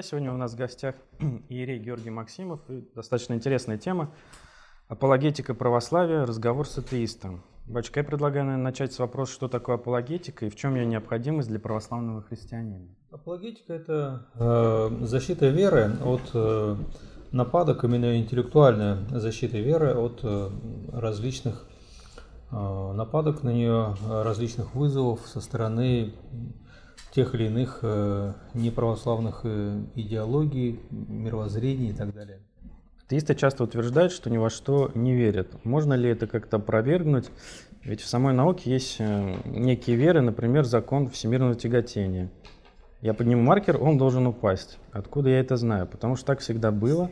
[0.00, 0.02] друзья!
[0.02, 0.94] Сегодня у нас в гостях
[1.48, 2.60] Иерей Георгий Максимов.
[2.68, 4.10] И достаточно интересная тема.
[4.88, 7.42] Апологетика православия, разговор с атеистом.
[7.66, 11.48] Батюшка, я предлагаю наверное, начать с вопроса, что такое апологетика и в чем ее необходимость
[11.48, 12.88] для православного христианина.
[13.10, 16.76] Апологетика– это э, защита веры от э,
[17.30, 20.50] нападок, именно интеллектуальная защита веры от э,
[20.92, 21.66] различных
[22.50, 26.14] э, нападок на нее, различных вызовов со стороны
[27.12, 32.38] тех или иных э, неправославных э, идеологий, мировоззрений и так далее.
[33.06, 35.64] Атеисты часто утверждают, что ни во что не верят.
[35.64, 37.30] Можно ли это как-то опровергнуть?
[37.82, 42.30] Ведь в самой науке есть э, некие веры, например, закон всемирного тяготения.
[43.00, 44.78] Я подниму маркер, он должен упасть.
[44.92, 45.86] Откуда я это знаю?
[45.86, 47.10] Потому что так всегда было.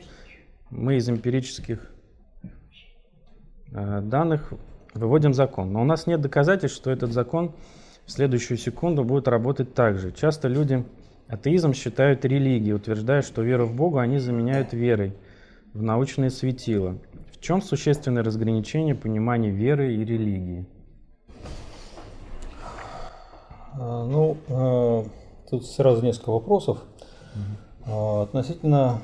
[0.71, 1.91] Мы из эмпирических
[3.71, 4.53] данных
[4.95, 5.73] выводим закон.
[5.73, 7.55] Но у нас нет доказательств, что этот закон
[8.09, 10.13] в следующую секунду будет работать так же.
[10.13, 10.83] Часто люди
[11.29, 15.13] атеизм считают религией, утверждая, что веру в Бога они заменяют верой
[15.75, 16.97] в научное светило.
[17.31, 20.67] В чем существенное разграничение понимания веры и религии?
[23.75, 25.05] А, ну, а,
[25.51, 26.83] тут сразу несколько вопросов.
[27.85, 28.21] Угу.
[28.23, 29.03] Относительно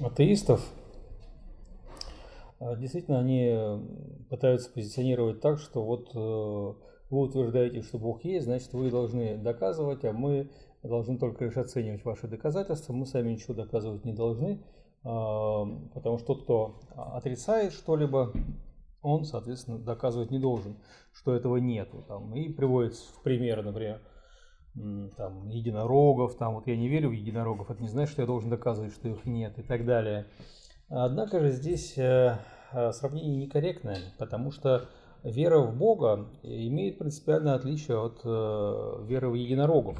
[0.00, 0.64] атеистов,
[2.78, 3.78] действительно, они
[4.30, 10.04] пытаются позиционировать так, что вот э, вы утверждаете, что Бог есть, значит, вы должны доказывать,
[10.04, 10.50] а мы
[10.82, 14.64] должны только лишь оценивать ваши доказательства, мы сами ничего доказывать не должны,
[15.04, 18.32] а, потому что тот, кто отрицает что-либо,
[19.02, 20.78] он, соответственно, доказывать не должен,
[21.12, 22.02] что этого нету.
[22.08, 24.00] Там, и приводит в пример, например,
[25.16, 28.48] там, единорогов, там, вот я не верю в единорогов, это не значит, что я должен
[28.48, 30.26] доказывать, что их нет и так далее.
[30.88, 32.38] Однако же здесь э,
[32.72, 34.88] э, сравнение некорректное, потому что
[35.24, 39.98] вера в Бога имеет принципиальное отличие от э, веры в единорогов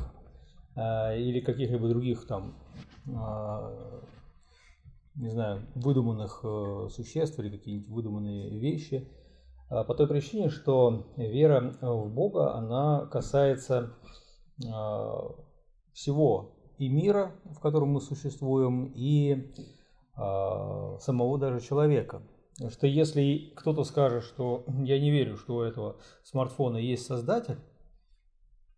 [0.75, 2.55] э, или каких-либо других там,
[3.07, 4.01] э,
[5.15, 6.45] не знаю, выдуманных
[6.91, 9.09] существ или какие-нибудь выдуманные вещи.
[9.69, 13.95] По той причине, что вера в Бога, она касается
[15.93, 19.51] всего и мира, в котором мы существуем, и
[20.15, 22.23] самого даже человека.
[22.69, 27.59] Что если кто-то скажет, что я не верю, что у этого смартфона есть создатель,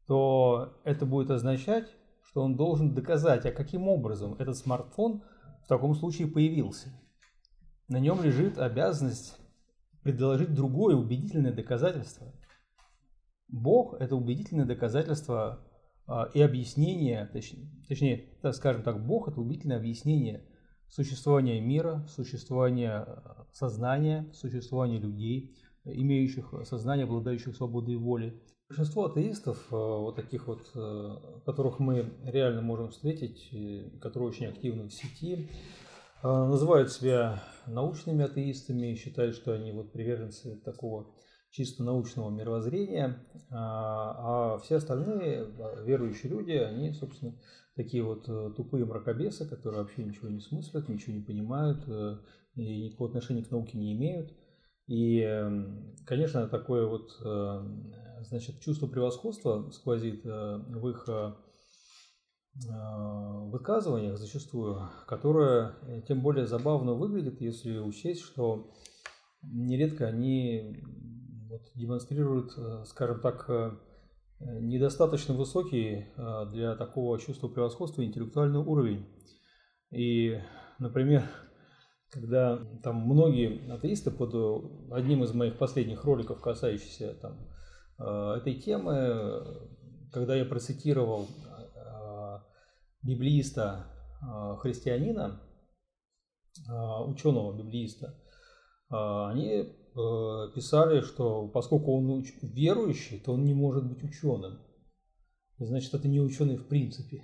[0.06, 1.88] то это будет означать,
[2.22, 5.22] что он должен доказать, а каким образом этот смартфон
[5.64, 6.88] в таком случае появился.
[7.88, 9.38] На нем лежит обязанность
[10.02, 12.32] предложить другое убедительное доказательство.
[13.48, 15.66] Бог– это убедительное доказательство
[16.06, 20.46] а, и объяснение, точнее, точнее, скажем так, Бог– это убедительное объяснение
[20.88, 23.06] существования мира, существования
[23.52, 28.40] сознания, существования людей, имеющих сознание, обладающих свободой воли.
[28.68, 33.50] Большинство атеистов, э, вот таких вот, э, которых мы реально можем встретить,
[34.00, 35.50] которые очень активны в сети,
[36.22, 41.14] э, называют себя научными атеистами, считают, что они вот приверженцы такого
[41.50, 45.46] чисто научного мировоззрения, а все остальные
[45.84, 47.38] верующие люди, они, собственно,
[47.76, 48.24] такие вот
[48.56, 51.86] тупые мракобесы, которые вообще ничего не смыслят, ничего не понимают,
[52.54, 54.32] и никакого отношения к науке не имеют.
[54.86, 57.62] И, эм, конечно, такое вот э,
[58.28, 61.32] значит, чувство превосходства сквозит э, в их э,
[63.50, 65.74] высказываниях зачастую, которое
[66.06, 68.70] тем более забавно выглядит, если учесть, что
[69.42, 70.80] нередко они
[71.48, 72.52] вот демонстрируют,
[72.86, 73.50] скажем так,
[74.40, 76.06] недостаточно высокий
[76.52, 79.06] для такого чувства превосходства интеллектуальный уровень.
[79.90, 80.40] И,
[80.78, 81.28] например,
[82.14, 87.48] когда там многие атеисты под э, одним из моих последних роликов, касающихся там,
[87.98, 89.44] э, этой темы,
[90.12, 92.38] когда я процитировал э,
[93.02, 93.90] библииста
[94.60, 95.42] христианина,
[97.06, 98.14] ученого библииста,
[98.88, 104.58] они писали, что поскольку он верующий, то он не может быть ученым.
[105.58, 107.22] Значит, это не ученый в принципе.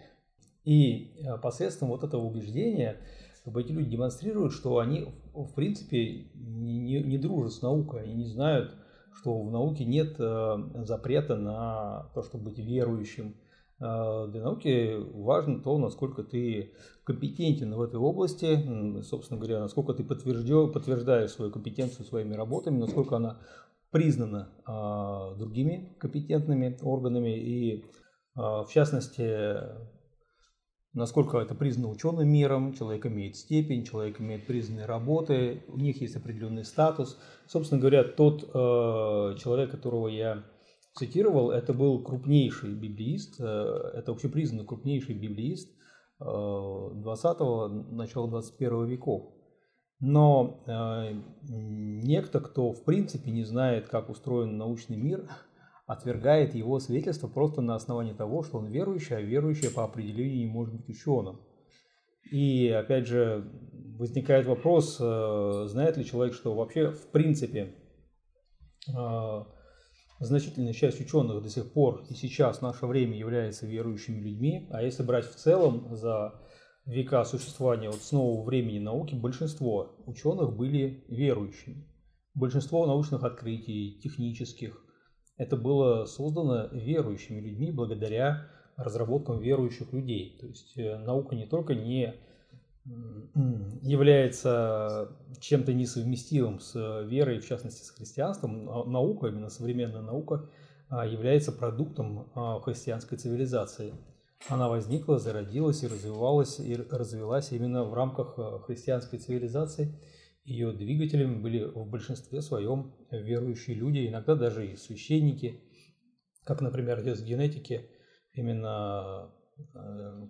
[0.64, 3.00] И посредством вот этого убеждения
[3.44, 8.02] как бы эти люди демонстрируют, что они, в принципе, не, не, не дружат с наукой,
[8.02, 8.75] они не знают,
[9.14, 13.34] что в науке нет э, запрета на то, чтобы быть верующим.
[13.81, 16.73] Э, для науки важно то, насколько ты
[17.05, 23.38] компетентен в этой области, собственно говоря, насколько ты подтверждаешь свою компетенцию своими работами, насколько она
[23.91, 27.85] признана э, другими компетентными органами и,
[28.35, 29.56] в частности,
[30.93, 36.17] насколько это признано ученым миром, человек имеет степень, человек имеет признанные работы, у них есть
[36.17, 37.19] определенный статус.
[37.47, 40.44] Собственно говоря, тот э, человек, которого я
[40.94, 43.44] цитировал, это был крупнейший библиист, э,
[43.94, 45.70] это общепризнанный крупнейший библиист
[46.20, 49.32] 20-го, начала 21 веков.
[50.00, 55.28] Но э, некто, кто в принципе не знает, как устроен научный мир,
[55.87, 60.46] отвергает его свидетельство просто на основании того, что он верующий, а верующий по определению не
[60.46, 61.40] может быть ученым.
[62.31, 63.50] И опять же
[63.98, 67.75] возникает вопрос, э, знает ли человек, что вообще в принципе
[68.88, 69.44] э,
[70.20, 74.82] значительная часть ученых до сих пор и сейчас в наше время является верующими людьми, а
[74.82, 76.34] если брать в целом за
[76.84, 81.87] века существования вот с нового времени науки, большинство ученых были верующими.
[82.34, 84.84] Большинство научных открытий, технических,
[85.37, 88.46] это было создано верующими людьми благодаря
[88.76, 90.37] разработкам верующих людей.
[90.38, 92.14] То есть э, наука не только не
[93.82, 96.75] является чем-то несовместимым с
[97.05, 100.49] верой, в частности с христианством, наука, именно современная наука,
[100.88, 103.94] а, является продуктом а, христианской цивилизации.
[104.49, 109.94] Она возникла, зародилась и развивалась, и развилась именно в рамках а, христианской цивилизации.
[110.44, 115.62] Ее двигателями были в большинстве своем верующие люди, иногда даже и священники,
[116.44, 117.88] как, например, отец генетики,
[118.32, 119.39] именно Э,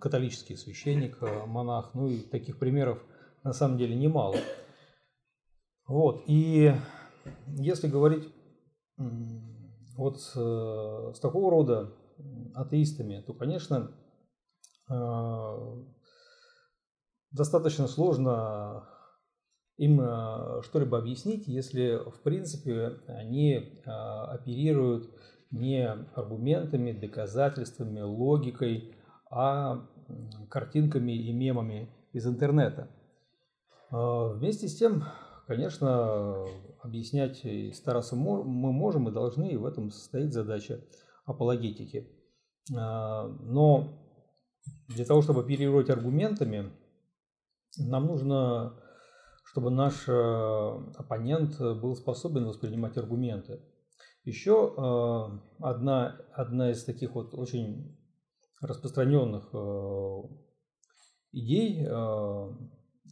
[0.01, 2.99] католический священник, э, монах, ну и таких примеров
[3.43, 4.35] на самом деле немало.
[5.87, 6.73] Вот, и
[7.47, 8.27] если говорить
[8.97, 11.93] вот с, с такого рода
[12.55, 13.91] атеистами, то, конечно,
[14.89, 15.57] э,
[17.31, 18.87] достаточно сложно
[19.77, 19.99] им
[20.63, 25.09] что-либо объяснить, если, в принципе, они оперируют
[25.49, 28.95] не аргументами, доказательствами, логикой,
[29.31, 29.87] а
[30.49, 32.89] картинками и мемами из интернета.
[33.89, 35.05] А, вместе с тем,
[35.47, 36.45] конечно,
[36.81, 40.81] объяснять и стараться мы можем и должны, и в этом состоит задача
[41.25, 42.09] апологетики.
[42.75, 43.97] А, но
[44.89, 46.69] для того, чтобы оперировать аргументами,
[47.77, 48.75] нам нужно,
[49.45, 53.61] чтобы наш э, оппонент был способен воспринимать аргументы.
[54.25, 57.97] Еще э, одна, одна из таких вот очень
[58.61, 60.21] распространенных э,
[61.31, 62.49] идей э,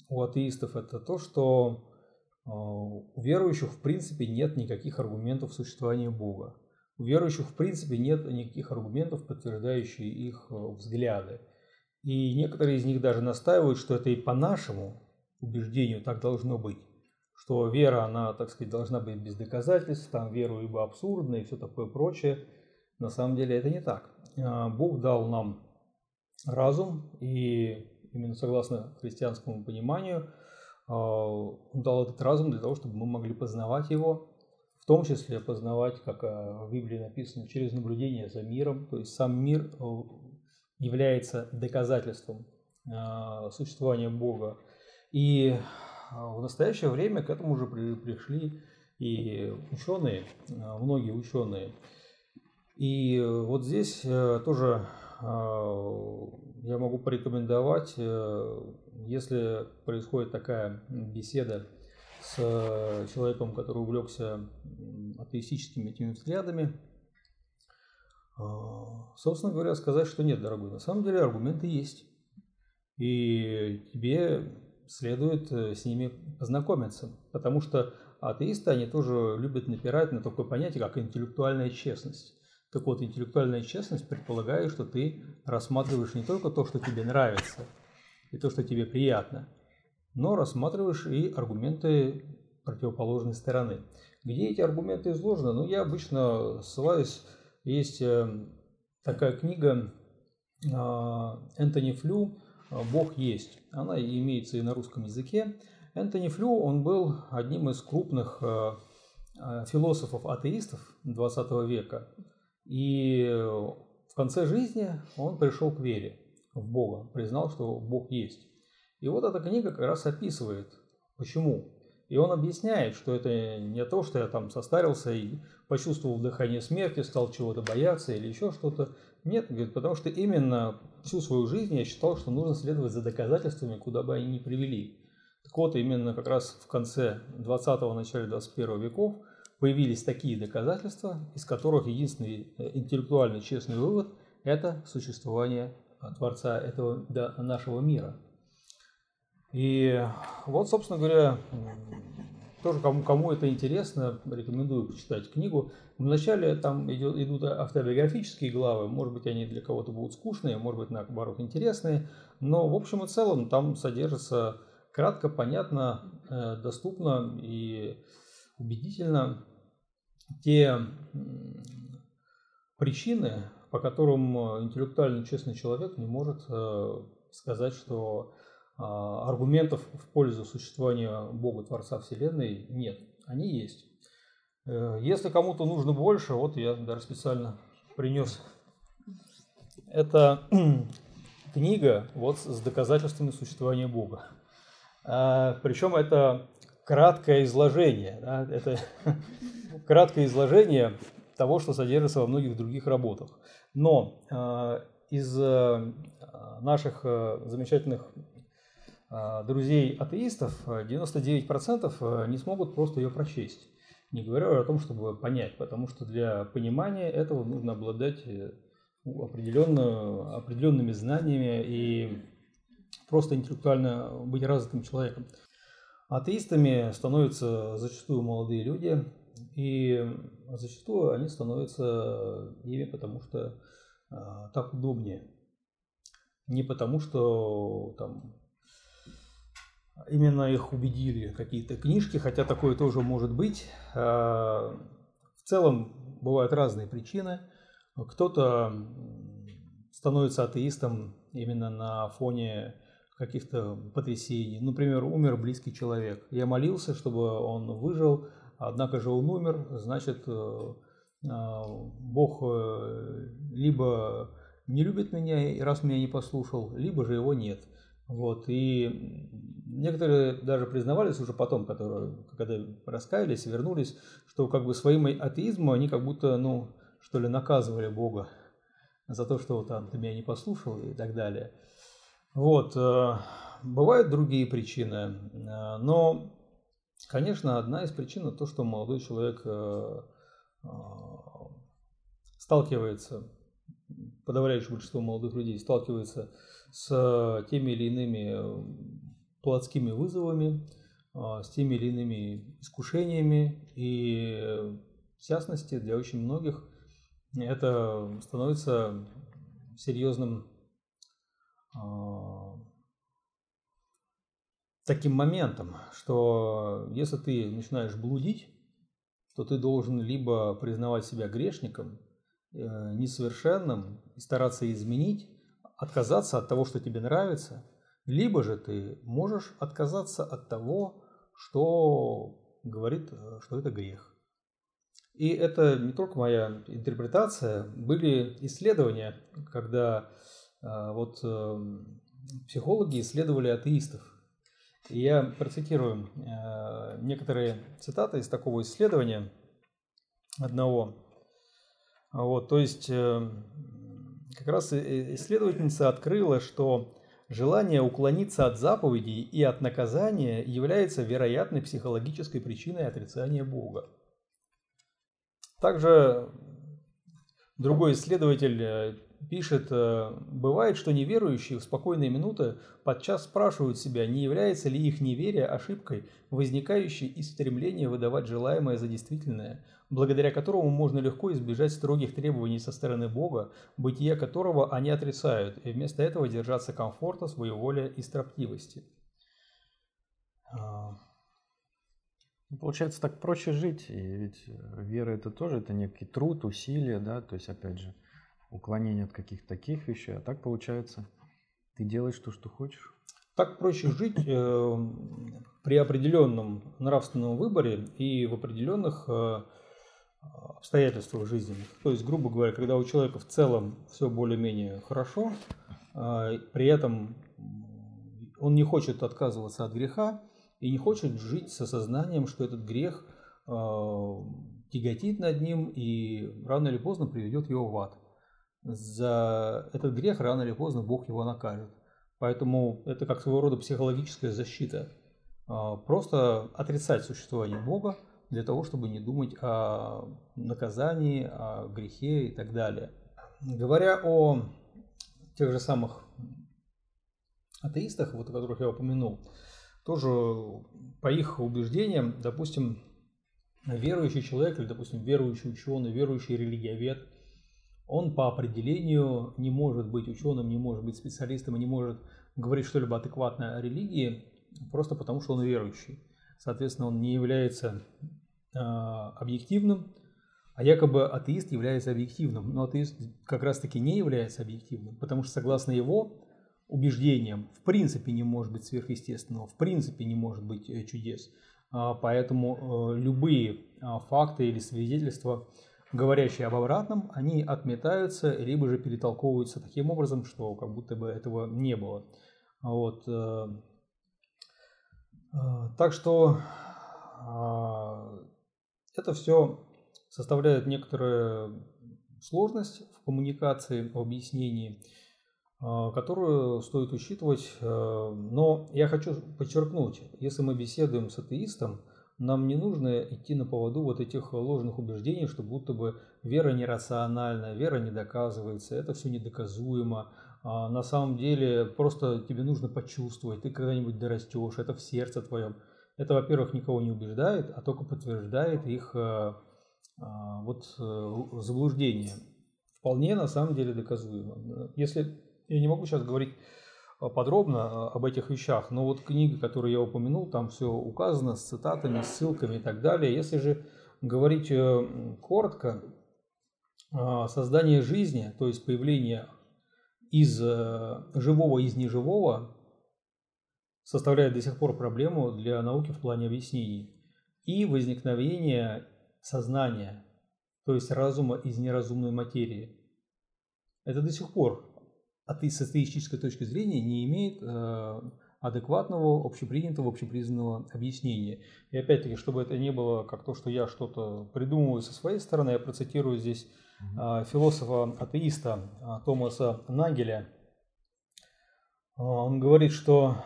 [0.09, 1.83] у атеистов это то, что
[2.45, 6.55] э, у верующих в принципе нет никаких аргументов существования Бога.
[6.97, 11.39] У верующих в принципе нет никаких аргументов, подтверждающих их взгляды.
[12.03, 15.01] И некоторые из них даже настаивают, что это и по нашему
[15.39, 16.77] убеждению так должно быть.
[17.33, 21.55] Что вера, она, так сказать, должна быть без доказательств, там веру ибо абсурдно и все
[21.55, 22.45] такое прочее.
[22.99, 24.09] На самом деле это не так.
[24.37, 25.63] А, Бог дал нам
[26.45, 30.33] разум, и именно согласно христианскому пониманию,
[30.87, 34.35] а, Он дал этот разум для того, чтобы мы могли познавать его,
[34.81, 38.87] в том числе познавать, как а, в Библии написано, через наблюдение за миром.
[38.87, 39.71] То есть сам мир
[40.77, 42.45] является доказательством
[43.51, 44.57] существования Бога.
[45.11, 45.59] И
[46.11, 48.63] в настоящее время к этому уже пришли
[48.97, 51.73] и ученые, многие ученые.
[52.79, 54.87] И э, вот здесь э, тоже
[55.19, 55.85] а,
[56.63, 58.61] я могу порекомендовать, э,
[59.05, 61.67] если происходит такая беседа
[62.21, 62.37] с
[63.13, 64.49] человеком, который увлекся
[65.17, 66.79] атеистическими этими взглядами,
[68.37, 72.05] а, собственно говоря, сказать, что нет, дорогой, на самом деле аргументы есть.
[72.97, 74.53] И тебе
[74.87, 80.97] следует с ними познакомиться, потому что атеисты, они тоже любят напирать на такое понятие, как
[80.97, 82.38] интеллектуальная честность.
[82.71, 87.65] Так вот, интеллектуальная честность предполагает, что ты рассматриваешь не только то, что тебе нравится,
[88.31, 89.49] и то, что тебе приятно,
[90.13, 93.81] но рассматриваешь и аргументы противоположной стороны.
[94.23, 95.53] Где эти аргументы изложены?
[95.53, 97.23] Ну, я обычно ссылаюсь,
[97.63, 98.27] есть э,
[99.03, 99.91] такая книга
[100.73, 102.41] а, Энтони Флю
[102.91, 103.59] «Бог есть».
[103.71, 105.55] Она имеется и на русском языке.
[105.95, 108.71] Энтони Флю, он был одним из крупных э,
[109.41, 112.07] э, философов-атеистов 20 века.
[112.69, 116.19] И в конце жизни он пришел к вере
[116.53, 118.47] в Бога, признал, что Бог есть.
[118.99, 120.71] И вот эта книга как раз описывает,
[121.17, 121.73] почему.
[122.09, 127.01] И он объясняет, что это не то, что я там состарился и почувствовал дыхание смерти,
[127.01, 128.95] стал чего-то бояться или еще что-то.
[129.23, 133.79] Нет, говорит, потому что именно всю свою жизнь я считал, что нужно следовать за доказательствами,
[133.79, 134.99] куда бы они ни привели.
[135.43, 139.23] Так вот, именно как раз в конце 20-го, начале 21 веков
[139.59, 144.13] появились такие доказательства, из которых единственный э, интеллектуальный честный вывод–
[144.43, 147.05] это существование э, Творца этого
[147.37, 148.17] нашего мира.
[149.51, 150.01] И
[150.45, 151.37] вот, собственно говоря,
[152.61, 155.71] тоже кому, кому это интересно, рекомендую почитать книгу.
[155.97, 160.89] Вначале там идет, идут автобиографические главы, может быть, они для кого-то будут скучные, может быть,
[160.89, 162.07] наоборот, интересные,
[162.39, 164.61] но в общем и целом там содержится
[164.93, 167.97] кратко, понятно, э, доступно и
[168.57, 169.45] убедительно
[170.43, 170.77] те
[172.77, 178.33] причины, по которым интеллектуально честный человек не может э, сказать, что
[178.77, 182.97] а, аргументов в пользу существования Бога, Творца Вселенной нет.
[183.27, 183.85] Они есть.
[184.65, 187.57] Э, если кому-то нужно больше, вот я даже специально
[187.97, 188.41] принес.
[189.87, 190.47] Это
[191.53, 194.29] книга вот с доказательствами существования Бога.
[195.03, 196.47] А, Причем это
[196.85, 198.19] краткое изложение.
[198.21, 198.47] Да?
[198.49, 198.79] Это
[199.87, 200.93] краткое изложение
[201.37, 203.39] того, что содержится во многих других работах.
[203.73, 205.93] Но а, из э,
[206.61, 208.11] наших э, замечательных
[209.09, 213.67] а, друзей атеистов 99% э, не смогут просто ее прочесть.
[214.11, 218.51] Не говоря о том, чтобы понять, потому что для понимания этого нужно обладать э,
[219.05, 222.21] определенно, определенными знаниями и
[223.07, 225.25] просто интеллектуально быть развитым человеком.
[226.09, 229.05] Атеистами становятся зачастую молодые люди,
[229.55, 230.05] и
[230.49, 233.59] зачастую они становятся ими, потому что
[234.11, 234.15] э,
[234.53, 235.29] так удобнее.
[236.47, 238.39] Не потому, что там
[240.07, 243.69] именно их убедили какие-то книжки, хотя такое тоже может быть.
[243.95, 244.75] А,
[245.35, 247.39] в целом бывают разные причины.
[247.95, 248.73] Кто-то
[249.91, 252.75] становится атеистом именно на фоне
[253.17, 254.61] каких-то потрясений.
[254.61, 256.25] Например, умер близкий человек.
[256.31, 260.73] Я молился, чтобы он выжил, однако же он умер, значит, э,
[261.29, 261.63] а,
[261.99, 264.31] Бог э, либо
[264.67, 267.59] не любит меня, раз меня не послушал, либо же его нет.
[268.07, 269.29] Вот, и
[269.67, 275.87] некоторые даже признавались уже потом, которые, когда раскаялись, вернулись, что как бы своим атеизмом они
[275.87, 276.69] как будто, ну,
[277.01, 278.27] что ли, наказывали Бога
[279.07, 281.51] за то, что там ты меня не послушал и так далее.
[282.33, 283.13] Вот, э,
[283.63, 286.31] бывают другие причины, э, но,
[287.07, 290.01] конечно, одна из причин то, что молодой человек э,
[292.37, 293.29] сталкивается,
[294.25, 296.31] подавляющее большинство молодых людей сталкивается
[296.71, 299.09] с э, теми или иными э,
[299.41, 300.67] плотскими вызовами,
[301.13, 303.69] а, с теми или иными искушениями.
[303.75, 304.77] И э,
[305.17, 306.63] в частности, для очень многих
[307.35, 309.07] это становится
[309.77, 310.47] серьезным
[314.89, 318.49] таким моментом, что если ты начинаешь блудить,
[319.35, 321.99] то ты должен либо признавать себя грешником,
[322.51, 325.29] несовершенным и стараться изменить,
[325.77, 327.63] отказаться от того, что тебе нравится,
[328.05, 331.03] либо же ты можешь отказаться от того,
[331.37, 334.15] что говорит, э, что это грех.
[335.13, 339.15] И это не только моя интерпретация, были исследования,
[339.51, 340.09] когда
[340.61, 341.59] э, вот э,
[342.47, 344.01] психологи исследовали атеистов.
[344.89, 346.09] Я процитирую
[347.01, 349.31] некоторые цитаты из такого исследования
[350.39, 350.95] одного.
[352.11, 356.95] Вот, то есть как раз исследовательница открыла, что
[357.29, 363.89] желание уклониться от заповедей и от наказания является вероятной психологической причиной отрицания Бога.
[365.61, 366.31] Также
[367.57, 368.95] другой исследователь э,
[369.27, 375.01] пишет, э, бывает, что неверующие в спокойные минуты подчас спрашивают себя, не является ли их
[375.01, 382.15] неверие ошибкой, возникающей из стремления выдавать желаемое за действительное, благодаря которому можно легко избежать строгих
[382.15, 388.01] требований со стороны Бога, бытие которого они отрицают, и вместо этого держаться комфорта, своеволия и
[388.01, 388.83] строптивости.
[390.51, 390.97] А.
[392.49, 394.43] Ну, получается, так проще жить, и ведь
[394.77, 397.93] вера это тоже это некий труд, усилие, да, то есть опять же
[398.49, 401.05] уклонение от каких-то таких вещей, а так получается,
[401.75, 402.93] ты делаешь то, что хочешь.
[403.35, 404.87] Так проще жить э,
[405.63, 409.43] при определенном нравственном выборе и в определенных э,
[410.57, 411.67] обстоятельствах жизненных.
[411.83, 415.31] То есть, грубо говоря, когда у человека в целом все более-менее хорошо,
[415.95, 417.15] э, при этом
[418.39, 420.21] он не хочет отказываться от греха
[420.59, 423.05] и не хочет жить с осознанием, что этот грех
[423.47, 423.51] э,
[424.69, 427.97] тяготит над ним и рано или поздно приведет его в ад
[428.63, 431.69] за этот грех рано или поздно Бог его накажет.
[432.17, 434.91] Поэтому это как своего рода психологическая защита.
[435.47, 437.97] А, просто отрицать существование Бога
[438.29, 442.91] для того, чтобы не думать о наказании, о грехе и так далее.
[443.41, 444.43] Говоря о
[445.37, 446.03] тех же самых
[447.61, 449.19] атеистах, вот, о которых я упомянул,
[449.85, 450.09] тоже
[451.01, 452.79] по их убеждениям, допустим,
[453.65, 457.07] верующий человек или, допустим, верующий ученый, верующий религиовед,
[457.89, 461.99] он по определению не может быть ученым, не может быть специалистом, не может
[462.35, 464.25] говорить что-либо адекватно о религии,
[464.71, 465.99] просто потому что он верующий.
[466.37, 467.83] Соответственно, он не является
[468.53, 469.93] э, объективным,
[470.53, 472.53] а якобы атеист является объективным.
[472.53, 476.25] Но атеист как раз-таки не является объективным, потому что согласно его
[476.67, 481.31] убеждениям в принципе не может быть сверхъестественного, в принципе не может быть э, чудес.
[481.71, 485.47] А, поэтому э, любые а, факты или свидетельства,
[485.91, 491.47] говорящие об обратном, они отметаются, либо же перетолковываются таким образом, что как будто бы этого
[491.47, 492.05] не было.
[492.61, 493.07] Вот.
[493.07, 493.47] Э,
[495.77, 496.39] так что
[498.95, 499.59] это все
[500.09, 501.67] составляет некоторую
[502.21, 504.81] сложность в коммуникации, в объяснении,
[505.59, 507.51] а, которую стоит учитывать.
[507.61, 511.81] Э, но я хочу подчеркнуть, если мы беседуем с атеистом,
[512.19, 517.55] нам не нужно идти на поводу вот этих ложных убеждений, что будто бы вера нерациональна,
[517.55, 520.11] вера не доказывается, это все недоказуемо.
[520.43, 525.55] А на самом деле просто тебе нужно почувствовать, ты когда-нибудь дорастешь, это в сердце твоем.
[525.97, 529.33] Это, во-первых, никого не убеждает, а только подтверждает их э,
[530.01, 532.13] а, вот э, заблуждение
[532.79, 534.71] вполне на самом деле доказуемо.
[534.75, 536.35] Если я не могу сейчас говорить
[536.99, 541.47] подробно а, об этих вещах, но вот книга, которую я упомянул, там все указано с
[541.47, 543.13] цитатами, ссылками и так далее.
[543.13, 543.65] Если же
[544.01, 545.81] говорить э, коротко,
[547.27, 549.27] создание жизни, то есть появление
[550.11, 552.55] из э, живого из неживого,
[553.83, 556.95] составляет до сих пор проблему для науки в плане объяснений.
[557.45, 558.87] И возникновение
[559.21, 560.05] сознания,
[560.65, 562.79] то есть разума из неразумной материи.
[563.85, 564.68] Это до сих пор
[565.29, 568.01] с атеистической точки зрения не имеет э,
[568.41, 571.39] адекватного, общепринятого, общепризнанного объяснения.
[571.71, 575.51] И опять-таки, чтобы это не было как то, что я что-то придумываю со своей стороны,
[575.51, 576.47] я процитирую здесь
[576.97, 580.27] э, философа-атеиста э, Томаса Нагеля.
[581.97, 583.17] Он говорит, что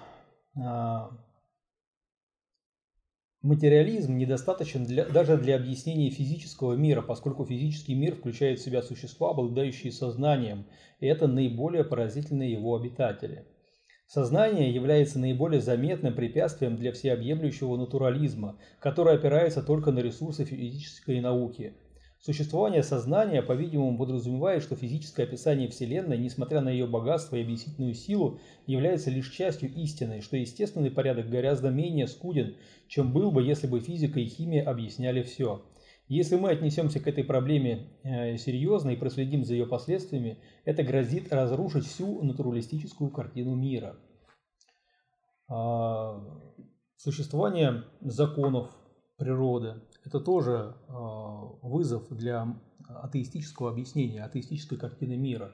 [3.43, 9.31] Материализм недостаточен для, даже для объяснения физического мира, поскольку физический мир включает в себя существа,
[9.31, 10.65] обладающие сознанием,
[11.01, 13.45] и это наиболее поразительные его обитатели.
[14.07, 21.73] Сознание является наиболее заметным препятствием для всеобъемлющего натурализма, который опирается только на ресурсы физической науки.
[22.25, 28.39] Существование сознания, по-видимому, подразумевает, что физическое описание Вселенной, несмотря на ее богатство и объяснительную силу,
[28.65, 32.55] является лишь частью истины, что естественный порядок гораздо менее скуден,
[32.87, 35.65] чем был бы, если бы физика и химия объясняли все.
[36.07, 41.33] Если мы отнесемся к этой проблеме э, серьезно и проследим за ее последствиями, это грозит
[41.33, 43.97] разрушить всю натуралистическую картину мира.
[45.49, 46.23] А,
[46.95, 48.69] существование законов
[49.17, 50.93] природы, это тоже а,
[51.61, 55.51] вызов для атеистического объяснения, атеистической картины мира.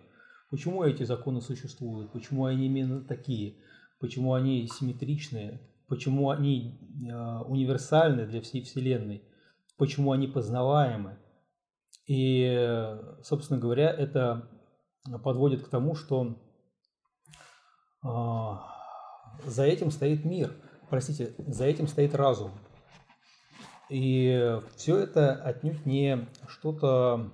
[0.49, 3.57] Почему эти законы существуют, почему они именно такие,
[3.99, 6.79] почему они симметричные, почему они
[7.12, 9.23] а, универсальны для всей Вселенной,
[9.77, 11.17] почему они познаваемы.
[12.07, 14.49] И, собственно говоря, это
[15.23, 16.38] подводит к тому, что
[18.01, 18.65] а,
[19.45, 20.53] за этим стоит мир,
[20.89, 22.51] простите, за этим стоит разум.
[23.89, 27.32] И все это отнюдь не что-то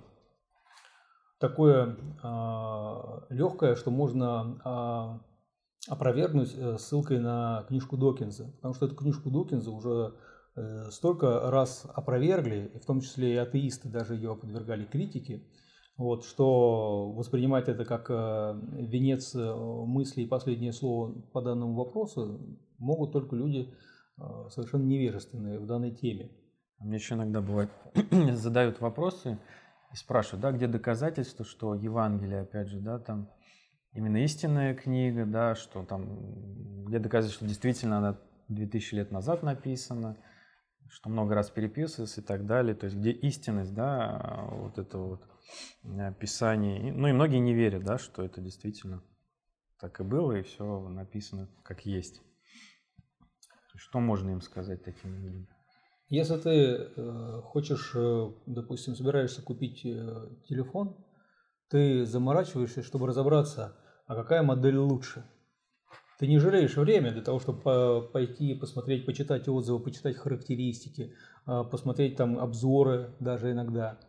[1.40, 5.22] такое а, легкое, что можно а,
[5.88, 8.52] опровергнуть э, ссылкой на книжку Докинза.
[8.56, 10.16] Потому что эту книжку Докинза уже
[10.56, 15.44] э, столько раз опровергли, и в том числе и атеисты даже ее подвергали критике,
[15.98, 22.40] вот, что воспринимать это как э, венец мысли и последнее слово по данному вопросу
[22.80, 23.74] могут только люди
[24.50, 26.32] совершенно невежественные в данной теме.
[26.80, 27.70] Мне еще иногда бывает,
[28.34, 29.40] задают вопросы
[29.92, 33.30] и спрашивают, да, где доказательства, что Евангелие, опять же, да, там
[33.94, 40.18] именно истинная книга, да, что там, где доказательства, что действительно она 2000 лет назад написана,
[40.90, 45.24] что много раз переписывается и так далее, то есть где истинность, да, вот это вот
[45.84, 49.02] э, писание, ну и многие не верят, да, что это действительно
[49.80, 52.22] так и было, и все написано как есть.
[53.76, 55.48] Что можно им сказать таким людям?
[56.10, 61.04] Если ты э, хочешь, э, допустим, собираешься купить э, телефон,
[61.70, 65.26] ты заморачиваешься, чтобы разобраться, а какая модель лучше.
[66.20, 71.14] Ты не жалеешь время для того, чтобы по пойти посмотреть, почитать отзывы, почитать характеристики,
[71.46, 74.00] посмотреть там обзоры даже иногда.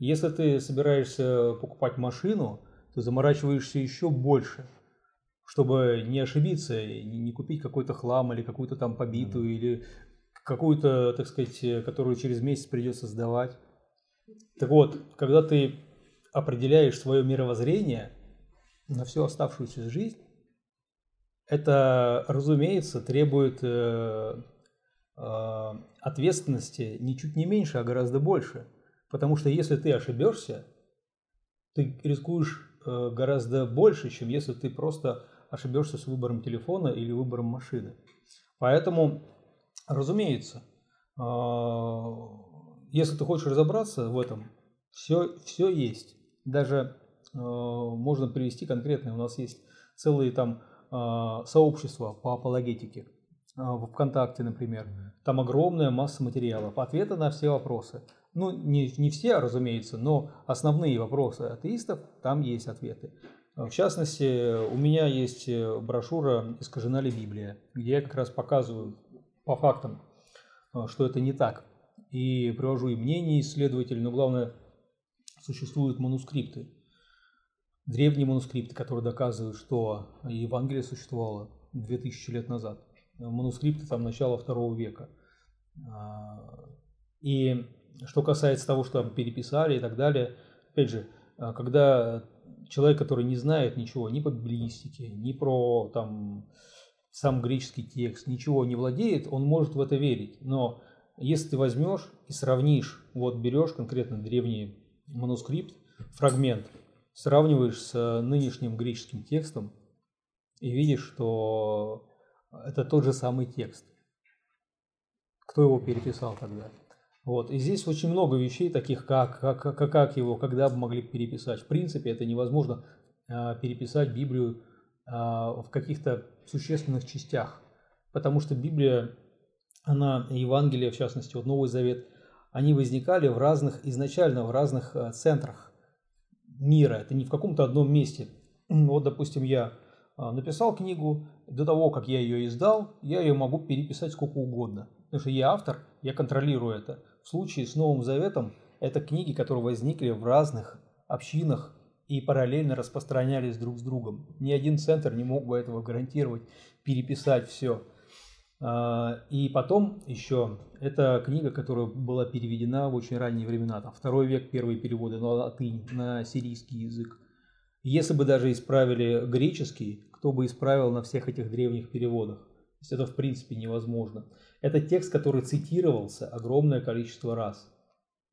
[0.00, 4.66] Если ты собираешься покупать машину, ты заморачиваешься еще больше.
[5.46, 9.58] чтобы не ошибиться, не купить какой-то хлам или какую-то там побитую, mm-hmm.
[9.58, 9.84] или
[10.44, 13.58] какую-то, так сказать, которую через месяц придется сдавать.
[14.58, 15.74] Так вот, когда ты
[16.32, 18.12] определяешь свое мировоззрение
[18.88, 20.18] на всю оставшуюся жизнь,
[21.46, 24.42] это, разумеется, требует э,
[25.16, 25.22] э,
[26.00, 28.66] ответственности ничуть не меньше, а гораздо больше.
[29.10, 30.66] Потому что если ты ошибешься,
[31.74, 37.46] ты рискуешь э, гораздо больше, чем если ты просто ошибешься с выбором телефона или выбором
[37.46, 37.94] машины.
[38.58, 39.33] Поэтому,
[39.86, 40.62] разумеется,
[42.90, 44.50] если ты хочешь разобраться в этом,
[44.90, 46.16] все, все есть.
[46.44, 46.96] Даже
[47.32, 49.14] можно привести конкретные.
[49.14, 49.60] У нас есть
[49.96, 50.62] целые там
[51.46, 53.06] сообщества по апологетике
[53.56, 54.88] в ВКонтакте, например.
[55.24, 58.02] Там огромная масса материалов, ответы на все вопросы.
[58.34, 63.12] Ну, не, не все, разумеется, но основные вопросы атеистов, там есть ответы.
[63.54, 68.98] В частности, у меня есть э, брошюра «Искажена ли Библия», где я как раз показываю
[69.44, 70.02] по фактам,
[70.74, 71.64] э, что это не так.
[72.10, 74.54] И привожу и мнения исследователей, но главное,
[75.42, 76.68] существуют манускрипты,
[77.86, 82.80] древние манускрипты, которые доказывают, что Евангелие существовало 2000 лет назад.
[83.18, 85.10] Манускрипты там начала второго века.
[85.92, 86.64] А,
[87.20, 87.66] и
[88.06, 90.36] что касается того, что там переписали и так далее,
[90.72, 92.24] опять же, а, когда
[92.68, 96.48] человек, который не знает ничего ни по библиистике, ни про там
[97.14, 100.38] сам греческий текст, ничего не владеет, он может в это верить.
[100.40, 100.82] Но
[101.16, 105.76] если ты возьмешь и сравнишь, вот берешь конкретно древний манускрипт,
[106.14, 106.68] фрагмент,
[107.12, 109.72] сравниваешь с нынешним греческим текстом
[110.58, 112.10] и видишь, что
[112.50, 113.86] это тот же самый текст.
[115.46, 116.68] Кто его переписал тогда?
[117.24, 117.52] Вот.
[117.52, 121.60] И здесь очень много вещей таких, как, как, как, его, когда бы могли переписать.
[121.60, 122.84] В принципе, это невозможно
[123.28, 124.64] э, переписать Библию
[125.06, 127.60] в каких-то существенных частях.
[128.12, 129.10] Потому что Библия,
[129.82, 132.06] она, Евангелие, в частности, вот Новый Завет,
[132.52, 135.72] они возникали в разных, изначально в разных э, центрах
[136.46, 136.94] мира.
[136.94, 138.28] Это не в каком-то одном месте.
[138.68, 139.72] Вот, допустим, я
[140.16, 144.88] написал книгу, до того, как я ее издал, я ее могу переписать сколько угодно.
[145.06, 147.02] Потому что я автор, я контролирую это.
[147.22, 151.73] В случае с Новым Заветом это книги, которые возникли в разных общинах
[152.08, 154.26] и параллельно распространялись друг с другом.
[154.40, 156.42] Ни один центр не мог бы этого гарантировать,
[156.82, 157.82] переписать все.
[158.60, 164.26] А, и потом еще, это книга, которая была переведена в очень ранние времена, там, второй
[164.26, 167.18] век, первые переводы на латынь, на сирийский язык.
[167.82, 172.38] Если бы даже исправили греческий, кто бы исправил на всех этих древних переводах?
[172.38, 174.26] То есть это в принципе невозможно.
[174.62, 177.73] Это текст, который цитировался огромное количество раз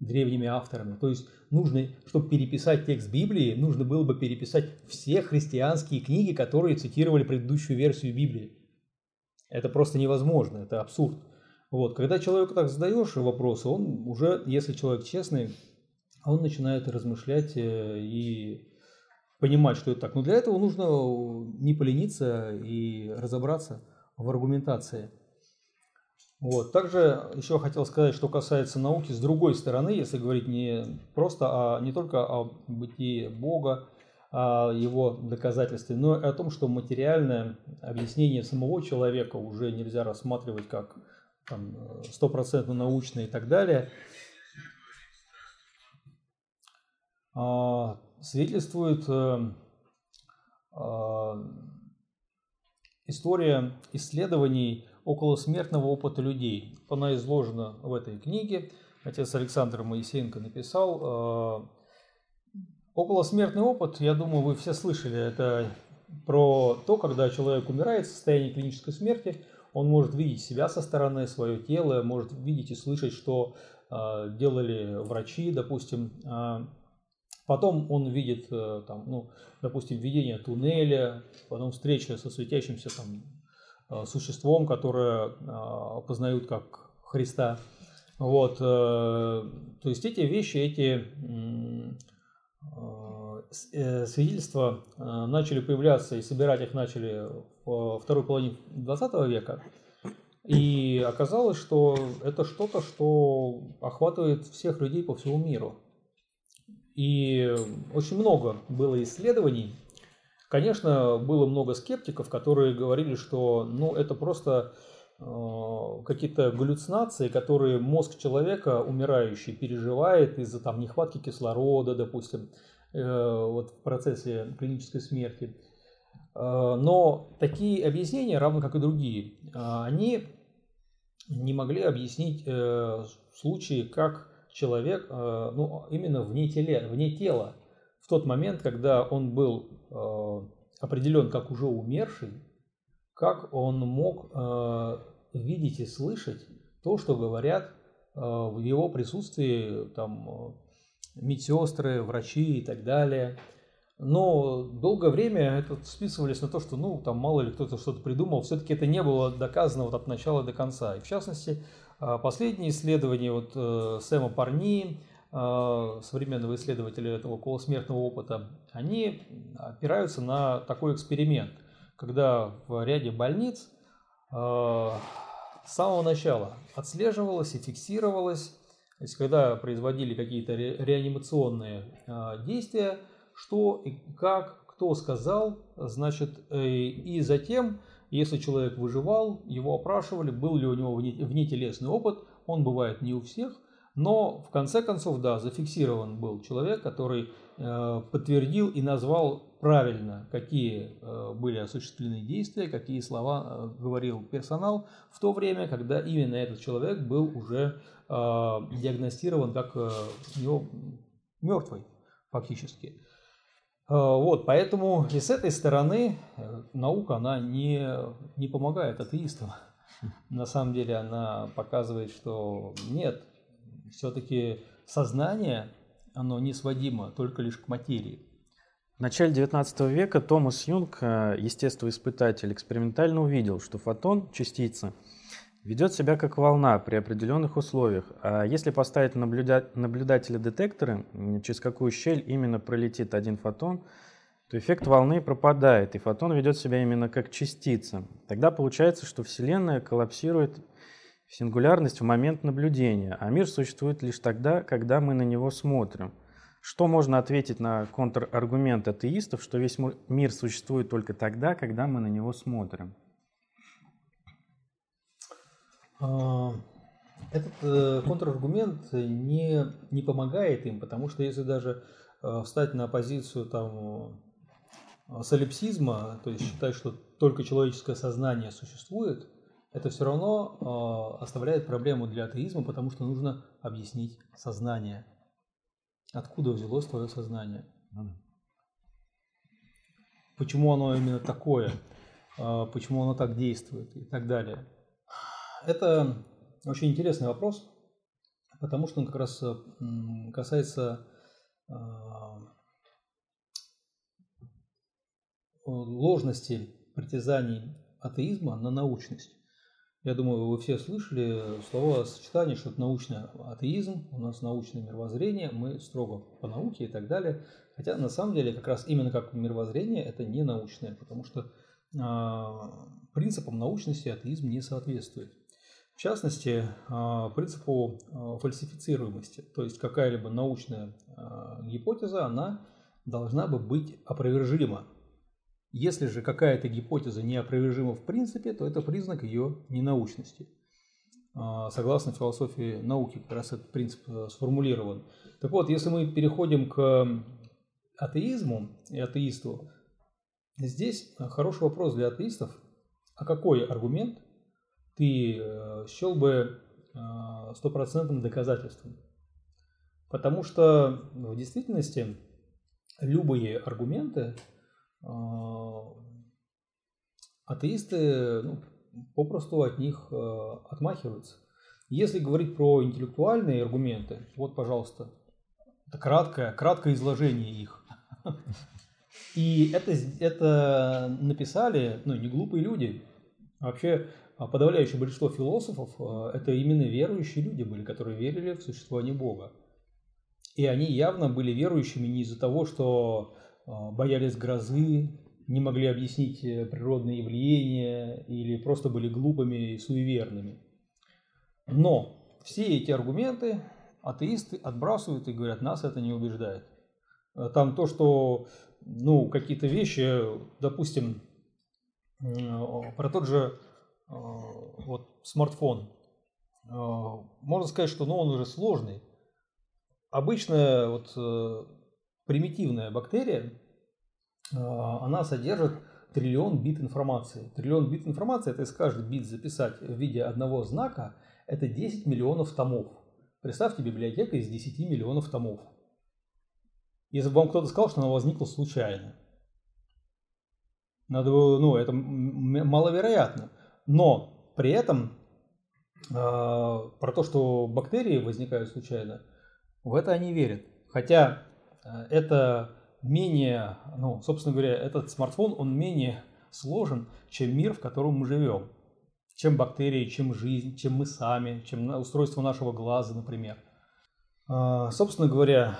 [0.02, 0.98] древними авторами.
[0.98, 6.76] То есть нужно, чтобы переписать текст Библии, нужно было бы переписать все христианские книги, которые
[6.76, 8.58] цитировали предыдущую версию Библии.
[9.50, 11.18] Это просто невозможно, это абсурд.
[11.70, 11.96] Вот.
[11.96, 15.50] Когда человеку так задаешь вопросы, он уже, если человек честный,
[16.26, 18.68] он начинает размышлять э, и
[19.40, 20.16] понимать, что это так.
[20.16, 20.86] Но для этого нужно
[21.60, 23.82] не полениться и разобраться
[24.18, 25.12] в аргументации.
[26.42, 26.72] Вот.
[26.72, 31.80] Также еще хотел сказать, что касается науки с другой стороны, если говорить не просто о,
[31.82, 33.88] не только о бытии Бога,
[34.32, 40.68] о его доказательстве, но и о том, что материальное объяснение самого человека уже нельзя рассматривать
[40.68, 40.96] как
[42.10, 43.90] стопроцентно научное и так далее,
[47.36, 49.52] а, свидетельствует э,
[50.74, 51.36] а,
[53.06, 56.78] история исследований около смертного опыта людей.
[56.90, 58.72] Она изложена в этой книге.
[59.04, 61.64] Отец Александр Моисеенко написал.
[61.64, 61.82] Э,
[62.94, 65.72] Околосмертный опыт, я думаю, вы все слышали, это
[66.26, 71.26] про то, когда человек умирает в состоянии клинической смерти, он может видеть себя со стороны,
[71.26, 73.56] свое тело, может видеть и слышать, что
[73.90, 76.12] э, делали врачи, допустим.
[76.26, 76.66] Э,
[77.48, 79.30] потом он видит, э, там, ну,
[79.62, 83.24] допустим, видение туннеля, потом встреча со светящимся там
[84.06, 87.60] существом, которое э, познают как Христа.
[88.18, 91.08] Вот, э, то есть эти вещи, эти
[94.06, 97.28] свидетельства начали появляться и собирать их начали
[97.66, 99.62] во второй половине 20 века.
[100.46, 105.76] И оказалось, что это что-то, что охватывает всех людей по всему миру.
[106.96, 107.54] И
[107.94, 109.76] очень много было исследований
[110.52, 114.74] Конечно, было много скептиков, которые говорили, что ну, это просто
[115.18, 122.50] э, какие-то галлюцинации, которые мозг человека, умирающий, переживает из-за там, нехватки кислорода, допустим,
[122.92, 125.56] э, вот в процессе клинической смерти.
[126.36, 130.28] Но такие объяснения, равно как и другие, они
[131.28, 132.46] не могли объяснить
[133.34, 137.58] случаи, как человек, ну, именно вне, теле, вне тела,
[138.00, 139.81] в тот момент, когда он был
[140.80, 142.32] определен как уже умерший,
[143.14, 144.32] как он мог
[145.34, 146.46] видеть и слышать
[146.84, 147.72] то, что говорят
[148.16, 150.52] э, в его присутствии там, э,
[151.16, 153.38] медсестры, врачи и так далее.
[153.98, 158.42] Но долгое время это списывались на то, что ну там мало ли кто-то что-то придумал.
[158.42, 160.96] Все-таки это не было доказано вот от начала до конца.
[160.96, 161.64] И в частности,
[162.00, 169.24] э, последние исследования вот Сэма Парни, современного исследователя этого околосмертного опыта, они
[169.58, 171.52] опираются на такой эксперимент,
[171.96, 173.70] когда в ряде больниц
[174.30, 178.50] с самого начала отслеживалось и фиксировалось,
[178.98, 183.00] то есть когда производили какие-то ре реанимационные э, действия,
[183.34, 190.56] что и как, кто сказал, значит, э, и затем, если человек выживал, его опрашивали, был
[190.58, 193.60] ли у него внетелесный опыт, он бывает не у всех,
[193.96, 200.98] но в конце концов, да, зафиксирован был человек, который э, подтвердил и назвал правильно, какие
[201.02, 206.60] э, были осуществлены действия, какие слова э, говорил персонал в то время, когда именно этот
[206.60, 209.76] человек был уже э, диагностирован как
[210.36, 210.70] него
[211.42, 211.84] мертвый
[212.32, 213.02] фактически.
[213.88, 216.18] Вот, поэтому и с этой стороны
[216.72, 217.86] наука, она не,
[218.38, 219.52] не помогает атеистам.
[220.30, 223.22] На самом деле она показывает, что нет,
[223.92, 225.70] все-таки сознание,
[226.14, 228.28] оно не сводимо только лишь к материи.
[228.98, 234.94] В начале XIX века Томас Юнг, э, естествоиспытатель, экспериментально увидел, что фотон, частица,
[235.64, 238.06] ведет себя как волна при определенных условиях.
[238.22, 239.70] А если поставить наблюда...
[239.74, 241.06] наблюдатели-детекторы,
[241.44, 243.84] через какую щель именно пролетит один фотон,
[244.50, 248.04] то эффект волны пропадает, и фотон ведет себя именно как частица.
[248.28, 250.60] Тогда получается, что Вселенная коллапсирует
[251.32, 256.14] сингулярность в момент наблюдения, а мир существует лишь тогда, когда мы на него смотрим.
[256.62, 259.78] Что можно ответить на контраргумент атеистов, что весь
[260.10, 262.94] мир существует только тогда, когда мы на него смотрим?
[266.00, 266.52] А,
[267.32, 271.84] этот э, контраргумент не, не помогает им, потому что если даже
[272.22, 274.22] э, встать на позицию там,
[275.24, 279.28] солипсизма, то есть считать, что только человеческое сознание существует,
[279.72, 285.06] это все равно оставляет проблему для атеизма, потому что нужно объяснить сознание.
[286.14, 287.66] Откуда взялось твое сознание?
[287.92, 288.16] Ну
[290.42, 291.72] почему оно именно такое?
[292.40, 294.68] А, почему оно так действует и так далее?
[295.68, 296.26] Это
[296.66, 297.70] очень интересный вопрос,
[298.60, 299.44] потому что он как раз
[300.34, 301.08] касается
[301.70, 302.40] а,
[305.66, 309.36] ложности притязаний атеизма на научность.
[310.04, 313.20] Я думаю, вы все слышали слово сочетание, что это научный
[313.52, 317.46] атеизм, у нас научное мировоззрение, мы строго по науке и так далее.
[317.76, 321.52] Хотя на самом деле как раз именно как мировоззрение это не научное, потому что
[321.94, 322.02] э,
[323.14, 325.32] принципам научности атеизм не соответствует.
[325.96, 332.68] В частности, э, принципу э, фальсифицируемости, то есть какая-либо научная э, гипотеза, она
[333.06, 334.88] должна бы быть опровержима
[335.72, 340.48] если же какая-то гипотеза неопровержима в принципе, то это признак ее ненаучности.
[341.34, 345.06] А, согласно философии науки, как раз этот принцип э, сформулирован.
[345.40, 347.24] Так вот, если мы переходим к
[347.98, 349.72] атеизму и атеисту,
[350.58, 352.52] здесь хороший вопрос для атеистов.
[353.16, 354.20] А какой аргумент
[354.96, 356.60] ты э, счел бы
[356.94, 358.98] э, стопроцентным доказательством?
[360.10, 362.18] Потому что в действительности
[363.00, 364.36] любые аргументы
[367.46, 368.64] атеисты ну,
[369.16, 371.38] попросту от них э, отмахиваются.
[371.90, 375.12] Если говорить про интеллектуальные аргументы, вот, пожалуйста,
[375.88, 377.86] это краткое, краткое изложение их.
[379.36, 383.04] И это, это написали ну, не глупые люди.
[383.60, 389.14] Вообще а подавляющее большинство философов э, это именно верующие люди были, которые верили в существование
[389.14, 389.52] Бога.
[390.56, 395.10] И они явно были верующими не из-за того, что а, боялись грозы,
[395.52, 400.60] не могли объяснить э, природные явления или просто были глупыми и суеверными.
[401.68, 403.62] Но все эти аргументы
[404.02, 406.66] атеисты отбрасывают и говорят, нас это не убеждает.
[407.36, 408.48] Э, там то, что
[408.82, 410.22] ну, какие-то вещи,
[410.60, 411.22] допустим,
[412.98, 413.60] про тот же
[414.08, 415.92] э, вот, смартфон,
[416.64, 419.02] можно сказать, что ну, он уже сложный.
[420.12, 421.12] Обычно вот
[422.26, 423.54] примитивная бактерия,
[424.56, 425.74] а, она содержит
[426.14, 427.52] триллион бит информации.
[427.56, 431.16] Триллион бит информации, это если каждый бит записать в виде одного знака,
[431.48, 432.88] это 10 миллионов томов.
[433.42, 435.62] Представьте библиотека из 10 миллионов томов.
[437.12, 439.16] Если бы вам кто-то сказал, что она возникла случайно.
[441.08, 443.52] Надо было, ну, это маловероятно.
[443.86, 445.18] Но при этом
[446.10, 449.22] э, про то, что бактерии возникают случайно,
[449.84, 450.62] в это они верят.
[450.88, 451.44] Хотя
[451.84, 458.26] это менее, ну, собственно говоря, этот смартфон, он менее сложен, чем мир, в котором мы
[458.26, 458.72] живем.
[459.36, 463.58] Чем бактерии, чем жизнь, чем мы сами, чем устройство нашего глаза, например.
[464.48, 465.80] А, собственно говоря,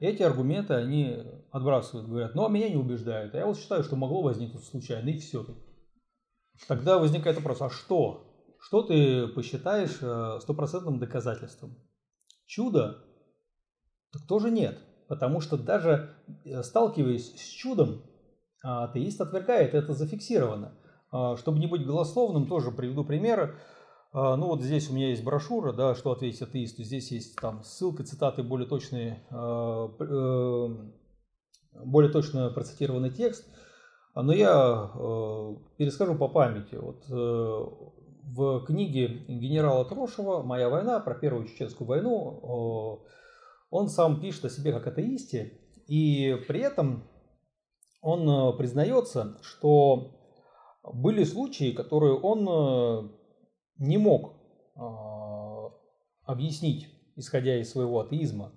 [0.00, 1.16] эти аргументы они
[1.50, 3.34] отбрасывают, говорят, ну а меня не убеждают.
[3.34, 5.46] А я вот считаю, что могло возникнуть случайно, и все.
[6.66, 8.24] Тогда возникает вопрос, а что?
[8.60, 11.76] Что ты посчитаешь э, стопроцентным доказательством?
[12.46, 13.04] Чудо?
[14.12, 14.78] Так тоже нет.
[15.08, 18.02] Потому что даже э, сталкиваясь с чудом,
[18.62, 20.74] а, атеист отвергает, это зафиксировано.
[21.10, 23.54] А, чтобы не быть голословным, тоже приведу примеры.
[24.12, 26.82] А, ну вот здесь у меня есть брошюра, да, что ответить атеисту.
[26.82, 30.68] Здесь есть там ссылка, цитаты, более точные, э,
[31.84, 33.46] более точно процитированный текст.
[34.14, 36.74] Но я э, перескажу по памяти.
[36.74, 43.00] Вот в книге генерала Трошева «Моя война» про Первую Чеченскую войну
[43.70, 47.04] он сам пишет о себе как атеисте, и при этом
[48.00, 50.14] он э, признается, что
[50.82, 53.08] были случаи, которые он э,
[53.78, 54.34] не мог
[54.76, 54.80] э,
[56.24, 58.52] объяснить, исходя из своего атеизма.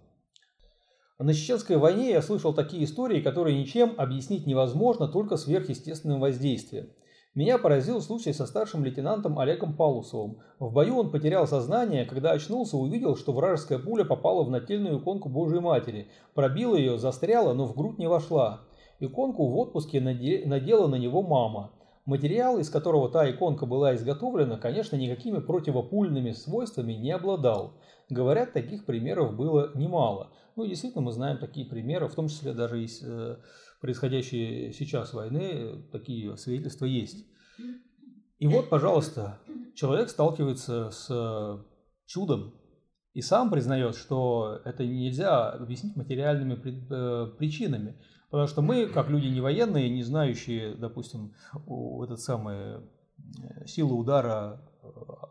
[1.17, 6.89] На Чеченской войне я слышал такие истории, которые ничем объяснить невозможно, только сверхъестественным воздействием.
[7.33, 10.39] Меня поразил случай со старшим лейтенантом Олегом Палусовым.
[10.59, 15.29] В бою он потерял сознание, когда очнулся, увидел, что вражеская пуля попала в нательную иконку
[15.29, 16.09] Божьей Матери.
[16.33, 18.63] Пробила ее, застряла, но в грудь не вошла.
[18.99, 21.71] Иконку в отпуске надела на него мама.
[22.03, 27.75] Материал, из которого та иконка была изготовлена, конечно, никакими противопульными свойствами не обладал.
[28.09, 30.31] Говорят, таких примеров было немало.
[30.57, 33.37] Ну, действительно, мы знаем такие примеры, в том числе даже из э,
[33.81, 37.25] происходящей сейчас войны, такие свидетельства есть.
[38.39, 39.39] И вот, пожалуйста,
[39.75, 41.65] человек сталкивается с
[42.05, 42.53] чудом
[43.13, 47.95] и сам признает, что это нельзя объяснить материальными э, причинами.
[48.29, 51.33] Потому что мы, как люди не военные, не знающие, допустим,
[52.01, 54.87] этот самый э, силы удара э,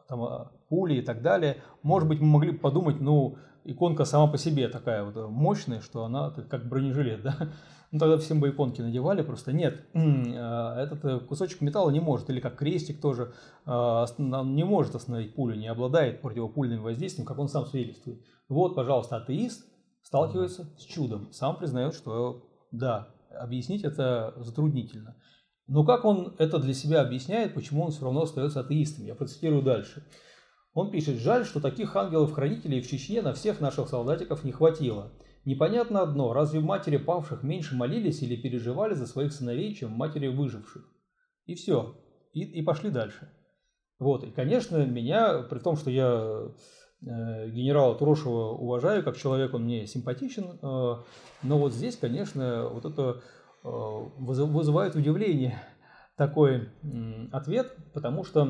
[0.08, 4.30] там, а, пули и так далее, может быть, мы могли бы подумать, ну, иконка сама
[4.30, 7.52] по себе такая вот мощная, что она как бронежилет, да,
[7.92, 12.30] ну, тогда всем бы иконки надевали, просто нет, а, этот э, кусочек металла не может,
[12.30, 13.32] или как крестик тоже,
[13.66, 18.24] а, не может остановить пулю, не обладает противопульным воздействием, как он сам свидетельствует.
[18.48, 19.66] Вот, пожалуйста, атеист
[20.02, 25.16] сталкивается с чудом, сам признает, что да, объяснить это затруднительно.
[25.66, 29.04] Но как он это для себя объясняет, почему он все равно остается атеистом?
[29.04, 30.04] Я процитирую дальше.
[30.74, 35.12] Он пишет, жаль, что таких ангелов-хранителей в Чечне на всех наших солдатиков не хватило.
[35.44, 40.86] Непонятно одно, разве матери павших меньше молились или переживали за своих сыновей, чем матери выживших?
[41.46, 41.96] И все.
[42.32, 43.32] И, и пошли дальше.
[43.98, 44.24] Вот.
[44.24, 46.42] И, конечно, меня, при том, что я
[47.02, 51.02] э, генерала Турошева уважаю, как человек он мне симпатичен, э,
[51.42, 53.22] но вот здесь, конечно, вот это
[53.64, 53.68] э,
[54.18, 55.58] вызывает удивление
[56.16, 58.42] такой э, ответ, потому что,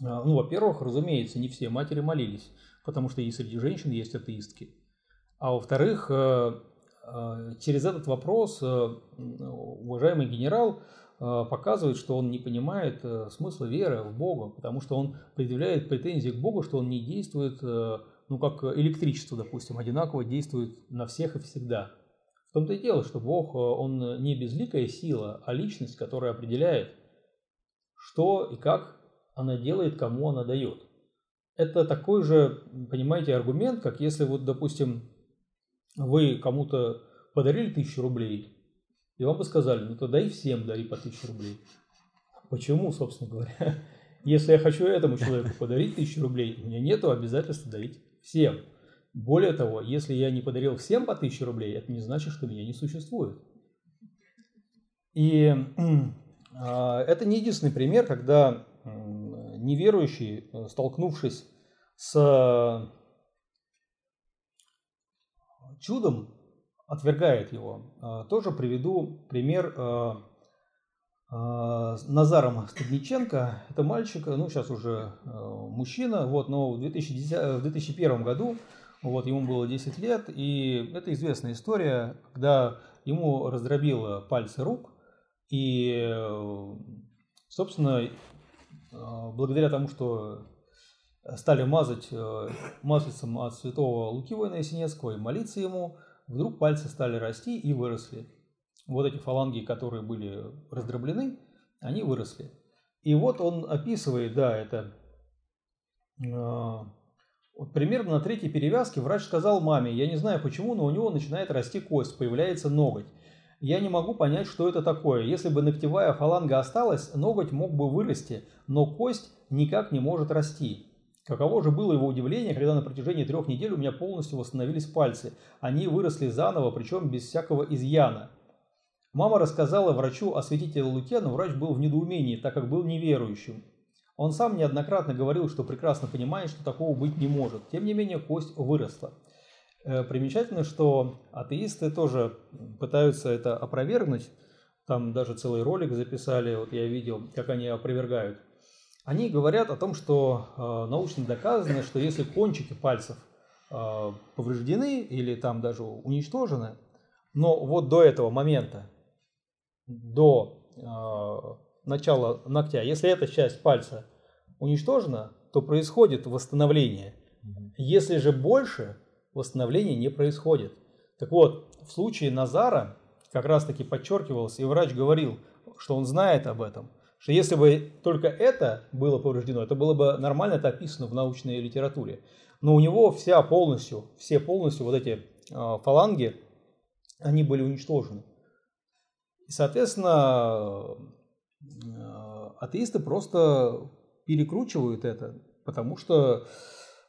[0.00, 2.52] э, ну, во-первых, разумеется, не все матери молились,
[2.84, 4.79] потому что и среди женщин есть атеистки.
[5.40, 6.52] А во-вторых, э,
[7.06, 8.66] э, через этот вопрос э,
[9.16, 10.80] уважаемый генерал
[11.18, 16.40] показывает, что он не понимает смысла веры в Бога, потому что он предъявляет претензии к
[16.40, 21.90] Богу, что он не действует, ну как электричество, допустим, одинаково действует на всех и всегда.
[22.48, 26.94] В том-то и дело, что Бог, он не безликая сила, а личность, которая определяет,
[27.98, 28.96] что и как
[29.34, 30.86] она делает, кому она дает.
[31.54, 35.02] Это такой же, понимаете, аргумент, как если вот, допустим,
[35.96, 37.02] вы кому-то
[37.34, 38.56] подарили тысячу рублей,
[39.18, 41.58] и вам бы сказали, ну тогда и всем дари по тысяче рублей.
[42.48, 43.82] Почему, собственно говоря?
[44.24, 48.60] Если я хочу этому человеку подарить тысячу рублей, у меня нет обязательства дарить всем.
[49.12, 52.64] Более того, если я не подарил всем по тысяче рублей, это не значит, что меня
[52.64, 53.38] не существует.
[55.14, 55.54] И э,
[57.08, 61.44] это не единственный пример, когда э, неверующий, столкнувшись
[61.96, 62.92] с
[65.80, 66.28] чудом
[66.90, 67.82] отвергает его.
[68.02, 70.22] А, тоже приведу пример а,
[71.30, 73.62] а, Назаром Студниченко.
[73.70, 78.56] Это мальчик, ну сейчас уже мужчина, вот, но в, 2010, в 2001 году
[79.02, 84.92] вот, ему было 10 лет, и это известная история, когда ему раздробило пальцы рук,
[85.48, 86.06] И,
[87.48, 88.10] собственно,
[88.92, 90.49] благодаря тому, что
[91.36, 92.10] стали мазать
[92.82, 95.96] маслицем от святого Луки Воина и молиться ему,
[96.26, 98.26] вдруг пальцы стали расти и выросли.
[98.86, 101.38] Вот эти фаланги, которые были раздроблены,
[101.80, 102.50] они выросли.
[103.02, 104.92] И вот он описывает, да, это
[106.18, 111.10] вот примерно на третьей перевязке врач сказал маме, я не знаю почему, но у него
[111.10, 113.06] начинает расти кость, появляется ноготь.
[113.60, 115.24] Я не могу понять, что это такое.
[115.24, 120.89] Если бы ногтевая фаланга осталась, ноготь мог бы вырасти, но кость никак не может расти.
[121.26, 125.34] Каково же было его удивление, когда на протяжении трех недель у меня полностью восстановились пальцы.
[125.60, 128.30] Они выросли заново, причем без всякого изъяна.
[129.12, 133.64] Мама рассказала врачу о святителе Луке, но врач был в недоумении, так как был неверующим.
[134.16, 137.68] Он сам неоднократно говорил, что прекрасно понимает, что такого быть не может.
[137.70, 139.12] Тем не менее, кость выросла.
[139.84, 142.38] Э, примечательно, что атеисты тоже
[142.78, 144.30] пытаются это опровергнуть.
[144.86, 148.38] Там даже целый ролик записали, вот я видел, как они опровергают.
[149.04, 153.16] Они говорят о том, что э, научно доказано, что если кончики пальцев
[153.70, 156.76] э, повреждены или там даже уничтожены,
[157.32, 158.90] но вот до этого момента,
[159.86, 160.56] до
[161.84, 164.06] начала ногтя, если эта часть пальца
[164.58, 167.14] уничтожена, то происходит восстановление.
[167.76, 168.96] Если же больше,
[169.34, 170.72] восстановление не происходит.
[171.18, 172.96] Так вот, в случае Назара
[173.32, 175.38] как раз таки подчеркивалось, и врач говорил,
[175.78, 176.90] что он знает об этом,
[177.20, 181.60] что если бы только это было повреждено, это было бы нормально это описано в научной
[181.60, 182.24] литературе.
[182.62, 186.36] Но у него вся полностью, все полностью вот эти э, фаланги,
[187.18, 188.24] они были уничтожены.
[189.46, 190.96] И, соответственно,
[191.60, 193.90] э, атеисты просто
[194.24, 196.46] перекручивают это, потому что,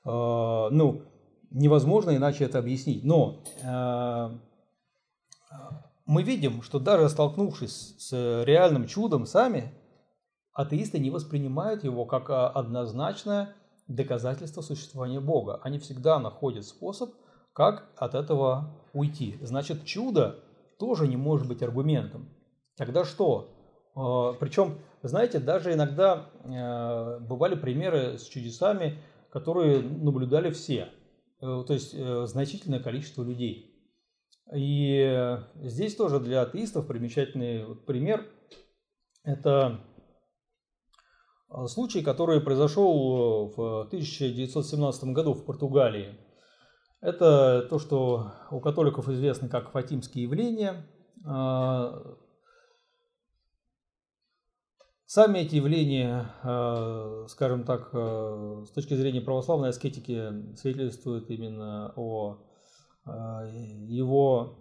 [0.03, 1.03] э, ну,
[1.51, 3.03] невозможно иначе это объяснить.
[3.03, 3.43] Но
[6.05, 9.73] мы видим, что даже столкнувшись с реальным чудом сами,
[10.53, 13.55] атеисты не воспринимают его как а, однозначное
[13.87, 15.59] доказательство существования Бога.
[15.63, 17.11] Они всегда находят способ,
[17.53, 19.37] как от этого уйти.
[19.41, 20.39] Значит, чудо
[20.79, 22.29] тоже не может быть аргументом.
[22.77, 23.49] Тогда что?
[23.95, 28.99] Э, Причем знаете, даже иногда э, бывали примеры с чудесами,
[29.31, 30.89] которые наблюдали все,
[31.41, 33.67] э, то есть э, значительное количество людей.
[34.53, 38.25] И здесь тоже для атеистов примечательный пример–
[39.23, 39.79] это
[41.67, 46.17] случай, который произошел в 1917 году в Португалии.
[47.01, 50.85] Это то, что у католиков известно как фатимские явления.
[55.13, 62.37] Сами эти явления, э, скажем так, э, с точки зрения православной аскетики свидетельствуют именно о
[63.05, 63.09] э,
[63.89, 64.55] его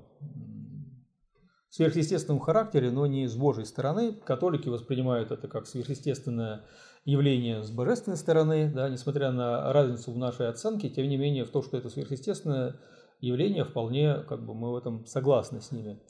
[1.70, 4.12] сверхъестественном характере, но не с Божьей стороны.
[4.12, 6.64] Католики воспринимают это как сверхъестественное
[7.04, 11.50] явление с божественной стороны, да, несмотря на разницу в нашей оценке, тем не менее в
[11.50, 12.76] то, что это сверхъестественное
[13.20, 16.00] явление, вполне как бы мы в этом согласны с ними.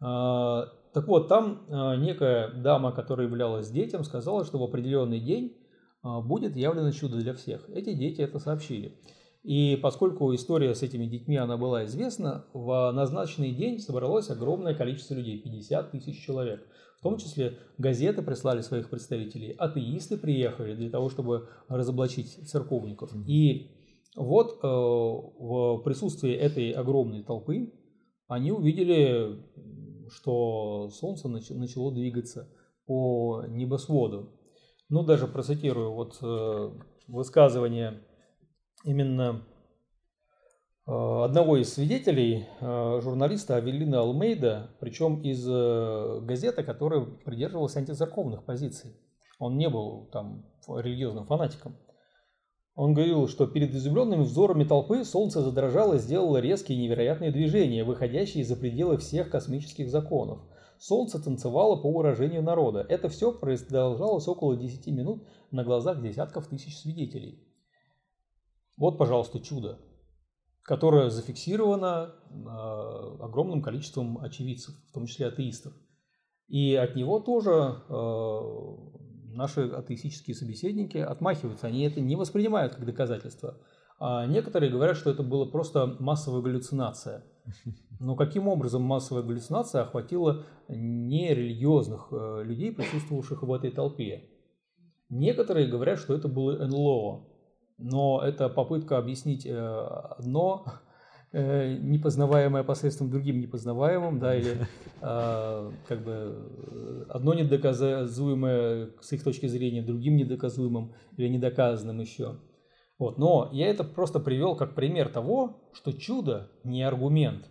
[0.00, 5.56] А, так вот, там а, некая дама, которая являлась детям, сказала, что в определенный день
[6.02, 7.68] а, будет явлено чудо для всех.
[7.68, 8.98] Эти дети это сообщили.
[9.42, 15.14] И поскольку история с этими детьми она была известна, в назначенный день собралось огромное количество
[15.14, 16.66] людей, 50 тысяч человек.
[16.98, 23.10] В том числе газеты прислали своих представителей, атеисты приехали для того, чтобы разоблачить церковников.
[23.26, 23.70] И
[24.14, 27.72] вот э, в присутствии этой огромной толпы
[28.28, 29.38] они увидели
[30.10, 32.48] что Солнце начало двигаться
[32.86, 34.32] по небосводу.
[34.88, 36.70] Ну, даже процитирую вот э,
[37.06, 38.02] высказывание
[38.84, 39.42] именно
[40.86, 45.44] э, одного из свидетелей, э, журналиста Авелина Алмейда, причем из
[46.24, 48.96] газеты, которая придерживалась антицерковных позиций.
[49.38, 51.76] Он не был там религиозным фанатиком.
[52.74, 58.44] Он говорил, что перед изумленными взорами толпы солнце задрожало и сделало резкие невероятные движения, выходящие
[58.44, 60.40] за пределы всех космических законов.
[60.78, 62.86] Солнце танцевало по выражению народа.
[62.88, 67.38] Это все продолжалось около 10 минут на глазах десятков тысяч свидетелей.
[68.80, 69.78] Вот, пожалуйста, чудо,
[70.62, 75.74] которое зафиксировано э, огромным количеством очевидцев, в том числе атеистов.
[76.48, 77.50] И от него тоже
[77.90, 83.58] э, наши атеистические собеседники отмахиваются, они это не воспринимают как доказательство.
[83.98, 87.26] А некоторые говорят, что это была просто массовая галлюцинация.
[88.00, 94.30] Но каким образом массовая галлюцинация охватила нерелигиозных э, людей, присутствовавших в этой толпе?
[95.10, 97.29] Некоторые говорят, что это было НЛО,
[97.80, 99.56] но это попытка объяснить э,
[100.18, 100.64] одно,
[101.32, 104.66] э, непознаваемое посредством другим непознаваемым, да, или
[105.00, 112.36] э, как бы одно недоказуемое с их точки зрения другим недоказуемым или недоказанным еще.
[112.98, 113.16] Вот.
[113.16, 117.50] Но я это просто привел как пример того, что чудо не аргумент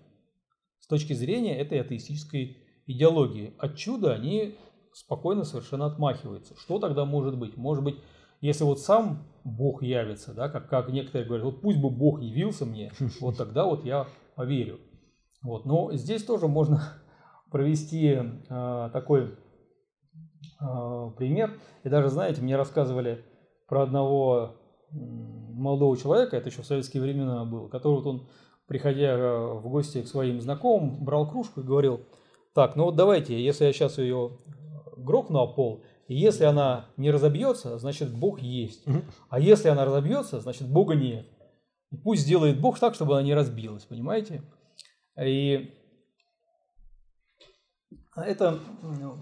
[0.80, 3.56] с точки зрения этой атеистической идеологии.
[3.58, 4.56] От чуда они
[4.94, 6.56] спокойно совершенно отмахиваются.
[6.56, 7.58] Что тогда может быть?
[7.58, 7.96] Может быть,
[8.42, 12.66] если вот сам Бог явится, да, как, как некоторые говорят, вот пусть бы Бог явился
[12.66, 14.80] мне, вот тогда вот я поверю.
[15.42, 15.66] Вот.
[15.66, 16.82] Но здесь тоже можно
[17.52, 19.36] провести э, такой
[20.62, 21.54] э, пример.
[21.84, 23.26] И даже, знаете, мне рассказывали
[23.68, 24.56] про одного
[24.92, 28.28] молодого человека, это еще в советские времена было, который вот он,
[28.68, 29.16] приходя
[29.54, 32.02] в гости к своим знакомым, брал кружку и говорил,
[32.56, 34.40] так, ну вот давайте, если я сейчас ее
[34.98, 38.84] грохну о пол, и если она не разобьется, значит Бог есть.
[39.30, 41.28] А если она разобьется, значит Бога нет.
[41.92, 44.42] И пусть сделает Бог так, чтобы она не разбилась, понимаете?
[45.22, 45.72] И
[48.16, 48.60] это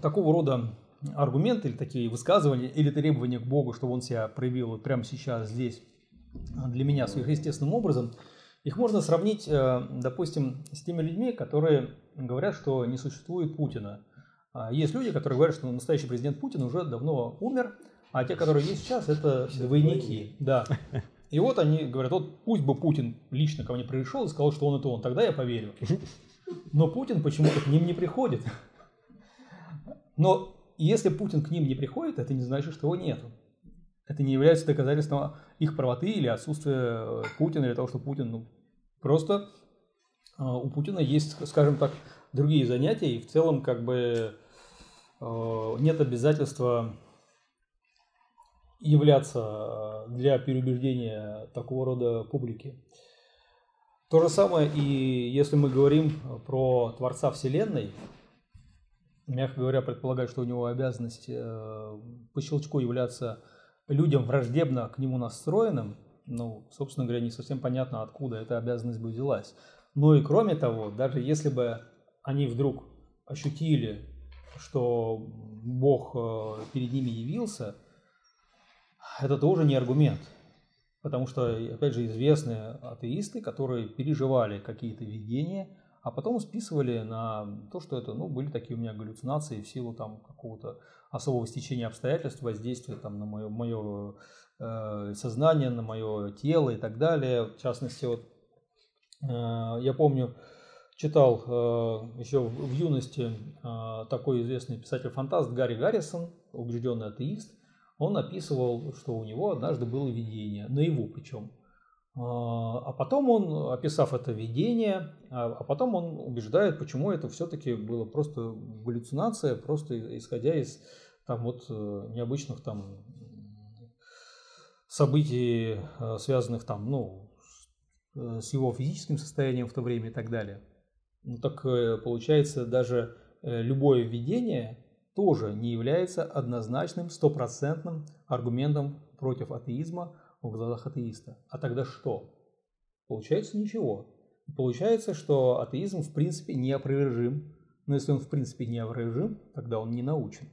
[0.00, 0.78] такого рода
[1.14, 5.50] аргументы или такие высказывания или требования к Богу, чтобы он себя проявил вот прямо сейчас
[5.50, 5.82] здесь
[6.32, 8.12] для меня сверхъестественным образом,
[8.64, 14.04] их можно сравнить, э, допустим, с теми людьми, которые говорят, что не существует Путина.
[14.52, 17.78] А есть люди, которые говорят, что настоящий президент Путин уже давно умер,
[18.12, 20.36] а те, которые есть сейчас, это двойники.
[20.40, 20.64] Да.
[21.30, 24.66] И вот они говорят, вот пусть бы Путин лично ко мне пришел и сказал, что
[24.66, 25.74] он это он, тогда я поверю.
[26.72, 28.42] Но Путин почему-то к ним не приходит.
[30.16, 33.30] Но если Путин к ним не приходит, это не значит, что его нету.
[34.06, 38.48] Это не является доказательством их правоты или отсутствия Путина, или того, что Путин, ну,
[39.02, 39.50] просто
[40.38, 41.92] а, у Путина есть, скажем так,
[42.32, 44.34] другие занятия, и в целом как бы
[45.20, 46.94] э, нет обязательства
[48.80, 52.80] являться для переубеждения такого рода публики.
[54.08, 56.12] То же самое и если мы говорим
[56.46, 57.92] про Творца Вселенной,
[59.26, 61.98] мягко говоря, предполагаю, что у него обязанность э,
[62.32, 63.42] по щелчку являться
[63.86, 69.10] людям враждебно к нему настроенным, ну, собственно говоря, не совсем понятно, откуда эта обязанность бы
[69.10, 69.54] взялась.
[69.94, 71.82] Но и кроме того, даже если бы
[72.28, 72.84] они вдруг
[73.24, 74.06] ощутили,
[74.58, 77.74] что Бог э, перед ними явился,
[79.18, 80.20] это тоже не аргумент.
[81.00, 87.80] Потому что, опять же, известные атеисты, которые переживали какие-то видения, а потом списывали на то,
[87.80, 92.42] что это, ну, были такие у меня галлюцинации в силу там какого-то особого стечения обстоятельств,
[92.42, 94.16] воздействия там на мое, мое
[94.60, 97.44] э, сознание, на мое тело и так далее.
[97.44, 98.20] В частности, вот
[99.22, 100.34] э, я помню,
[100.98, 107.56] читал э, еще в, юности э, такой известный писатель-фантаст Гарри Гаррисон, убежденный атеист.
[107.98, 111.52] Он описывал, что у него однажды было видение, наяву причем.
[112.16, 117.74] Э, а потом он, описав это видение, а, а потом он убеждает, почему это все-таки
[117.74, 118.52] было просто
[118.84, 120.82] галлюцинация, просто исходя из
[121.28, 123.04] там вот необычных там
[124.88, 125.76] событий,
[126.18, 127.30] связанных там, ну,
[128.14, 130.64] с его физическим состоянием в то время и так далее.
[131.28, 134.78] Ну так э, получается, даже э, любое введение
[135.14, 141.36] тоже не является однозначным, стопроцентным аргументом против атеизма в глазах атеиста.
[141.50, 142.34] А тогда что?
[143.08, 144.06] Получается ничего.
[144.56, 147.54] Получается, что атеизм в принципе неопровержим.
[147.84, 150.48] Но если он в принципе неопровержим, тогда он не научен.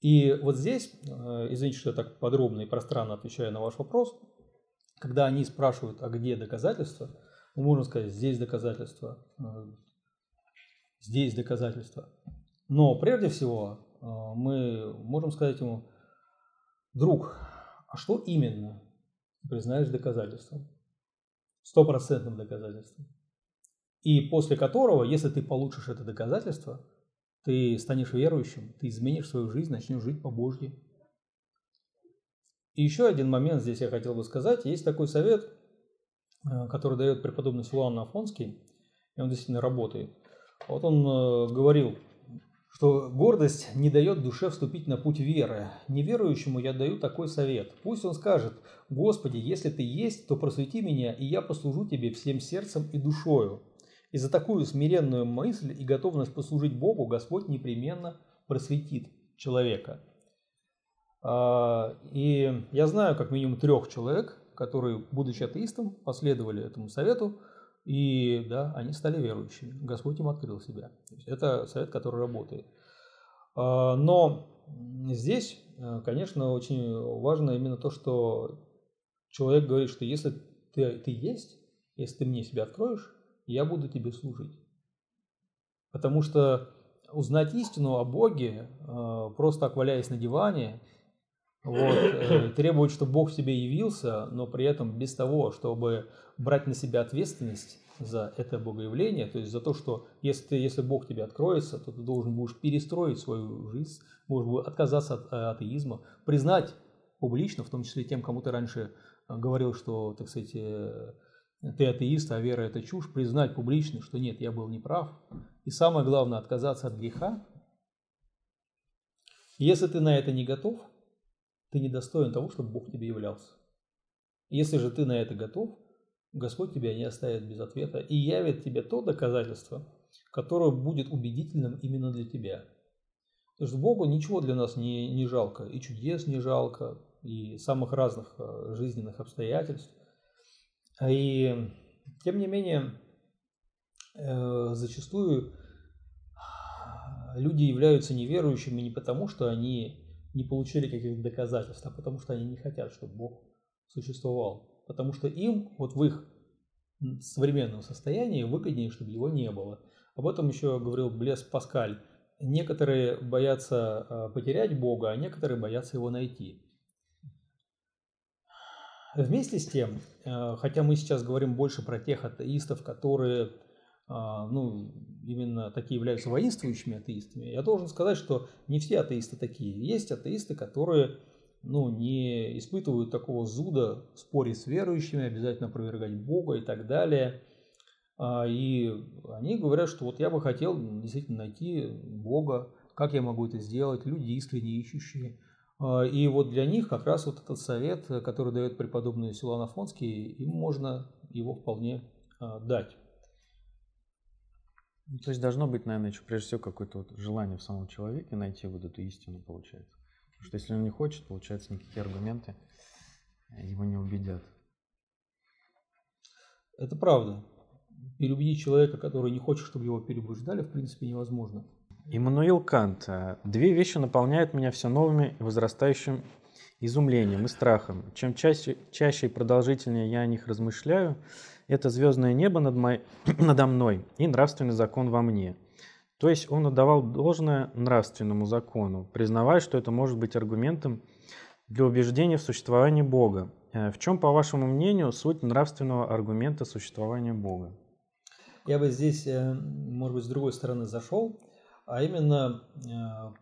[0.00, 4.18] И вот здесь, э, извините, что я так подробно и пространно отвечаю на ваш вопрос,
[4.98, 7.10] когда они спрашивают, а где доказательства,
[7.54, 9.72] можно сказать, здесь доказательства, э,
[11.00, 12.08] здесь доказательства.
[12.68, 15.90] Но прежде всего э, мы можем сказать ему,
[16.94, 17.36] друг,
[17.88, 18.82] а что именно
[19.48, 20.68] признаешь доказательством?
[21.62, 23.06] Стопроцентным доказательством.
[24.02, 26.84] И после которого, если ты получишь это доказательство,
[27.44, 30.82] ты станешь верующим, ты изменишь свою жизнь, начнешь жить по Божьей.
[32.74, 34.64] И еще один момент здесь я хотел бы сказать.
[34.64, 35.44] Есть такой совет–
[36.70, 38.58] который дает преподобный Силуан Афонский,
[39.16, 40.10] и он действительно работает.
[40.68, 41.96] Вот он э, говорил,
[42.70, 45.68] что гордость не дает душе вступить на путь веры.
[45.88, 47.72] Неверующему я даю такой совет.
[47.82, 48.54] Пусть он скажет,
[48.88, 53.62] Господи, если Ты есть, то просвети меня, и я послужу Тебе всем сердцем и душою.
[54.10, 60.02] И за такую смиренную мысль и готовность послужить Богу Господь непременно просветит человека.
[61.22, 67.40] А, и я знаю как минимум трех человек, которые, будучи атеистом, последовали этому совету,
[67.84, 69.76] и да, они стали верующими.
[69.84, 70.92] Господь им открыл себя.
[71.26, 72.66] это совет, который работает.
[73.54, 74.64] А, но
[75.10, 78.60] здесь, э, конечно, очень важно именно то, что
[79.30, 80.32] человек говорит, что если
[80.74, 81.58] ты, ты есть,
[81.96, 83.14] Если ты мне себя откроешь,
[83.46, 84.58] я буду тебе служить.
[85.90, 86.70] Потому что
[87.12, 90.80] узнать истину о Боге, э, просто так валяясь на диване,
[91.64, 96.08] вот, э, требует, чтобы Бог тебе явился, но при этом без того, чтобы
[96.38, 100.82] брать на себя ответственность за это богоявление, то есть за то, что если, ты, если
[100.82, 106.00] Бог тебе откроется, то ты должен будешь перестроить свою жизнь, можешь отказаться от э, атеизма,
[106.24, 106.74] признать
[107.20, 108.92] публично, в том числе тем, кому ты раньше
[109.28, 114.50] говорил, что, так сказать, ты атеист, а вера это чушь, признать публично, что нет, я
[114.50, 115.12] был неправ.
[115.64, 117.46] И самое главное, отказаться от греха.
[119.58, 120.80] Если ты на это не готов,
[121.72, 123.48] ты не достоин того, чтобы Бог тебе являлся.
[124.50, 125.78] Если же ты на это готов,
[126.34, 129.86] Господь тебя не оставит без ответа и явит тебе то доказательство,
[130.30, 132.64] которое будет убедительным именно для тебя.
[133.56, 137.92] То есть Богу ничего для нас не, не жалко, и чудес не жалко, и самых
[137.92, 139.90] разных э, жизненных обстоятельств.
[141.06, 141.70] И
[142.24, 143.00] тем не менее,
[144.14, 145.52] э, зачастую
[147.36, 150.01] люди являются неверующими не потому, что они
[150.34, 153.42] не получили каких-то доказательств, а потому что они не хотят, чтобы Бог
[153.88, 154.82] существовал.
[154.86, 156.26] Потому что им, вот в их
[157.20, 159.80] современном состоянии, выгоднее, чтобы его не было.
[160.14, 162.00] Об этом еще говорил Блес Паскаль.
[162.40, 166.66] Некоторые боятся э, потерять Бога, а некоторые боятся его найти.
[169.14, 173.50] Вместе с тем, э, хотя мы сейчас говорим больше про тех атеистов, которые а,
[174.08, 174.92] ну,
[175.24, 179.80] именно такие являются воинствующими атеистами, я должен сказать, что не все атеисты такие.
[179.80, 181.18] Есть атеисты, которые
[181.62, 187.42] ну, не испытывают такого зуда в споре с верующими, обязательно опровергать Бога и так далее.
[188.18, 188.92] А, и
[189.28, 194.04] они говорят, что вот я бы хотел действительно найти Бога, как я могу это сделать,
[194.04, 195.38] люди искренне ищущие–
[195.82, 200.32] а, и вот для них как раз вот этот совет, который дает преподобный Силуан Афонский,
[200.32, 202.96] им можно его вполне а, дать.
[205.06, 208.36] Ну, то есть должно быть, наверное, еще прежде всего какое-то вот желание в самом человеке
[208.36, 209.96] найти вот эту истину, получается.
[210.30, 212.56] Потому что если он не хочет, получается, никакие аргументы
[213.58, 214.42] его не убедят.
[216.78, 217.44] Это правда.
[218.18, 221.64] Переубедить человека, который не хочет, чтобы его переубеждали, в принципе, невозможно.
[222.06, 223.08] Иммануил Кант.
[223.44, 226.24] Две вещи наполняют меня все новыми и возрастающим
[226.80, 228.12] изумлением и страхом.
[228.14, 231.16] Чем чаще, чаще и продолжительнее я о них размышляю,
[231.68, 233.02] это звездное небо над мой,
[233.38, 235.56] надо мной и нравственный закон во мне.
[236.18, 241.02] То есть он отдавал должное нравственному закону, признавая, что это может быть аргументом
[241.68, 243.52] для убеждения в существовании Бога.
[243.72, 247.72] Э, в чем, по вашему мнению, суть нравственного аргумента существования Бога?
[248.66, 251.40] Я бы здесь, э, может быть, с другой стороны зашел
[251.86, 253.32] а именно э,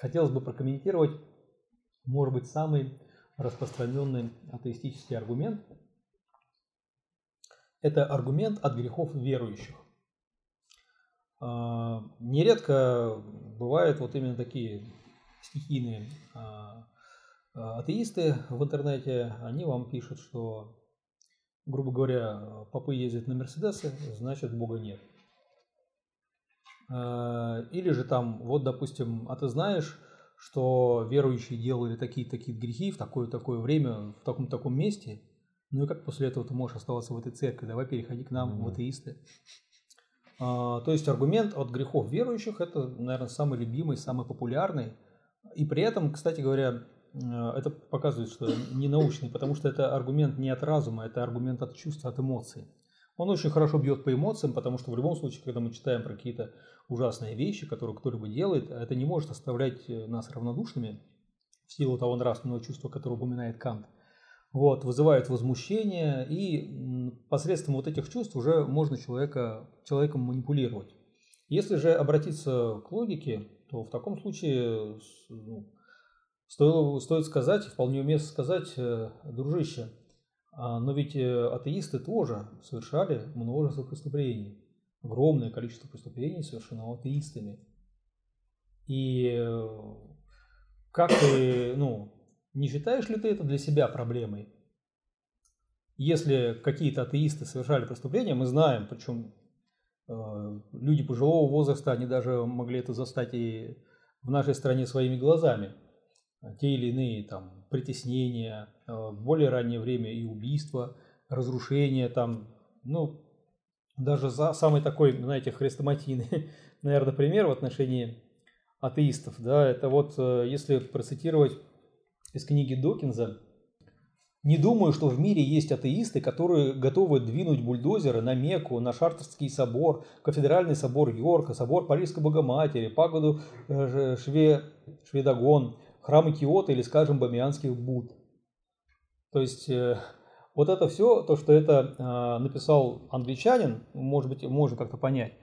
[0.00, 1.18] хотелось бы прокомментировать,
[2.04, 2.98] может быть, самый
[3.36, 5.60] распространенный атеистический аргумент.
[7.82, 9.76] Это аргумент от грехов верующих.
[11.40, 13.20] Э, нередко
[13.58, 14.86] бывают вот именно такие
[15.42, 20.78] стихийные э, атеисты в интернете, они вам пишут, что,
[21.66, 25.00] грубо говоря, попы ездят на Мерседесе, значит Бога нет.
[26.88, 29.98] Э, или же там, вот, допустим, а ты знаешь,
[30.36, 35.20] что верующие делали такие-такие грехи в такое-такое время, в таком-таком месте,
[35.72, 37.66] ну и как после этого ты можешь оставаться в этой церкви?
[37.66, 38.62] Давай переходи к нам, mm-hmm.
[38.62, 39.16] в атеисты.
[40.38, 44.92] А, то есть аргумент от грехов верующих– это, наверное, самый любимый, самый популярный.
[45.54, 50.38] И при этом, кстати говоря, э, это показывает, что не научный, потому что это аргумент
[50.38, 52.68] не от разума, это аргумент от чувства, от эмоций.
[53.16, 56.14] Он очень хорошо бьет по эмоциям, потому что в любом случае, когда мы читаем про
[56.14, 56.52] какие-то
[56.88, 61.00] ужасные вещи, которые кто-либо делает, это не может оставлять э, нас равнодушными
[61.66, 63.86] в силу того нравственного чувства, которое упоминает Кант.
[64.52, 70.94] Вот, вызывает возмущение, и посредством вот этих чувств уже можно человека, человеком манипулировать.
[71.48, 74.98] Если же обратиться к логике, то в таком случае
[75.30, 75.72] ну,
[76.46, 79.90] стоило, стоит сказать, вполне уместно сказать, э, дружище,
[80.52, 84.62] а, но ведь э, атеисты тоже совершали множество преступлений
[85.02, 87.58] огромное количество преступлений совершено атеистами.
[88.86, 89.68] И э,
[90.90, 92.12] как ты, ну,
[92.54, 94.48] не считаешь ли ты это для себя проблемой?
[95.96, 99.32] Если какие-то атеисты совершали преступления, мы знаем, причем
[100.08, 103.78] э, люди пожилого возраста, они даже могли это застать и
[104.22, 105.74] в нашей стране своими глазами.
[106.60, 110.96] Те или иные там притеснения, э, в более раннее время и убийства,
[111.28, 112.48] разрушения там,
[112.84, 113.20] ну,
[113.96, 116.50] даже за самый такой, знаете, хрестоматийный,
[116.82, 118.22] наверное, пример в отношении
[118.80, 121.52] атеистов, да, это вот, э, если процитировать
[122.32, 123.38] из книги Докинза,
[124.42, 129.48] Не думаю, что в мире есть атеисты, которые готовы двинуть бульдозеры на Мекку, на Шартерский
[129.48, 134.62] собор, кафедральный собор Йорка, собор Парижской Богоматери, пагоду э, Шве,
[135.08, 138.10] Шведогон, храмы Киота или, скажем, Бамианских Буд.
[139.30, 139.98] То есть э,
[140.56, 145.34] вот это все, то, что это э, написал англичанин, может быть, можно как-то понять,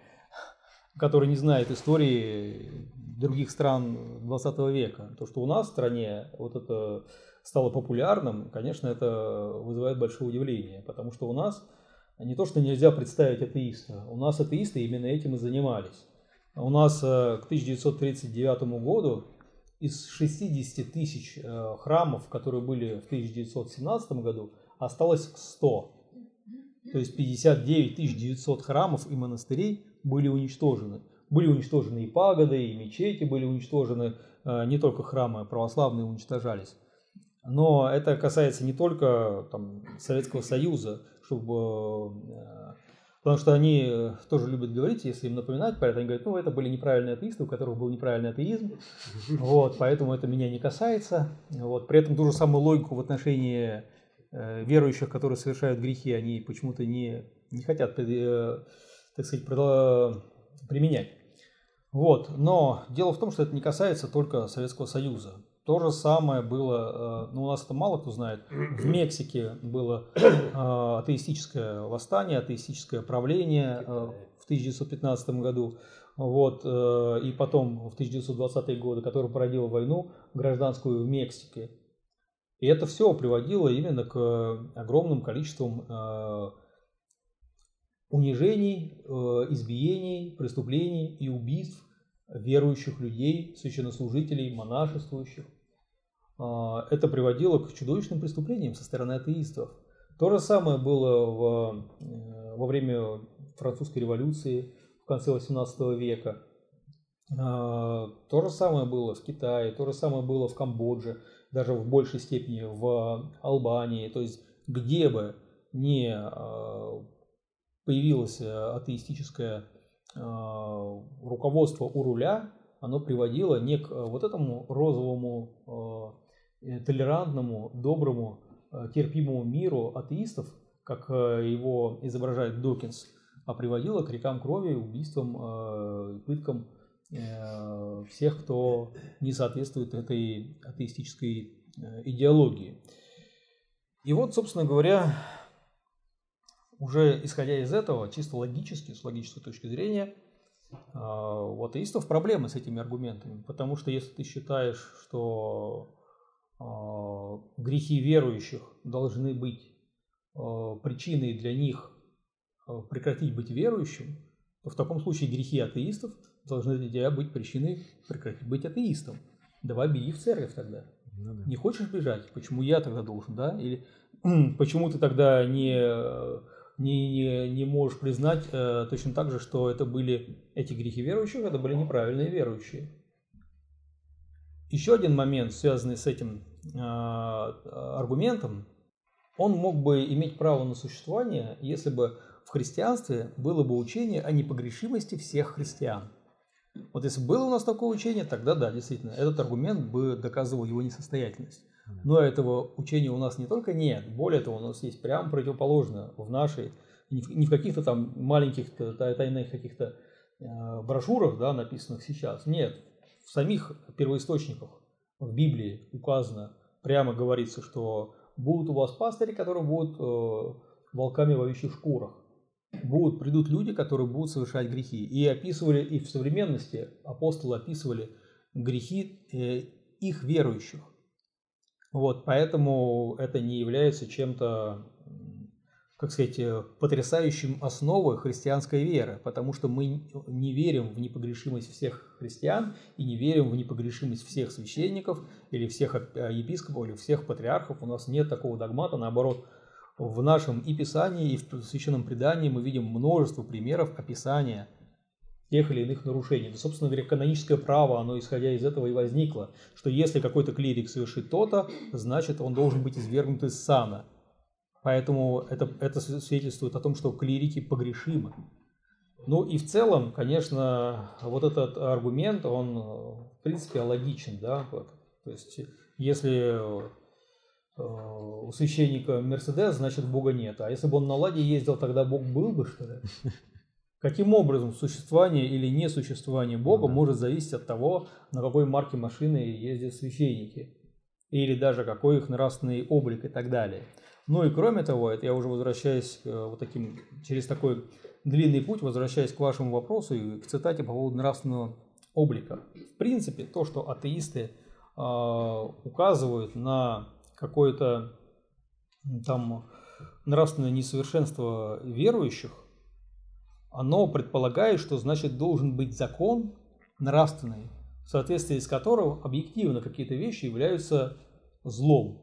[0.99, 2.87] который не знает истории
[3.17, 5.15] других стран 20 века.
[5.17, 7.03] То, что у нас в стране вот это
[7.43, 11.65] стало популярным, конечно, это вызывает большое удивление, потому что у нас
[12.19, 16.05] не то, что нельзя представить атеиста, у нас атеисты именно этим и занимались.
[16.55, 19.27] У нас э, к 1939 году
[19.79, 25.91] из 60 тысяч э, храмов, которые были в 1917 году, осталось 100.
[26.91, 31.01] То есть 59 900 храмов и монастырей были уничтожены.
[31.29, 36.75] Были уничтожены и пагоды, и мечети были уничтожены, э, не только храмы православные уничтожались.
[37.45, 42.73] Но это касается не только там, Советского Союза, чтобы э,
[43.21, 46.37] Потому что они э, тоже любят говорить, если им напоминать про это, они говорят, ну,
[46.37, 48.79] это были неправильные атеисты, у которых был неправильный атеизм,
[49.29, 51.27] вот, поэтому это меня не касается.
[51.49, 53.83] Вот, при этом ту же самую логику в отношении
[54.31, 57.95] верующих, которые совершают грехи, они почему-то не, не хотят,
[59.15, 59.45] так сказать,
[60.67, 61.09] применять.
[61.91, 65.43] Вот, но дело в том, что это не касается только Советского Союза.
[65.65, 70.07] То же самое было, э, ну у нас это мало кто знает, в Мексике было
[70.15, 75.77] э, атеистическое восстание, атеистическое правление э, в 1915 году.
[76.17, 81.71] Вот, и потом в 1920-е годы, которое породило войну гражданскую в Мексике.
[82.59, 85.85] И это все приводило именно к огромным количествам
[88.09, 89.01] унижений,
[89.49, 91.85] избиений, преступлений и убийств
[92.33, 95.45] верующих людей, священнослужителей, монашествующих.
[96.37, 99.71] А, это приводило к чудовищным преступлениям со стороны атеистов.
[100.17, 103.21] То же самое было в, э, во время
[103.57, 106.41] французской революции в конце XVIII века.
[107.37, 111.87] А, то же самое было в Китае, то же самое было в Камбодже, даже в
[111.87, 114.09] большей степени в Албании.
[114.09, 115.35] То есть где бы
[115.73, 116.15] не
[117.89, 119.65] появилось атеистическое
[120.15, 126.15] руководство у руля, оно приводило не к вот этому розовому
[126.61, 133.05] Э, толерантному, доброму, э, терпимому миру атеистов, как э, его изображает Докинс,
[133.45, 136.67] а приводило к рекам крови, убийствам, пыткам
[138.07, 141.57] всех, кто не соответствует этой атеистической
[142.05, 142.79] идеологии.
[144.03, 145.15] И вот, собственно говоря,
[146.79, 150.15] уже исходя из этого, чисто логически, с логической точки зрения,
[150.93, 153.41] у атеистов проблемы с этими аргументами.
[153.43, 155.95] Потому что если ты считаешь, что
[156.59, 159.71] а, грехи верующих должны быть
[160.35, 161.91] а, причиной для них
[162.67, 164.17] а, прекратить быть верующим,
[164.63, 166.11] то в таком случае грехи атеистов
[166.45, 169.17] должны для тебя быть причиной прекратить быть атеистом.
[169.63, 170.85] Давай беги в церковь тогда.
[171.17, 171.43] Ну, да.
[171.45, 172.29] Не хочешь бежать?
[172.33, 173.57] Почему я тогда должен, да?
[173.59, 173.87] Или
[174.57, 175.79] почему ты тогда не,
[176.79, 181.45] не, не, не можешь признать э, точно так же, что это были эти грехи верующих,
[181.45, 182.89] это были неправильные верующие?
[184.71, 186.43] Еще один момент, связанный с этим
[186.75, 187.49] а,
[187.97, 188.67] аргументом,
[189.37, 194.31] он мог бы иметь право на существование, если бы в христианстве было бы учение о
[194.31, 196.11] непогрешимости всех христиан.
[196.93, 200.81] Вот если было у нас такое учение, тогда да, действительно, этот аргумент бы доказывал его
[200.81, 201.61] несостоятельность.
[202.03, 206.11] Но этого учения у нас не только нет, более того, у нас есть прямо противоположное
[206.17, 206.71] в нашей,
[207.09, 209.95] не в каких-то там маленьких тайных каких-то
[210.41, 212.75] а, брошюрах, да, написанных сейчас, нет,
[213.25, 214.69] в самих первоисточниках,
[215.19, 220.53] в Библии указано, прямо говорится, что будут у вас пастыри, которые будут э,
[220.93, 222.15] волками в овечьих шкурах.
[222.83, 225.03] Будут, придут люди, которые будут совершать грехи.
[225.03, 228.09] И описывали, и в современности апостолы описывали
[228.53, 229.59] грехи э,
[229.99, 230.79] их верующих.
[231.91, 234.85] Вот, поэтому это не является чем-то
[235.99, 242.15] как сказать, э, потрясающим основой христианской веры, потому что мы не верим в непогрешимость всех
[242.19, 245.19] христиан и не верим в непогрешимость всех священников
[245.51, 247.83] или всех э, епископов или всех патриархов.
[247.83, 249.45] У нас нет такого догмата, наоборот,
[249.97, 254.69] в нашем и Писании, и в священном предании мы видим множество примеров описания
[255.49, 256.49] тех или иных нарушений.
[256.49, 260.89] Да, собственно говоря, каноническое право, оно исходя из этого и возникло, что если какой-то клирик
[260.89, 264.05] совершит то-то, значит он должен быть извергнут из сана–
[264.81, 268.33] Поэтому это, это свидетельствует о том, что клирики погрешимы.
[269.27, 275.59] Ну и в целом, конечно, вот этот аргумент, он в принципе логичен, да, то есть
[275.97, 276.57] если
[277.77, 280.59] у священника Мерседес, значит Бога нет.
[280.61, 283.01] А если бы он на Ладе ездил, тогда Бог был бы, что ли?
[284.01, 286.93] Каким образом существование или несуществование Бога да.
[286.93, 290.75] может зависеть от того, на какой марке машины ездят священники?
[291.31, 293.83] Или даже какой их нравственный облик и так далее.
[294.25, 297.85] Ну и кроме того, это я уже возвращаюсь э, вот таким, через такой
[298.23, 301.75] длинный путь, возвращаясь к вашему вопросу и к цитате по поводу нравственного
[302.13, 302.63] облика.
[302.93, 305.01] В принципе, то, что атеисты э,
[305.83, 308.13] указывают на какое-то
[309.25, 309.65] там
[310.25, 312.51] нравственное несовершенство верующих,
[313.71, 316.55] оно предполагает, что значит должен быть закон
[316.99, 317.69] нравственный,
[318.03, 321.17] в соответствии с которым объективно какие-то вещи являются
[321.63, 322.21] злом.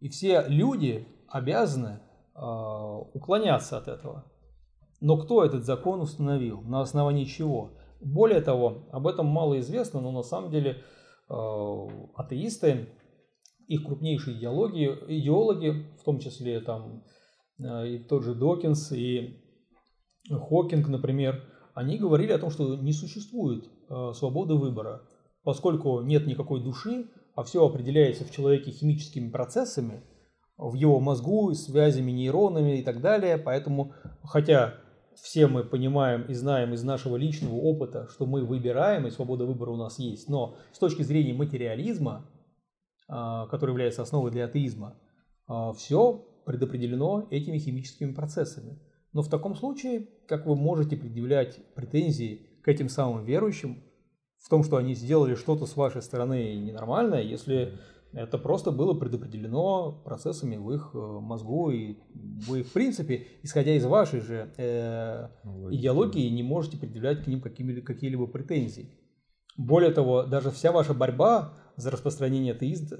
[0.00, 2.00] И все люди обязаны
[2.34, 2.40] э,
[3.12, 4.24] уклоняться от этого.
[5.00, 6.60] Но кто этот закон установил?
[6.62, 7.76] На основании чего?
[8.00, 10.82] Более того, об этом мало известно, но на самом деле
[11.28, 11.34] э,
[12.14, 12.88] атеисты,
[13.66, 17.02] их крупнейшие идеологи, идеологи, в том числе там
[17.58, 19.43] э, и тот же Докинс, и
[20.30, 21.42] Хокинг, например,
[21.74, 25.02] они говорили о том, что не существует э, свободы выбора,
[25.42, 30.02] поскольку нет никакой души, а все определяется в человеке химическими процессами–
[30.56, 33.38] в его мозгу, связями, нейронами и так далее.
[33.38, 34.74] Поэтому, хотя
[35.14, 39.70] все мы понимаем и знаем из нашего личного опыта, что мы выбираем, и свобода выбора
[39.70, 42.28] у нас есть, но с точки зрения материализма,
[43.08, 44.98] а, который является основой для атеизма,
[45.46, 48.80] а, все предопределено этими химическими процессами.
[49.14, 53.82] Но в таком случае, как вы можете предъявлять претензии к этим самым верующим
[54.38, 57.78] в том, что они сделали что-то с вашей стороны ненормальное, если
[58.12, 61.96] это просто было предопределено процессами в их э, мозгу, и
[62.46, 65.28] вы, в принципе, исходя из вашей же э,
[65.70, 68.98] идеологии, не можете предъявлять к ним какие-либо претензии.
[69.56, 72.92] Более того, даже вся ваша борьба за распространение атеиз,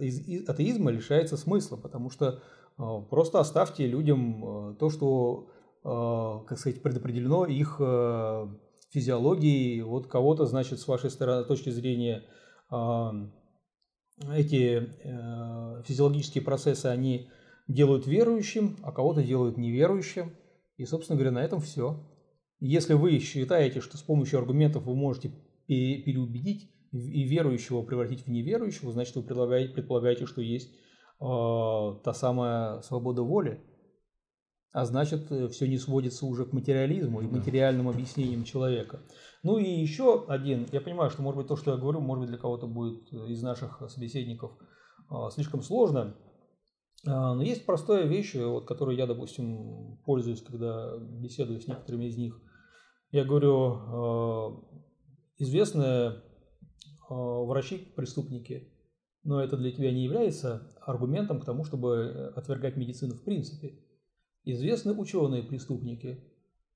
[0.49, 2.41] атеизма лишается смысла, потому что
[2.79, 5.49] э, просто оставьте людям э, то, что,
[5.85, 8.47] как сказать, предопределено их э,
[8.91, 9.83] физиологией.
[9.83, 12.25] Вот кого-то, значит, с вашей стороны, точки зрения,
[12.71, 13.11] э,
[14.33, 17.29] эти э, физиологические процессы, они
[17.69, 20.35] делают верующим, а кого-то делают неверующим.
[20.79, 22.01] И, собственно говоря, на этом все.
[22.61, 25.33] Если вы считаете, что с помощью аргументов вы можете
[25.67, 30.73] переубедить и верующего превратить в неверующего, значит, вы предполагаете, что есть
[31.21, 33.61] э, та самая свобода воли.
[34.75, 39.01] А значит, э, все не сводится уже к материализму и материальным объяснениям человека.
[39.45, 42.31] Ну и еще один, я понимаю, что может быть то, что я говорю, может быть
[42.31, 44.59] для кого-то будет э, из наших собеседников
[45.09, 46.17] а, слишком сложно.
[47.07, 52.17] А, но есть простая вещь, вот, которой я, допустим, пользуюсь, когда беседую с некоторыми из
[52.17, 52.37] них.
[53.13, 54.61] Я говорю, а,
[55.39, 56.21] известные
[57.09, 58.73] врачи-преступники,
[59.23, 63.79] но это для тебя не является аргументом к тому, чтобы э, отвергать медицину в принципе.
[64.45, 66.23] Известны ученые-преступники,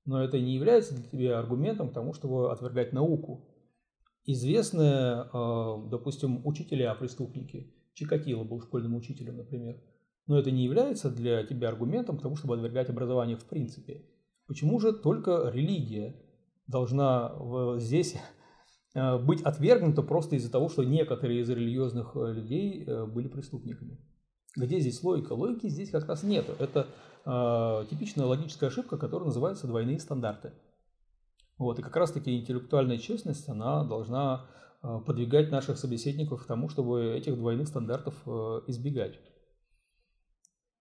[0.05, 3.47] но это не является для тебя аргументом к тому, чтобы отвергать науку.
[4.25, 9.79] Известные, э, допустим, учителя-преступники, Чикатило был школьным учителем, например,
[10.25, 14.05] но это не является для тебя аргументом к тому, чтобы отвергать образование в принципе.
[14.47, 16.15] Почему же только религия
[16.65, 17.35] должна
[17.77, 18.15] здесь
[18.95, 23.99] э, быть отвергнута просто из-за того, что некоторые из религиозных э, людей были преступниками?
[24.55, 25.33] Где здесь логика?
[25.33, 26.45] Логики здесь как раз нет.
[26.59, 26.87] Это
[27.25, 30.53] э, типичная логическая ошибка, которая называется двойные стандарты.
[31.57, 34.45] Вот, и как раз таки интеллектуальная честность, она должна
[34.81, 39.19] э, подвигать наших собеседников к тому, чтобы этих двойных стандартов э, избегать.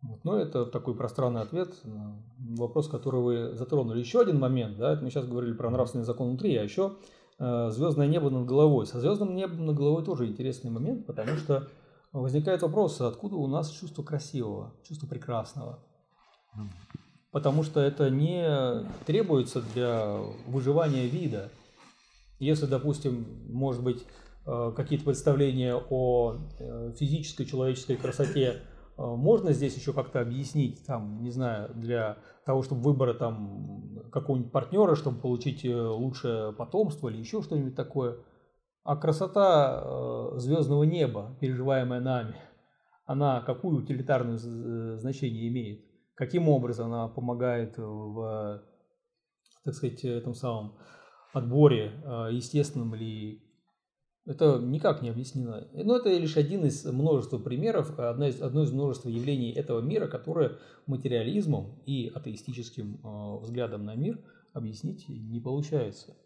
[0.01, 2.23] Вот, но это такой пространный ответ на
[2.57, 3.99] вопрос, который вы затронули.
[3.99, 6.97] Еще один момент, да, это мы сейчас говорили про нравственный закон внутри, а еще
[7.41, 8.87] звездное небо над головой.
[8.87, 11.69] Со звездным небом над головой тоже интересный момент, потому что
[12.13, 15.81] возникает вопрос, откуда у нас чувство красивого, чувство прекрасного.
[17.31, 21.51] Потому что это не требуется для выживания вида.
[22.39, 24.05] Если, допустим, может быть,
[24.47, 28.63] э, какие-то представления о э, физической человеческой красоте
[28.97, 34.53] э, можно здесь еще как-то объяснить, там, не знаю, для того, чтобы выбора там какого-нибудь
[34.53, 38.19] партнера, чтобы получить лучшее потомство или еще что-нибудь такое–
[38.89, 42.37] а красота звездного неба, переживаемая нами,
[43.05, 45.88] она какую утилитарное значение имеет?
[46.19, 48.61] Каким образом она помогает в,
[49.65, 50.77] так сказать, этом самом
[51.33, 53.45] отборе, э, естественном или
[54.27, 55.69] это никак не объяснено.
[55.73, 60.09] Но это лишь один из множества примеров, одно из, одно из множества явлений этого мира,
[60.09, 63.01] которое материализмом и атеистическим
[63.41, 64.19] взглядом на мир
[64.53, 66.17] объяснить не получается.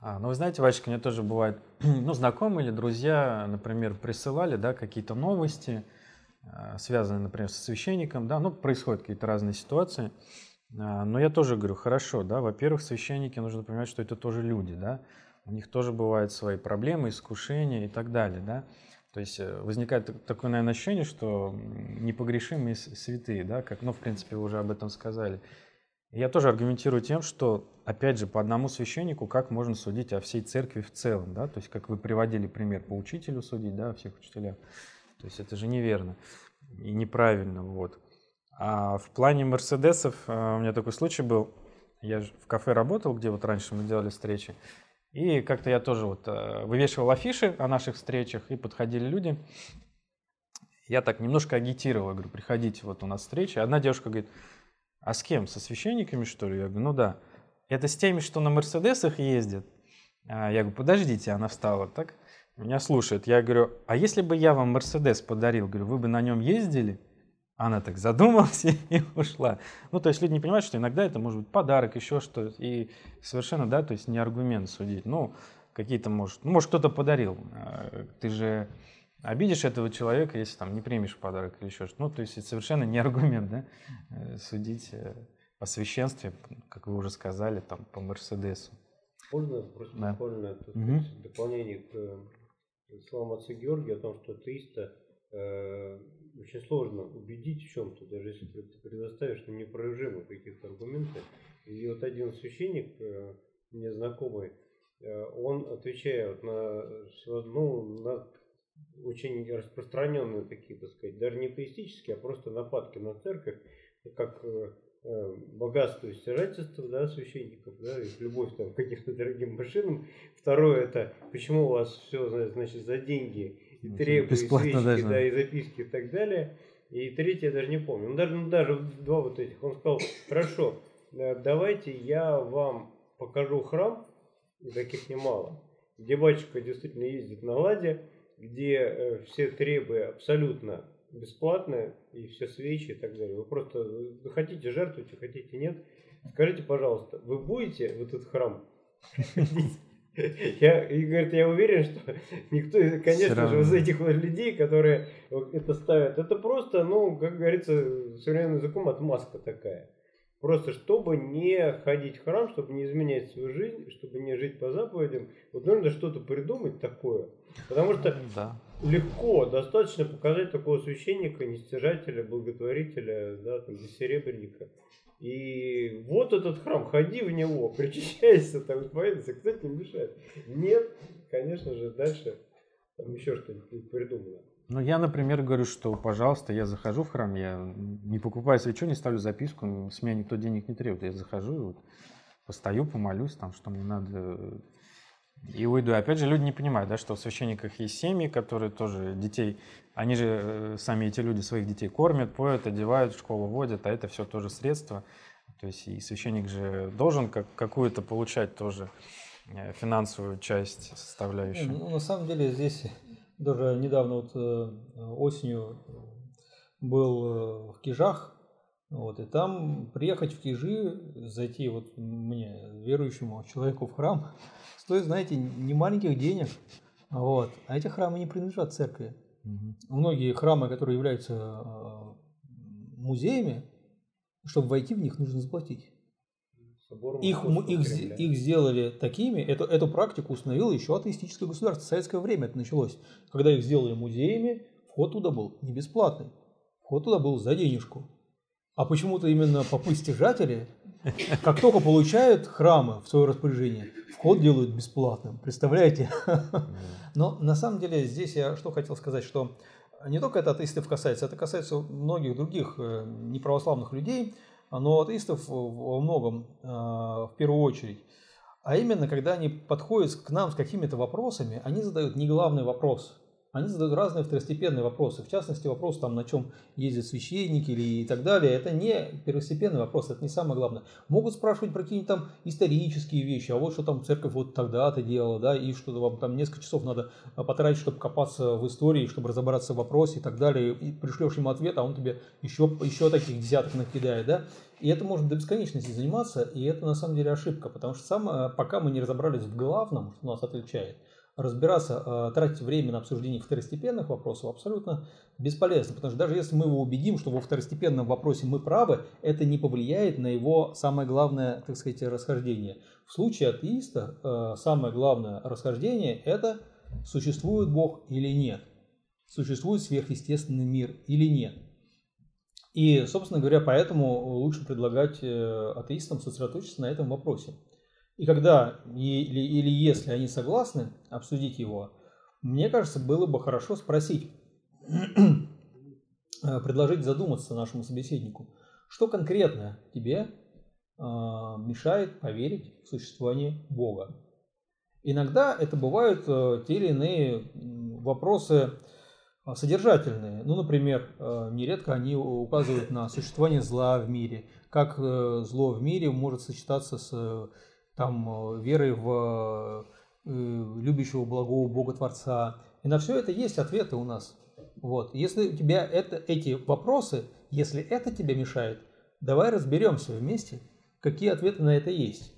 [0.00, 4.74] А, ну, вы знаете, Вачка, мне тоже бывает, ну, знакомые или друзья, например, присылали, да,
[4.74, 5.82] какие-то новости,
[6.78, 10.10] связанные, например, со священником, да, ну, происходят какие-то разные ситуации.
[10.78, 14.74] А, но я тоже говорю, хорошо, да, во-первых, священники, нужно понимать, что это тоже люди,
[14.74, 15.02] да,
[15.44, 18.64] у них тоже бывают свои проблемы, искушения и так далее, да.
[19.12, 24.36] То есть э, возникает такое, наверное, ощущение, что непогрешимые святые, да, как, ну, в принципе,
[24.36, 25.40] вы уже об этом сказали.
[26.10, 30.42] Я тоже аргументирую тем, что, опять же, по одному священнику как можно судить о всей
[30.42, 33.94] церкви в целом, да, то есть как вы приводили пример по учителю судить, да, о
[33.94, 34.56] всех учителях.
[35.24, 36.16] То есть это же неверно
[36.76, 37.98] и неправильно, вот.
[38.58, 41.50] А в плане Мерседесов э, у меня такой случай был.
[42.02, 44.54] Я в кафе работал, где вот раньше мы делали встречи.
[45.12, 49.38] И как-то я тоже вот э, вывешивал афиши о наших встречах, и подходили люди.
[50.88, 53.62] Я так немножко агитировал, говорю, приходите, вот у нас встреча.
[53.62, 54.28] Одна девушка говорит,
[55.00, 56.58] а с кем, со священниками что ли?
[56.58, 57.18] Я говорю, ну да.
[57.70, 59.64] Это с теми, что на Мерседесах ездят.
[60.28, 62.12] А я говорю, подождите, она встала так,
[62.56, 63.26] меня слушает.
[63.26, 67.00] Я говорю, а если бы я вам Мерседес подарил, говорю, вы бы на нем ездили?
[67.56, 69.58] Она так задумалась и ушла.
[69.92, 72.54] Ну, то есть люди не понимают, что иногда это может быть подарок, еще что-то.
[72.62, 72.90] И
[73.22, 75.04] совершенно, да, то есть не аргумент судить.
[75.04, 75.34] Ну,
[75.72, 77.36] какие-то, может, ну, может, кто-то подарил.
[77.52, 78.68] А, ты же
[79.22, 82.02] обидишь этого человека, если там не примешь подарок или еще что-то.
[82.02, 83.64] Ну, то есть это совершенно не аргумент, да,
[84.10, 85.14] э, судить э,
[85.58, 86.32] о священстве,
[86.68, 88.72] как вы уже сказали, там, по Мерседесу.
[89.32, 90.10] Можно просто да.
[90.12, 91.04] буквально угу.
[91.22, 92.18] дополнение к э,
[93.08, 94.94] словам отца Георгия о том, что атеиста
[95.32, 95.98] э,
[96.38, 101.20] очень сложно убедить в чем-то, даже если ты предоставишь ну, непровержимые каких-то аргументы.
[101.64, 103.34] И вот один священник, э,
[103.70, 104.52] мне знакомый,
[105.00, 106.84] э, он отвечает на,
[107.26, 108.28] ну, на
[109.04, 113.58] очень распространенные такие, так сказать, даже не теистические, а просто нападки на церковь,
[114.16, 114.72] как э,
[115.04, 120.06] богатство и стяжательство да, священников, да, их любовь там, к каким-то дорогим машинам.
[120.34, 125.08] Второе это, почему у вас все, значит, за деньги и Бесплатно свечки, даже.
[125.08, 126.56] да, и записки и так далее.
[126.90, 128.10] И третье я даже не помню.
[128.10, 129.62] Ну, даже, ну, даже два вот этих.
[129.62, 130.80] Он сказал, хорошо,
[131.12, 134.06] э, давайте я вам покажу храм,
[134.60, 135.62] и таких немало,
[135.98, 140.84] где батюшка действительно ездит на ладе, где э, все требы абсолютно
[141.14, 143.36] бесплатные, и все свечи и так далее.
[143.36, 145.84] Вы просто вы хотите жертвуйте, хотите нет.
[146.32, 148.64] Скажите, пожалуйста, вы будете в этот храм?
[150.16, 152.14] Я, и говорит, я уверен, что
[152.52, 155.08] никто, конечно же, из этих людей, которые
[155.52, 159.90] это ставят, это просто, ну, как говорится, современным языком отмазка такая.
[160.40, 164.70] Просто чтобы не ходить в храм, чтобы не изменять свою жизнь, чтобы не жить по
[164.70, 167.30] заповедям, вот нужно что-то придумать такое.
[167.68, 168.60] Потому что да.
[168.84, 174.68] Легко, достаточно показать такого священника, нестяжателя, благотворителя, да, там, бессеребренника.
[175.20, 180.16] И вот этот храм, ходи в него, причащайся, там, исповедайся, кто тебе мешает?
[180.46, 180.90] Нет,
[181.30, 182.38] конечно же, дальше
[182.96, 184.38] там еще что-нибудь придумано.
[184.68, 188.94] Ну, я, например, говорю, что, пожалуйста, я захожу в храм, я не покупаю свечу, не
[188.94, 191.02] ставлю записку, с меня никто денег не требует.
[191.02, 191.84] Я захожу вот
[192.46, 194.62] постою, помолюсь, там, что мне надо,
[195.52, 195.92] и уйду.
[195.92, 199.58] Опять же, люди не понимают, да, что в священниках есть семьи, которые тоже детей,
[199.94, 203.90] они же э, сами эти люди своих детей кормят, поют, одевают, в школу водят, а
[203.90, 205.04] это все тоже средства.
[205.60, 208.90] То есть и священник же должен как, какую-то получать тоже
[209.48, 211.70] э, финансовую часть составляющую.
[211.70, 212.86] Ну, на самом деле здесь
[213.38, 214.70] даже недавно вот э,
[215.16, 215.78] осенью
[216.80, 218.34] был в Кижах,
[218.90, 224.36] вот, и там приехать в Кижи, зайти вот мне, верующему человеку в храм,
[224.84, 226.48] стоит, знаете, не маленьких денег.
[227.10, 227.50] Вот.
[227.66, 229.14] А эти храмы не принадлежат церкви.
[229.44, 229.76] Угу.
[229.88, 232.14] Многие храмы, которые являются э,
[232.96, 233.64] музеями,
[234.44, 235.86] чтобы войти в них, нужно заплатить.
[237.22, 241.84] их, их, их сделали такими, эту, эту практику установило еще атеистическое государство.
[241.84, 242.98] В советское время это началось.
[243.30, 246.30] Когда их сделали музеями, вход туда был не бесплатный.
[246.82, 248.08] Вход туда был за денежку.
[248.74, 250.66] А почему-то именно попы-стяжатели,
[251.42, 255.38] как только получают храмы в свое распоряжение, вход делают бесплатным.
[255.38, 256.10] Представляете?
[257.14, 259.56] Но на самом деле здесь я что хотел сказать, что
[260.06, 264.34] не только это атеистов касается, это касается многих других э, неправославных людей,
[264.70, 268.04] но атеистов во многом э, в первую очередь.
[268.62, 273.18] А именно, когда они подходят к нам с какими-то вопросами, они задают не главный вопрос–
[273.54, 275.22] они задают разные второстепенные вопросы.
[275.22, 278.52] В частности, вопрос, там, на чем ездят священники или и так далее.
[278.52, 280.82] Это не первостепенный вопрос, это не самое главное.
[281.08, 285.38] Могут спрашивать про какие-нибудь там исторические вещи, а вот что там церковь вот тогда-то делала,
[285.38, 289.28] да, и что вам там несколько часов надо а, потратить, чтобы копаться в истории, чтобы
[289.28, 290.74] разобраться в вопросе и так далее.
[290.74, 294.44] И пришлешь ему ответ, а он тебе еще, еще таких десяток накидает, да.
[294.80, 298.52] И это может до бесконечности заниматься, и это на самом деле ошибка, потому что сам,
[298.56, 300.96] пока мы не разобрались в главном, что нас отличает,
[301.36, 305.06] разбираться, тратить время на обсуждение второстепенных вопросов абсолютно
[305.38, 309.44] бесполезно, потому что даже если мы его убедим, что во второстепенном вопросе мы правы, это
[309.44, 312.78] не повлияет на его самое главное, так сказать, расхождение.
[313.06, 316.60] В случае атеиста самое главное расхождение– это
[317.04, 318.60] существует Бог или нет,
[319.26, 321.54] существует сверхъестественный мир или нет.
[322.74, 327.54] И, собственно говоря, поэтому лучше предлагать э, атеистам сосредоточиться на этом вопросе.
[328.16, 331.92] И когда или, или если они согласны обсудить его,
[332.42, 334.30] мне кажется, было бы хорошо спросить,
[334.88, 338.48] э, предложить задуматься нашему собеседнику,
[338.88, 344.14] что конкретно тебе э, мешает поверить в существование Бога.
[345.02, 346.24] Иногда это бывают
[346.66, 347.50] те или иные
[348.00, 348.70] вопросы,
[349.44, 350.42] а, содержательные.
[350.42, 355.82] Ну, например, э, нередко они указывают на существование зла в мире, как э, зло в
[355.82, 357.48] мире может сочетаться с э,
[357.96, 359.86] там, верой в
[360.24, 362.62] любящего благого Бога Творца.
[362.82, 364.36] И на все это есть ответы у нас.
[364.76, 365.14] Вот.
[365.14, 368.80] Если у тебя это, эти вопросы, если это тебе мешает,
[369.20, 370.60] давай разберемся вместе,
[371.00, 372.32] какие ответы на это есть.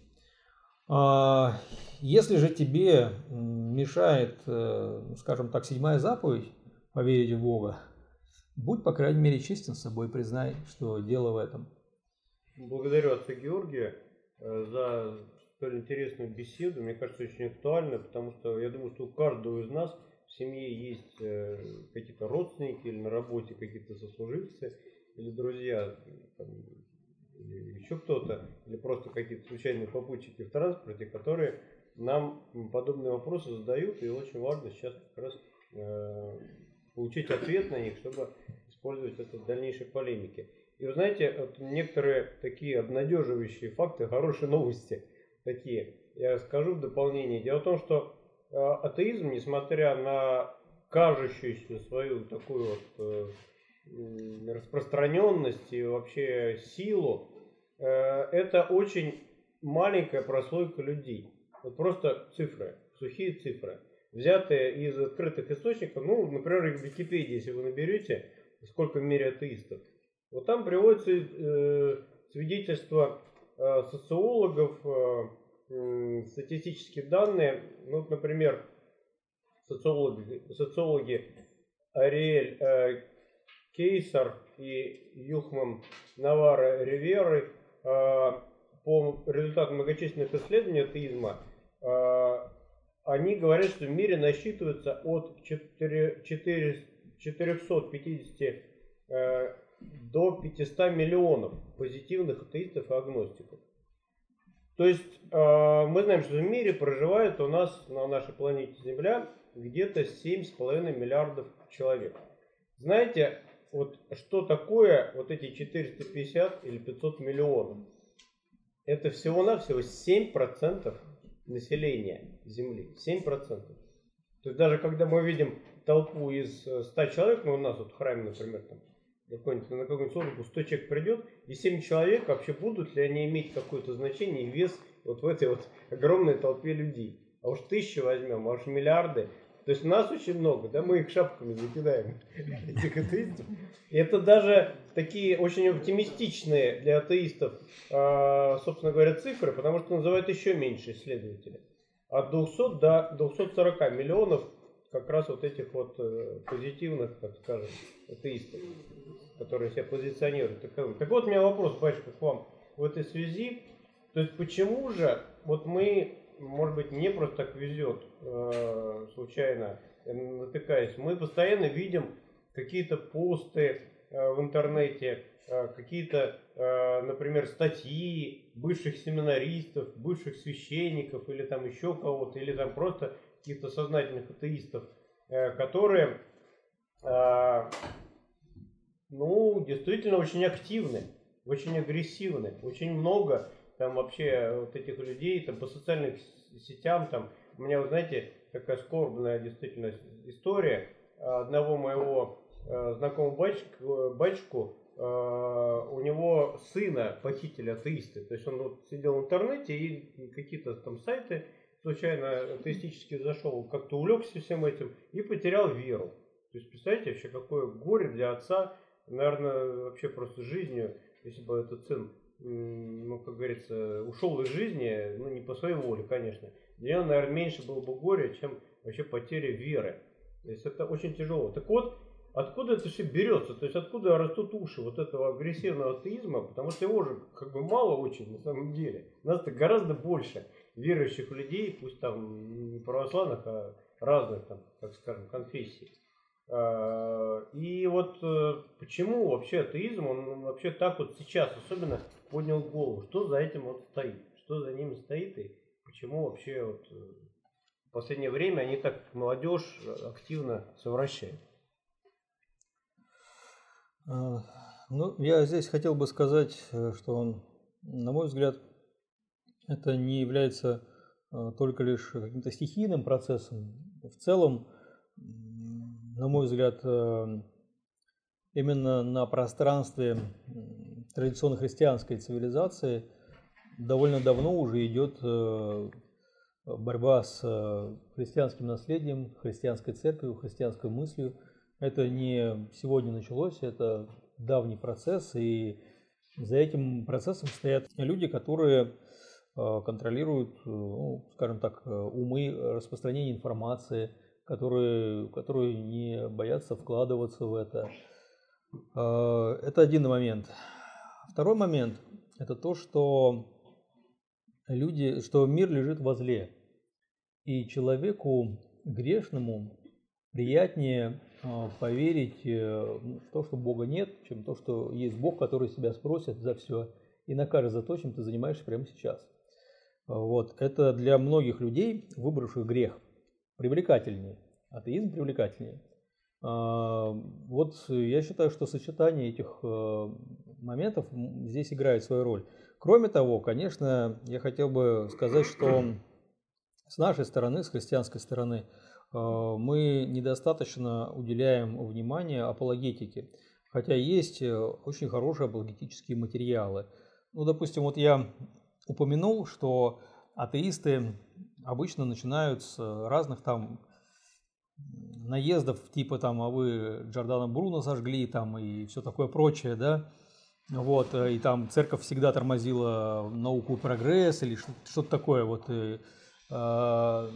[0.89, 1.61] А,
[2.01, 4.39] если же тебе мешает,
[5.19, 6.53] скажем так, седьмая заповедь,
[6.93, 7.79] поверить в Бога.
[8.57, 11.69] Будь, по крайней мере, честен с собой, признай, что дело в этом.
[12.57, 13.95] Благодарю отца Георгия
[14.39, 15.19] э, за
[15.57, 16.83] столь интересную беседу.
[16.83, 19.97] Мне кажется, очень актуально, потому что я думаю, что у каждого из нас
[20.27, 21.57] в семье есть э,
[21.93, 24.77] какие-то родственники или на работе какие-то сослуживцы
[25.17, 25.97] или друзья,
[26.37, 26.49] там,
[27.39, 31.61] или еще кто-то, или просто какие-то случайные попутчики в транспорте, которые
[31.97, 35.41] нам подобные вопросы задают, и очень важно сейчас как раз
[35.73, 36.39] э,
[36.95, 38.31] получить ответ на них, чтобы
[38.69, 40.51] использовать это в дальнейшей полемике.
[40.79, 45.03] И вы знаете, вот некоторые такие обнадеживающие факты, хорошие новости
[45.47, 47.41] такие, я скажу в дополнение.
[47.41, 48.15] Дело в том, что
[48.51, 50.55] э, атеизм, несмотря на
[50.91, 57.31] кажущуюся свою такую вот э, распространенность и вообще силу,
[57.79, 59.25] э, это очень
[59.63, 61.33] маленькая прослойка людей.
[61.63, 63.79] Вот просто цифры, сухие цифры
[64.13, 68.31] взятые из открытых источников, ну, например, в Википедии, если вы наберете,
[68.65, 69.79] сколько в мире атеистов,
[70.31, 73.26] вот там приводятся свидетельства э,
[73.57, 78.65] социологов, э, статистические данные, ну, вот, например,
[79.69, 81.25] социологи, социологи
[81.93, 83.03] Ариэль э,
[83.73, 85.83] Кейсар и Юхман
[86.17, 87.51] Навара Риверы
[87.85, 88.33] э,
[88.85, 91.43] по результатам многочисленных исследований атеизма
[91.83, 92.57] э,
[93.05, 96.87] они говорят, что в мире насчитывается от 4, 4,
[97.19, 98.63] 450
[99.09, 103.61] э, до 500 миллионов позитивных атеистов и агностиков.
[104.77, 109.31] То есть э, мы знаем, что в мире проживает у нас на нашей планете Земля
[109.55, 112.15] где-то 7,5 миллиардов человек.
[112.79, 113.41] Знаете,
[113.73, 117.79] вот что такое вот эти 450 или 500 миллионов?
[118.85, 120.95] Это всего-навсего 7%
[121.47, 122.95] населения Земли.
[123.07, 123.25] 7%.
[123.27, 127.93] То есть даже когда мы видим толпу из 100 э, человек, ну у нас вот
[127.93, 128.81] в храме, например, там,
[129.31, 133.53] какой-нибудь, на какую-нибудь службу 100 человек придет, и 7 человек вообще будут ли они иметь
[133.53, 137.21] какое-то значение и вес вот в этой вот огромной толпе людей.
[137.43, 139.29] А уж тысячи возьмем, а уж миллиарды.
[139.65, 143.47] То есть нас очень много, да, мы их шапками закидаем, этих атеистов.
[143.91, 147.55] И это даже такие очень оптимистичные для атеистов,
[147.91, 151.61] а, собственно говоря, цифры, потому что называют еще меньше исследователи.
[152.09, 154.45] От 200 до 240 миллионов
[154.93, 157.69] как раз вот этих вот э, позитивных, так скажем,
[158.09, 158.61] атеистов,
[159.39, 160.61] которые себя позиционируют
[160.99, 163.63] Так вот у меня вопрос, батюшка, к вам в этой связи.
[164.15, 170.97] То есть почему же вот мы может быть, мне просто так везет, э, случайно натыкаясь.
[170.99, 172.15] Мы постоянно видим
[172.53, 181.67] какие-то посты э, в интернете, э, какие-то, например, статьи бывших семинаристов, бывших священников или там
[181.67, 184.85] еще кого-то, или там просто каких-то сознательных атеистов,
[185.29, 186.19] которые,
[189.11, 191.03] ну, действительно очень активны,
[191.45, 196.17] очень агрессивны, очень много там вообще вот этих людей, там по социальным
[196.59, 199.93] сетям, там, у меня, вы знаете, такая скорбная действительно
[200.25, 200.89] история
[201.19, 208.25] одного моего э, знакомого батюшку, батюшку э, у него сына похитили атеисты.
[208.25, 211.47] То есть он вот сидел в интернете и какие-то там сайты
[211.83, 216.13] случайно атеистически зашел, как-то увлекся всем этим и потерял веру.
[216.53, 218.77] То есть представляете вообще какое горе для отца,
[219.07, 225.29] наверное, вообще просто жизнью, если бы этот сын ну, как говорится, ушел из жизни, ну,
[225.29, 229.57] не по своей воле, конечно, для него, наверное, меньше было бы горя, чем вообще потеря
[229.57, 230.03] веры.
[230.45, 231.51] То есть это очень тяжело.
[231.51, 231.99] Так вот,
[232.35, 233.55] откуда это все берется?
[233.55, 236.43] То есть откуда растут уши вот этого агрессивного атеизма?
[236.43, 239.07] Потому что его же как бы мало очень на самом деле.
[239.25, 240.47] Нас-то гораздо больше
[240.77, 245.91] верующих людей, пусть там не православных, а разных там, так скажем, конфессий.
[246.49, 252.01] А, и вот э, почему вообще атеизм, он вообще так вот сейчас особенно
[252.31, 253.07] поднял голову?
[253.09, 254.23] Что за этим вот стоит?
[254.45, 256.95] Что за ним стоит и почему вообще вот э,
[257.89, 261.41] в последнее время они так молодежь активно совращают?
[264.05, 267.45] Ну, я здесь хотел бы сказать, э, что он,
[267.83, 268.57] на мой взгляд,
[269.67, 270.87] это не является
[271.59, 273.75] только лишь каким-то стихийным процессом.
[274.05, 274.69] В целом,
[276.17, 277.43] на мой взгляд, э,
[278.55, 280.19] именно на пространстве
[281.15, 283.05] традиционно христианской цивилизации
[283.79, 285.91] довольно давно уже идет э,
[286.65, 291.37] борьба с э, христианским наследием, христианской церковью, христианской мыслью.
[291.81, 295.79] Это не сегодня началось, это давний процесс, и
[296.39, 298.95] за этим процессом стоят люди, которые
[299.55, 304.11] контролируют, ну, скажем так, умы распространения информации–
[304.47, 307.91] которые, которые не боятся вкладываться в это.
[308.95, 310.47] А, это один момент.
[311.31, 312.01] Второй момент–
[312.39, 313.47] это то, что
[314.69, 316.51] люди, что мир лежит возле,
[317.45, 319.79] и человеку грешному
[320.33, 325.69] приятнее а, поверить э, в то, что Бога нет, чем то, что есть Бог, который
[325.69, 326.93] себя спросит за все
[327.27, 329.21] и накажет за то, чем ты занимаешься прямо сейчас.
[330.07, 330.55] Вот.
[330.61, 332.99] Это для многих людей, выбравших грех,
[333.57, 334.39] привлекательнее.
[334.71, 335.83] Атеизм привлекательнее.
[336.43, 340.09] А, вот я считаю, что сочетание этих э,
[340.61, 342.47] моментов здесь играет свою роль.
[342.79, 345.95] Кроме того, конечно, я хотел бы сказать, что
[346.89, 348.65] с нашей стороны, с христианской стороны, э,
[349.13, 353.31] мы недостаточно уделяем внимание апологетике.
[353.71, 356.87] Хотя есть э, очень хорошие апологетические материалы.
[357.33, 358.33] Ну, допустим, вот я
[358.87, 360.01] упомянул, что
[360.35, 361.19] атеисты
[361.67, 363.81] обычно начинают с разных там
[364.79, 370.13] наездов типа там, а вы Джордана Бруно сожгли там и все такое прочее, да,
[370.71, 376.01] вот, э, и там церковь всегда тормозила науку и прогресс или что-то такое, вот, и,
[376.51, 377.31] э,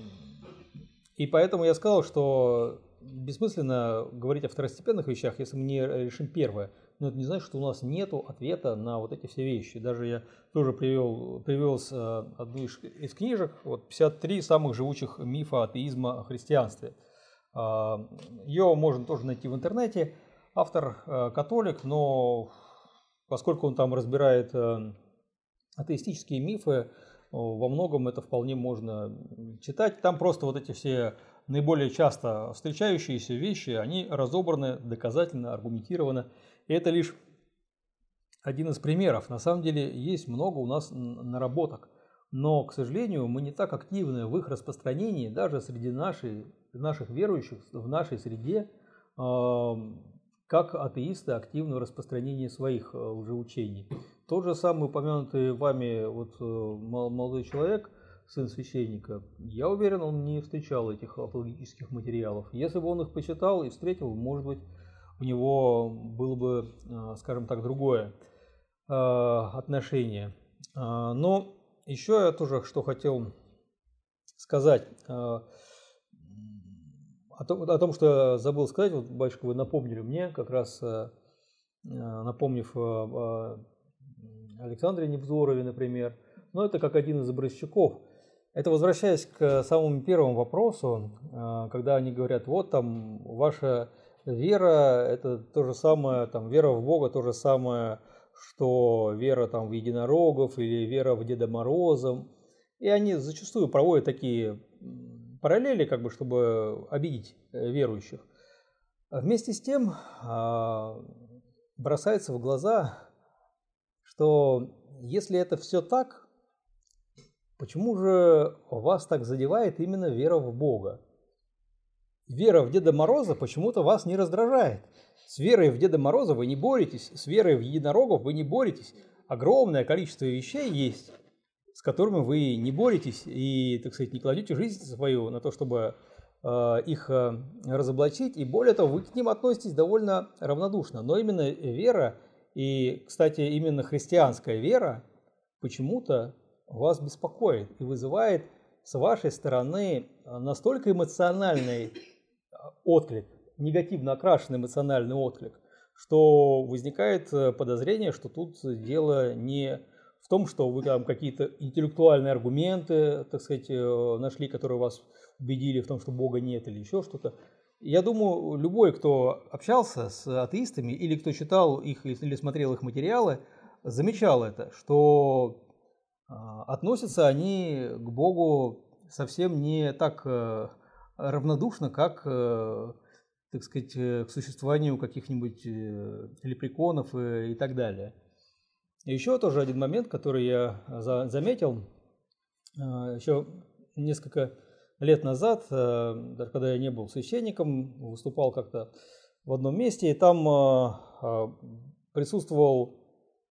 [1.17, 6.71] и поэтому я сказал, что бессмысленно говорить о второстепенных вещах, если мы не решим первое.
[7.01, 9.81] Но это не значит, что у нас нет ответа на вот эти все вещи.
[9.81, 10.23] Даже я
[10.53, 16.95] тоже привел, привел э, одну из, книжек, вот 53 самых живучих мифа атеизма о христианстве.
[17.55, 18.07] А,
[18.45, 20.15] Ее можно тоже найти в интернете.
[20.55, 22.53] Автор э, католик, но
[23.29, 24.93] поскольку он там разбирает э,
[25.77, 26.91] атеистические мифы,
[27.33, 29.17] во многом это вполне можно
[29.63, 30.03] читать.
[30.03, 31.15] Там просто вот эти все
[31.47, 36.27] наиболее часто встречающиеся вещи, они разобраны, доказательно, аргументированы.
[36.71, 37.13] И это лишь
[38.45, 39.29] один из примеров.
[39.29, 41.89] На самом деле есть много у нас наработок.
[42.31, 47.59] Но, к сожалению, мы не так активны в их распространении даже среди нашей, наших верующих,
[47.73, 48.71] в нашей среде,
[49.17, 53.89] как атеисты активны в распространении своих э, уже учений.
[54.29, 57.91] Тот же самый упомянутый вами вот э, молодой человек,
[58.27, 62.49] сын священника, я уверен, он не встречал этих апологетических материалов.
[62.53, 64.59] Если бы он их почитал и встретил, может быть,
[65.21, 68.13] у него было бы, э, скажем так, другое
[68.89, 70.35] отношение.
[70.75, 71.55] Но
[71.87, 73.33] еще я тоже что хотел
[74.37, 75.45] сказать о
[77.79, 80.83] том, что я забыл сказать, вот, батюшка, вы напомнили мне, как раз
[81.85, 82.77] напомнив
[84.61, 86.17] Александре Невзорове, например,
[86.53, 88.01] но это как один из образчиков.
[88.55, 91.13] Это возвращаясь к самому первому вопросу,
[91.71, 93.91] когда они говорят, вот там ваша
[94.35, 98.01] вера, это то же самое, там вера в Бога, то же самое,
[98.33, 102.27] что вера там в единорогов или вера в Деда Мороза.
[102.79, 104.61] И они зачастую проводят такие
[105.43, 108.27] параллели, как бы, чтобы обидеть э, верующих.
[109.11, 109.93] Вместе с тем
[110.23, 110.97] а,
[111.77, 113.09] бросается в глаза,
[114.03, 114.71] что
[115.03, 116.29] если это все так,
[117.59, 121.01] почему же вас так задевает именно вера в Бога?
[122.31, 124.83] Вера в Деда Мороза почему-то вас не раздражает.
[125.27, 128.95] С верой в Деда Мороза вы не боретесь, с верой в единорогов вы не боретесь.
[129.27, 131.13] Огромное количество вещей есть,
[131.75, 135.97] с которыми вы не боретесь и, так сказать, не кладете жизнь свою на то, чтобы
[136.45, 137.33] э, их э,
[137.67, 138.37] разоблачить.
[138.37, 141.03] И более того, вы к ним относитесь довольно равнодушно.
[141.03, 142.15] Но именно вера,
[142.55, 145.03] и, кстати, именно христианская вера
[145.61, 146.37] почему-то
[146.69, 148.45] вас беспокоит и вызывает
[148.85, 151.93] с вашей стороны настолько эмоциональный
[152.85, 153.27] отклик,
[153.59, 155.61] негативно окрашенный эмоциональный отклик,
[155.95, 159.81] что возникает подозрение, что тут дело не
[160.23, 165.03] в том, что вы там какие-то интеллектуальные аргументы, так сказать, нашли, которые вас
[165.39, 167.35] убедили в том, что Бога нет или еще что-то.
[167.81, 173.41] Я думаю, любой, кто общался с атеистами или кто читал их или смотрел их материалы,
[173.83, 175.65] замечал это, что
[176.29, 180.69] а, относятся они к Богу совсем не так э,
[181.21, 182.93] равнодушно, как, э,
[183.53, 185.65] так сказать, э, к существованию каких-нибудь
[186.43, 188.15] лепреконов и так далее.
[189.05, 190.85] Еще тоже один момент, который я
[191.29, 191.87] заметил,
[192.77, 193.47] еще
[193.97, 194.53] несколько
[195.01, 198.93] лет назад, э, даже когда я не был священником, выступал как-то
[199.45, 200.93] в одном месте, и там э,
[201.23, 201.47] э,
[202.13, 202.97] присутствовал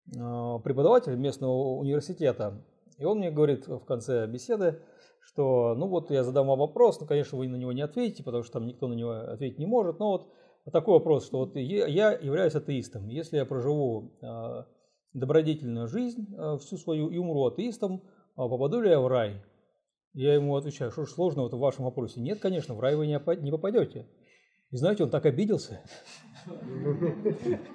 [0.10, 2.64] преподаватель местного университета.
[2.98, 4.82] И он мне говорит в конце беседы,
[5.28, 8.44] что, ну вот я задам вам вопрос, ну, конечно, вы на него не ответите, потому
[8.44, 10.32] что там никто на него ответить не может, но вот
[10.72, 14.14] такой вопрос, что вот я являюсь атеистом, если я проживу
[15.12, 18.04] добродетельную жизнь всю свою и умру атеистом,
[18.36, 19.44] попаду ли я в рай?
[20.14, 22.22] Я ему отвечаю, что ж сложного в вашем вопросе?
[22.22, 23.20] Нет, конечно, в рай вы не
[23.52, 24.08] попадете.
[24.72, 25.82] И знаете, он так обиделся.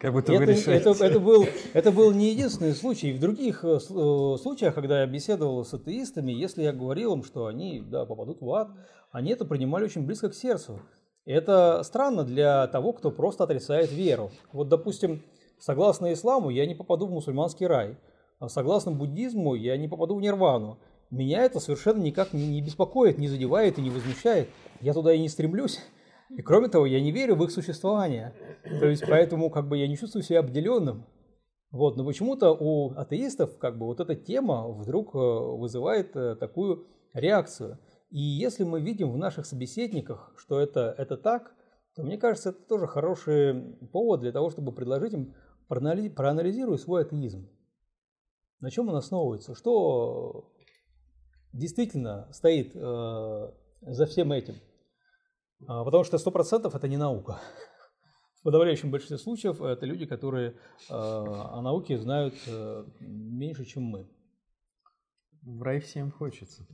[0.01, 3.12] Как будто вы это, это, это, был, это был не единственный случай.
[3.12, 3.78] В других э, э,
[4.39, 8.51] случаях, когда я беседовал с атеистами, если я говорил им, что они да, попадут в
[8.52, 8.70] ад,
[9.10, 10.81] они это принимали очень близко к сердцу.
[11.24, 14.31] Это странно для того, кто просто отрицает веру.
[14.52, 15.23] Вот, допустим,
[15.59, 17.98] согласно исламу, я не попаду в мусульманский рай.
[18.39, 20.78] А согласно буддизму, я не попаду в нирвану
[21.12, 24.48] меня это совершенно никак не, не беспокоит, не задевает и не возмущает.
[24.81, 25.78] Я туда и не стремлюсь.
[26.31, 28.35] И кроме того, я не верю в их существование.
[28.65, 31.07] То есть поэтому как бы я не чувствую себя обделенным.
[31.70, 36.86] Вот, но почему-то у атеистов как бы вот эта тема вдруг э, вызывает э, такую
[37.15, 37.78] реакцию.
[38.11, 41.55] И если мы видим в наших собеседниках, что это, это так,
[41.94, 45.35] то мне кажется, это тоже хороший повод для того, чтобы предложить им
[45.66, 47.49] проанализировать свой атеизм.
[48.61, 49.55] На чем он основывается?
[49.55, 50.53] Что
[51.55, 54.55] действительно стоит э, за всем этим.
[55.66, 57.40] А, потому что 100% это не наука.
[58.40, 60.55] В подавляющем большинстве случаев это люди, которые э,
[60.89, 64.09] о науке знают э, меньше, чем мы.
[65.43, 66.66] В рай всем хочется.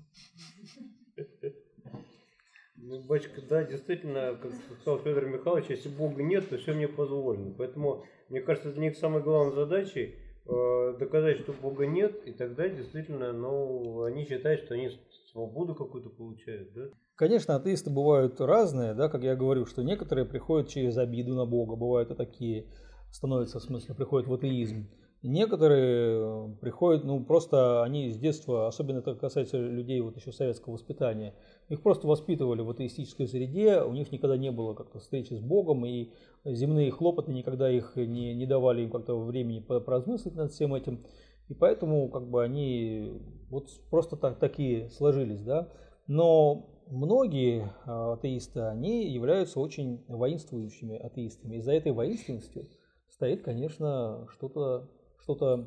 [2.76, 7.52] Ну, батюшка, да, действительно, как сказал Федор Михайлович, если Бога нет, то все мне позволено.
[7.58, 10.16] Поэтому, мне кажется, для них самой главной задачей
[10.50, 14.88] Э, доказать, что Бога нет, и тогда действительно, ну, они считают, что они
[15.30, 16.88] свободу какую-то получают, да?
[17.18, 21.74] Конечно, атеисты бывают разные, да, как я говорю, что некоторые приходят через обиду на Бога,
[21.74, 22.68] бывают и такие,
[23.10, 24.88] становятся, в смысле, приходят в атеизм.
[25.24, 30.74] Некоторые э, приходят, ну, просто они с детства, особенно это касается людей вот еще советского
[30.74, 31.34] воспитания,
[31.68, 35.84] их просто воспитывали в атеистической среде, у них никогда не было как-то встречи с Богом,
[35.86, 36.12] и
[36.44, 41.04] земные хлопоты никогда их не, не давали им как-то времени поразмыслить над всем этим.
[41.48, 43.10] И поэтому как бы они
[43.50, 45.68] вот просто так, такие сложились, да.
[46.06, 51.56] Но многие а, атеисты, они являются очень воинствующими атеистами.
[51.56, 52.68] И за этой воинственностью
[53.08, 54.88] стоит, конечно, что-то
[55.22, 55.66] что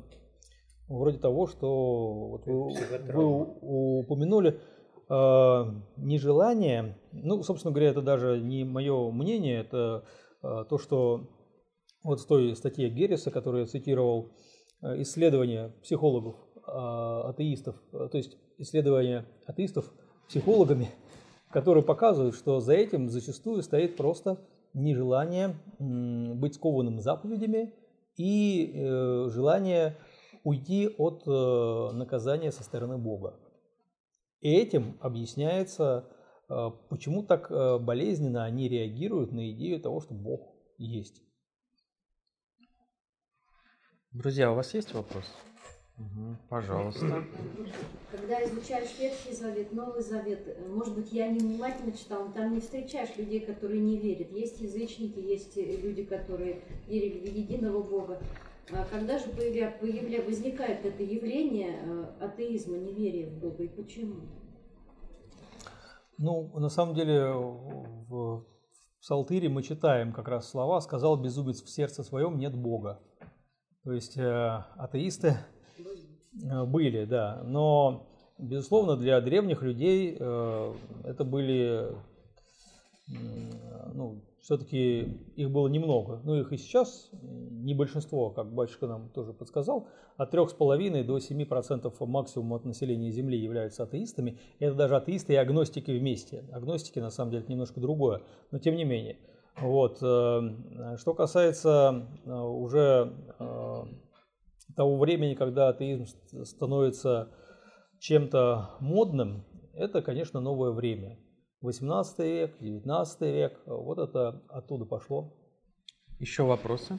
[0.88, 2.72] вроде того, что вот вы,
[3.12, 4.60] вы упомянули,
[5.08, 5.64] э,
[5.96, 10.04] нежелание, ну, собственно говоря, это даже не мое мнение, это
[10.42, 11.28] э, то, что
[12.02, 14.32] вот в той статье Герриса, которую я цитировал,
[14.82, 16.34] исследования психологов,
[16.66, 19.92] атеистов, то есть исследования атеистов
[20.26, 20.88] психологами,
[21.52, 24.38] которые показывают, что за этим зачастую стоит просто
[24.74, 27.74] нежелание быть скованным заповедями
[28.16, 29.98] и э, желание
[30.44, 33.38] уйти от э, наказания со стороны Бога.
[34.40, 36.08] И этим объясняется,
[36.48, 37.50] э, почему так
[37.82, 41.22] болезненно они реагируют на идею того, что Бог есть.
[44.10, 45.24] Друзья, у вас есть вопрос?
[46.02, 47.24] Угу, пожалуйста.
[48.10, 52.60] Когда изучаешь Ветхий Завет, Новый Завет, может быть, я не внимательно читал, но там не
[52.60, 54.32] встречаешь людей, которые не верят.
[54.32, 58.18] Есть язычники, есть люди, которые верили в единого Бога.
[58.70, 64.20] А когда же появля, появля, возникает это явление э, атеизма, неверия в Бога и почему?
[66.16, 68.46] Ну, на самом деле, в, в
[69.00, 73.00] Псалтире мы читаем как раз слова «сказал безумец в сердце своем нет Бога».
[73.84, 75.61] То есть э, атеисты э,
[76.32, 78.06] были, да, но,
[78.38, 81.94] безусловно, для древних людей э, это были
[83.94, 85.02] ну, все-таки
[85.36, 86.20] их было немного.
[86.24, 89.88] Ну, их и сейчас не большинство, как батюшка нам тоже подсказал.
[90.16, 94.38] От 3,5 до 7% максимум от населения Земли являются атеистами.
[94.58, 96.44] Это даже атеисты и агностики вместе.
[96.52, 99.18] Агностики, на самом деле, немножко другое, но тем не менее.
[99.60, 99.98] Вот.
[100.02, 103.82] Э, что касается э, уже э,
[104.76, 106.06] того времени, когда атеизм
[106.44, 107.30] становится
[107.98, 109.44] чем-то модным,
[109.74, 111.18] это, конечно, новое время.
[111.60, 115.32] 18 век, 19 век, вот это оттуда пошло.
[116.18, 116.98] Еще вопросы?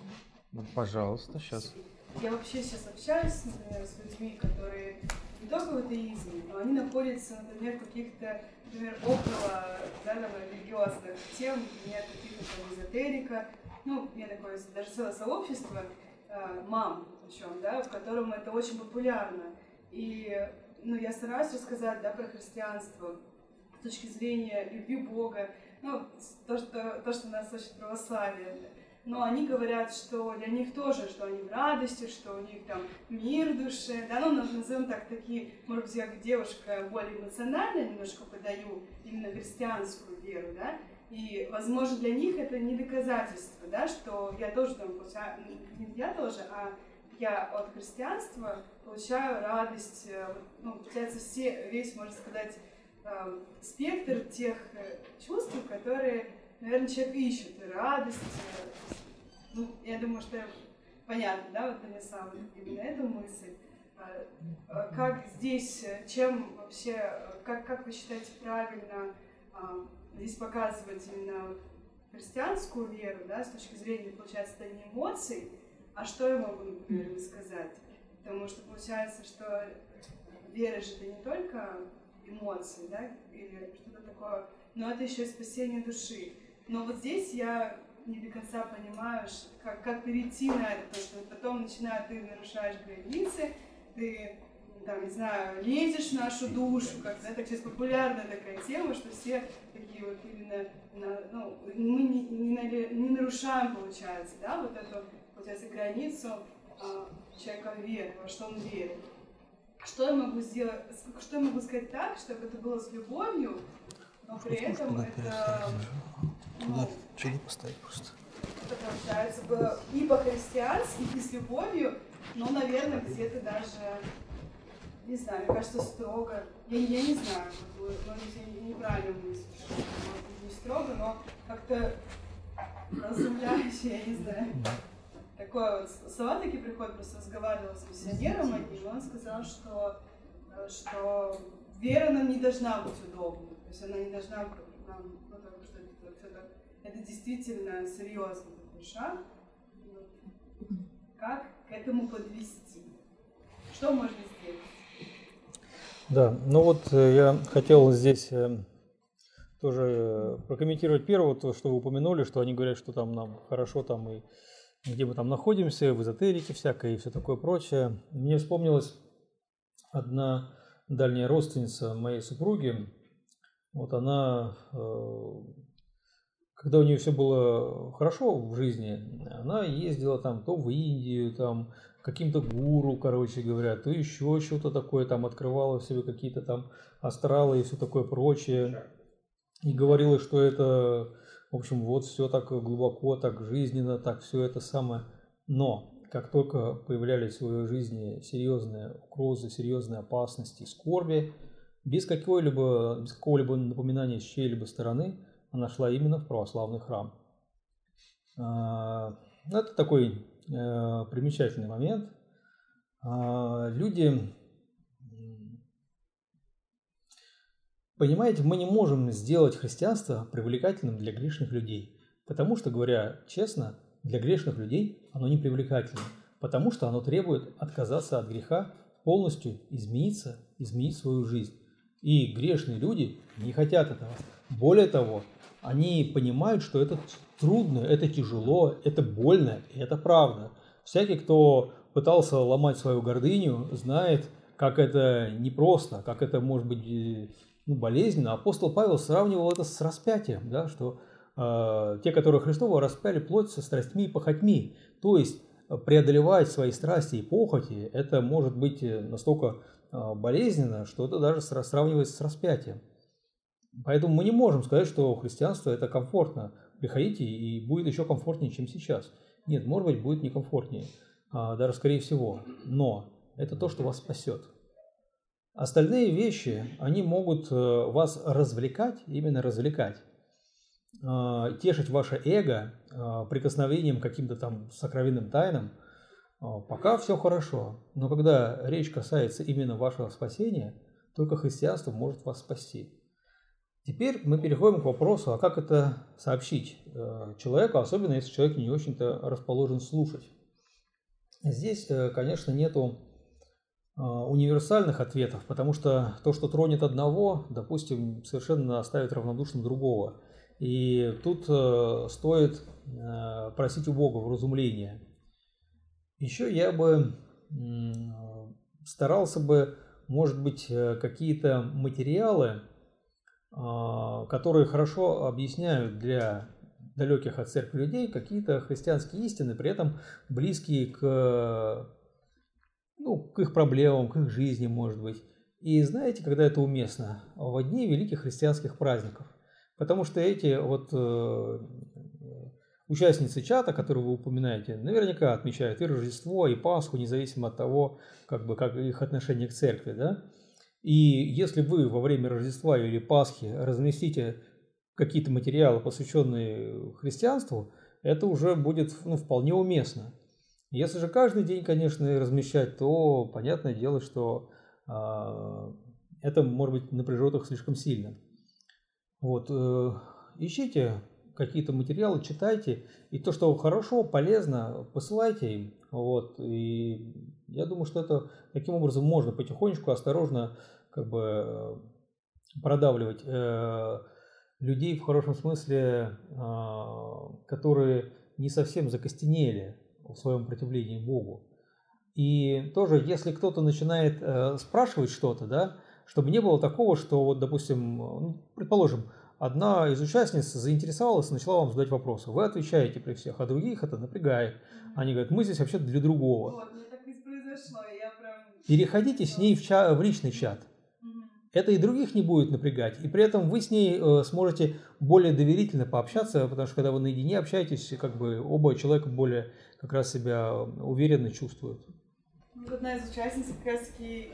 [0.52, 1.74] Ну, пожалуйста, сейчас.
[2.22, 5.02] Я вообще сейчас общаюсь, например, с людьми, которые
[5.42, 11.16] не только в атеизме, но они находятся, например, в каких-то, например, около да, там, религиозных
[11.38, 13.48] тем, нет каких-то там эзотерика.
[13.84, 15.84] Ну, я такое, даже целое сообщество
[16.30, 19.56] э, мам, причем, да, в котором это очень популярно.
[19.92, 20.36] И
[20.84, 23.20] ну, я стараюсь рассказать да, про христианство,
[23.80, 25.50] с точки зрения любви Бога,
[25.82, 26.08] ну,
[26.48, 28.70] то, что, то, что нас учит православие.
[29.06, 32.82] Но они говорят, что для них тоже, что они в радости, что у них там
[33.10, 37.90] мир в душе, да, ну, назовем так, такие, может быть, я как девушка более эмоционально
[37.90, 40.80] немножко подаю именно христианскую веру, да,
[41.10, 45.38] и, возможно, для них это не доказательство, да, что я тоже там получаю,
[45.78, 46.74] не я тоже, а
[47.20, 52.58] я от христианства получаю радость, э, ну, получается, все, весь, можно сказать,
[53.06, 57.62] э, спектр тех э, чувств, которые, наверное, человек ищет.
[57.62, 58.20] И радость.
[59.54, 60.42] Ну, я думаю, что
[61.06, 63.56] понятно, да, вот донесла именно эту мысль.
[63.98, 64.10] А,
[64.70, 67.14] а как здесь, чем вообще,
[67.46, 69.14] как, как вы считаете правильно
[69.54, 69.86] а,
[70.16, 71.56] здесь показывать именно
[72.12, 75.52] христианскую веру, да, с точки зрения, получается, это не эмоций,
[75.96, 77.72] а что я могу, например, сказать?
[78.24, 79.66] Потому что получается, что
[80.54, 81.78] вера же это не только
[82.26, 84.46] эмоции, да, или что-то такое,
[84.76, 86.34] но это еще и спасение души.
[86.68, 89.28] Но вот здесь я не до конца понимаю,
[89.64, 93.54] как, как перейти на это, потому что потом начинает, ты нарушаешь границы,
[93.96, 94.36] ты,
[94.86, 99.10] там, не знаю, лезешь в нашу душу, как, да, так сейчас популярная такая тема, что
[99.10, 99.44] все
[99.74, 105.06] такие вот именно, на, ну, мы не, не, не нарушаем, получается, да, вот эту,
[105.44, 106.30] получается, границу
[106.80, 108.98] а, человека веры, во что он верит.
[109.84, 110.82] Что я могу сделать,
[111.20, 113.60] что я могу сказать так, чтобы это было с любовью,
[114.28, 115.70] но при этом это...
[116.60, 116.88] Туда
[117.18, 118.14] чили поставить просто.
[118.66, 121.98] Это получается было и по-христиански, и с любовью,
[122.36, 124.00] но, наверное, где-то даже,
[125.06, 126.46] не знаю, мне кажется, строго.
[126.70, 131.18] Я, я не знаю, может быть, я неправильно мыслю, что может не строго, но
[131.48, 131.94] как-то
[132.92, 134.48] разумляюще, я не знаю
[135.44, 140.00] такой вот Салатаки приходит, просто разговаривал с миссионером одним, и он сказал, что,
[140.56, 141.38] э, что
[141.80, 145.54] вера нам не должна быть удобной, то есть она не должна быть нам, ну, так,
[145.64, 146.50] что это, это,
[146.84, 149.20] это действительно серьезный такой шаг.
[151.18, 152.84] Как к этому подвести?
[153.74, 154.60] Что можно сделать?
[156.10, 158.58] Да, ну вот э, я хотел здесь э,
[159.62, 164.10] тоже прокомментировать первое, то, что вы упомянули, что они говорят, что там нам хорошо там
[164.10, 164.22] и
[164.86, 168.02] где мы там находимся, в эзотерике всякой и все такое прочее.
[168.12, 168.96] Мне вспомнилась
[169.92, 170.54] одна
[170.90, 172.90] дальняя родственница моей супруги.
[173.74, 174.78] Вот она, э,
[176.56, 181.74] когда у нее все было хорошо в жизни, она ездила там то в Индию, там
[182.04, 186.70] каким-то гуру, короче говоря, то еще что-то такое, там открывала себе какие-то там
[187.02, 188.86] астралы и все такое прочее.
[189.62, 191.14] И говорила, что это
[191.54, 195.04] в общем, вот все так глубоко, так жизненно, так все это самое.
[195.46, 201.32] Но как только появлялись в ее жизни серьезные угрозы, серьезные опасности, скорби,
[201.86, 207.14] без какого-либо, без какого-либо напоминания с чьей-либо стороны, она шла именно в православный храм.
[208.40, 212.10] А, это такой э, примечательный момент.
[213.04, 214.34] А, люди
[218.04, 221.96] Понимаете, мы не можем сделать христианство привлекательным для грешных людей.
[222.28, 226.02] Потому что, говоря честно, для грешных людей оно не привлекательно.
[226.42, 228.74] Потому что оно требует отказаться от греха,
[229.06, 231.54] полностью измениться, изменить свою жизнь.
[232.02, 234.12] И грешные люди не хотят этого.
[234.50, 235.24] Более того,
[235.62, 237.00] они понимают, что это
[237.40, 240.52] трудно, это тяжело, это больно, и это правда.
[240.84, 244.26] Всякий, кто пытался ломать свою гордыню, знает,
[244.58, 246.84] как это непросто, как это может быть
[247.66, 248.34] ну, болезненно.
[248.34, 251.00] Апостол Павел сравнивал это с распятием, да, что
[251.38, 254.76] э, те, которые Христова распяли плоть со страстьми и похотьми.
[255.02, 259.58] То есть э, преодолевать свои страсти и похоти, это может быть э, настолько
[259.92, 262.82] э, болезненно, что это даже сравнивается с распятием.
[263.86, 266.54] Поэтому мы не можем сказать, что христианство это комфортно.
[266.80, 269.12] приходите и будет еще комфортнее, чем сейчас.
[269.48, 270.86] Нет, может быть, будет некомфортнее,
[271.32, 272.42] а, даже скорее всего.
[272.66, 274.42] Но это то, что вас спасет.
[275.54, 280.02] Остальные вещи, они могут э, вас развлекать, именно развлекать,
[281.06, 285.72] а, тешить ваше эго а, прикосновением к каким-то там сокровенным тайнам,
[286.40, 287.84] пока все хорошо.
[287.94, 290.74] Но когда речь касается именно вашего спасения,
[291.16, 293.00] только христианство может вас спасти.
[293.86, 298.70] Теперь мы переходим к вопросу, а как это сообщить э, человеку, особенно если человек не
[298.70, 300.24] очень-то расположен слушать.
[301.44, 303.00] Здесь, э, конечно, нету
[303.96, 310.22] универсальных ответов, потому что то, что тронет одного, допустим, совершенно оставит равнодушным другого.
[310.60, 315.02] И тут э, стоит э, просить у Бога вразумления.
[316.20, 317.18] Еще я бы
[318.86, 322.62] старался бы, может быть, э, какие-то материалы,
[323.52, 326.50] которые хорошо объясняют для
[326.96, 331.88] далеких от церкви людей какие-то христианские истины, при этом близкие к
[333.04, 335.22] ну, к их проблемам, к их жизни, может быть.
[335.60, 337.24] И знаете, когда это уместно?
[337.36, 339.28] В дни великих христианских праздников.
[339.78, 341.60] Потому что эти вот э,
[342.88, 348.46] участницы чата, которые вы упоминаете, наверняка отмечают и Рождество, и Пасху, независимо от того, как
[348.46, 350.24] бы, как их отношение к церкви, да?
[350.82, 354.42] И если вы во время Рождества или Пасхи разместите
[354.96, 360.14] какие-то материалы, посвященные христианству, это уже будет ну, вполне уместно.
[360.74, 364.50] Если же каждый день, конечно, размещать, то понятное дело, что
[364.88, 365.72] э,
[366.24, 368.18] это может быть напряжет их слишком сильно.
[369.22, 369.92] Вот, э,
[370.40, 371.04] ищите
[371.36, 375.74] какие-то материалы, читайте, и то, что хорошо, полезно, посылайте им.
[375.92, 380.58] Вот, и я думаю, что это таким образом можно потихонечку, осторожно
[380.90, 381.84] как бы
[382.64, 384.00] продавливать э,
[384.60, 386.36] людей в хорошем смысле, э,
[387.46, 389.78] которые не совсем закостенели,
[390.14, 391.44] в своем противлении Богу.
[392.16, 397.40] И тоже, если кто-то начинает э, спрашивать что-то, да, чтобы не было такого, что вот,
[397.40, 399.10] допустим, ну, предположим,
[399.40, 402.30] одна из участниц заинтересовалась и начала вам задать вопросы.
[402.30, 404.58] Вы отвечаете при всех, а других это напрягает.
[404.96, 406.52] Они говорят, мы здесь вообще для другого.
[406.52, 408.34] Вот, мне так и произошло, я прям...
[408.68, 410.68] Переходите с ней в, ча- в личный чат
[411.54, 412.98] это и других не будет напрягать.
[413.04, 417.00] И при этом вы с ней э, сможете более доверительно пообщаться, потому что когда вы
[417.00, 419.52] наедине общаетесь, как бы оба человека более
[419.84, 421.86] как раз себя уверенно чувствуют.
[422.56, 424.32] Ну, одна из участниц как раз таки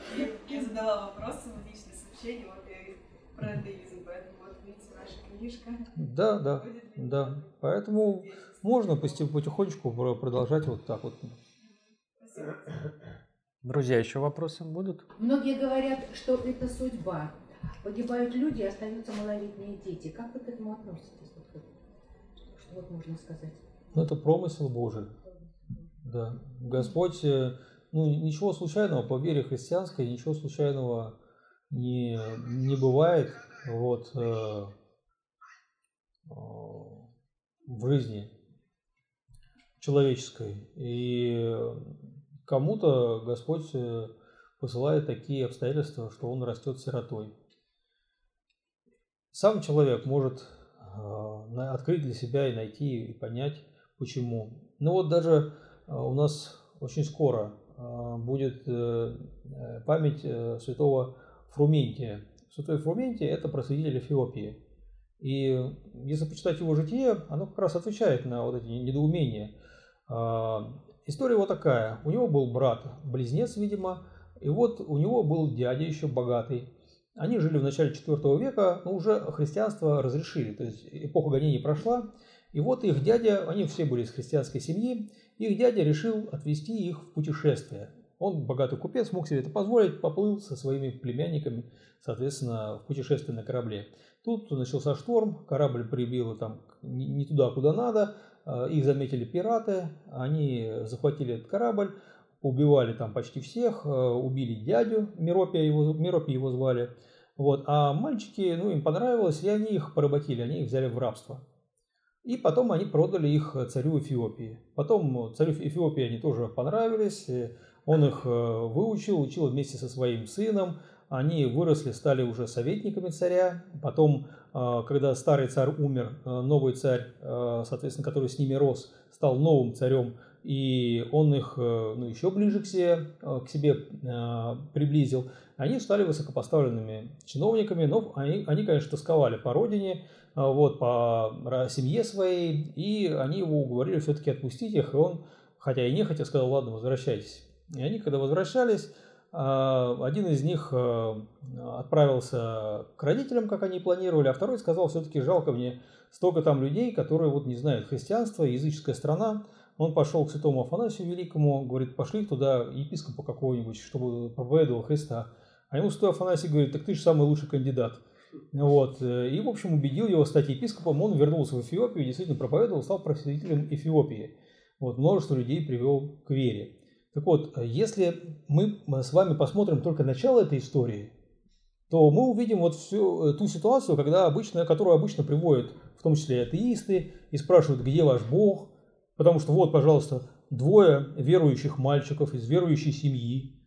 [0.47, 2.93] я задала вопросы в личное сообщение, вот я
[3.35, 5.71] про атеизм, поэтому вот видите, наша книжка.
[5.95, 6.63] Да, да,
[6.95, 7.43] да.
[7.61, 8.25] Поэтому
[8.61, 11.19] можно потихонечку продолжать вот так вот.
[12.17, 12.55] Спасибо.
[13.63, 15.03] Друзья, еще вопросы будут?
[15.17, 17.31] Многие говорят, что это судьба.
[17.83, 20.09] Погибают люди, остаются малолетние дети.
[20.09, 21.33] Как вы к этому относитесь?
[22.35, 23.51] Что вот можно сказать?
[23.95, 25.07] Ну, это промысел Божий.
[26.11, 26.39] Да.
[26.61, 27.57] Господь, э,
[27.91, 31.19] ну, ничего случайного по вере христианской, ничего случайного
[31.69, 33.31] не, не бывает
[33.67, 34.65] вот, э,
[36.29, 36.33] э,
[37.67, 38.31] в жизни
[39.79, 40.69] человеческой.
[40.75, 41.53] И
[42.49, 44.07] Кому-то Господь э,
[44.59, 47.31] посылает такие обстоятельства, что он растет сиротой.
[49.29, 53.63] Сам человек может э, открыть для себя и найти и понять,
[53.99, 54.67] почему.
[54.79, 55.53] Ну вот даже
[55.89, 57.53] у нас очень скоро
[58.19, 58.65] будет
[59.85, 60.21] память
[60.61, 61.17] святого
[61.49, 62.25] Фрументия.
[62.51, 64.65] Святой Фрументий– это просветитель Эфиопии.
[65.19, 65.55] И
[66.05, 69.51] если почитать его житие, оно как раз отвечает на вот эти недоумения.
[71.05, 71.99] История вот такая.
[72.05, 74.07] У него был брат, близнец, видимо,
[74.39, 76.69] и вот у него был дядя еще богатый.
[77.15, 82.13] Они жили в начале IV века, но уже христианство разрешили, то есть эпоха гонений прошла.
[82.51, 87.01] И вот их дядя, они все были из христианской семьи, их дядя решил отвезти их
[87.01, 87.91] в путешествие.
[88.17, 91.63] Он, богатый купец, мог себе это позволить, поплыл со своими племянниками,
[92.01, 93.87] соответственно, в путешествие на корабле.
[94.23, 98.17] Тут начался шторм, корабль прибило там не туда, куда надо,
[98.49, 101.91] Э, их заметили пираты, они захватили этот корабль,
[102.41, 106.89] убивали там почти всех, э, убили дядю, Миропия его, Миропия его звали.
[107.37, 107.63] Вот.
[107.67, 111.41] А мальчики, ну, им понравилось, и они их поработили, они их взяли в рабство.
[112.23, 114.59] И потом они продали их царю Эфиопии.
[114.75, 117.27] Потом царю Эфиопии они тоже понравились,
[117.85, 120.77] он их э, выучил, учил вместе со своим сыном,
[121.09, 123.63] они выросли, стали уже советниками царя.
[123.81, 130.17] Потом, когда старый царь умер, новый царь, соответственно, который с ними рос, стал новым царем,
[130.43, 133.73] и он их ну, еще ближе к себе, к себе
[134.73, 135.31] приблизил.
[135.57, 142.71] Они стали высокопоставленными чиновниками, но они, они конечно, тосковали по родине, вот, по семье своей,
[142.75, 145.25] и они его уговорили все-таки отпустить их, и он,
[145.57, 147.45] хотя и не хотел, сказал, ладно, возвращайтесь.
[147.75, 148.91] И они, когда возвращались,
[149.31, 150.73] один из них
[151.63, 155.81] отправился к родителям, как они планировали, а второй сказал, все-таки жалко мне
[156.11, 159.45] столько там людей, которые вот не знают христианства, языческая страна.
[159.77, 165.27] Он пошел к святому Афанасию Великому, говорит, пошли туда епископа какого-нибудь, чтобы проповедовал Христа.
[165.69, 167.93] А ему святой Афанасий говорит, так ты же самый лучший кандидат.
[168.53, 169.01] Вот.
[169.01, 171.01] И, в общем, убедил его стать епископом.
[171.01, 174.37] Он вернулся в Эфиопию, действительно проповедовал, стал просветителем Эфиопии.
[174.79, 174.97] Вот.
[174.97, 176.77] Множество людей привел к вере.
[177.13, 178.15] Так вот, если
[178.47, 181.11] мы с вами посмотрим только начало этой истории,
[181.89, 186.43] то мы увидим вот всю ту ситуацию, когда обычно, которую обычно приводят в том числе
[186.43, 188.69] атеисты, и спрашивают, где ваш Бог,
[189.17, 193.59] потому что вот, пожалуйста, двое верующих мальчиков из верующей семьи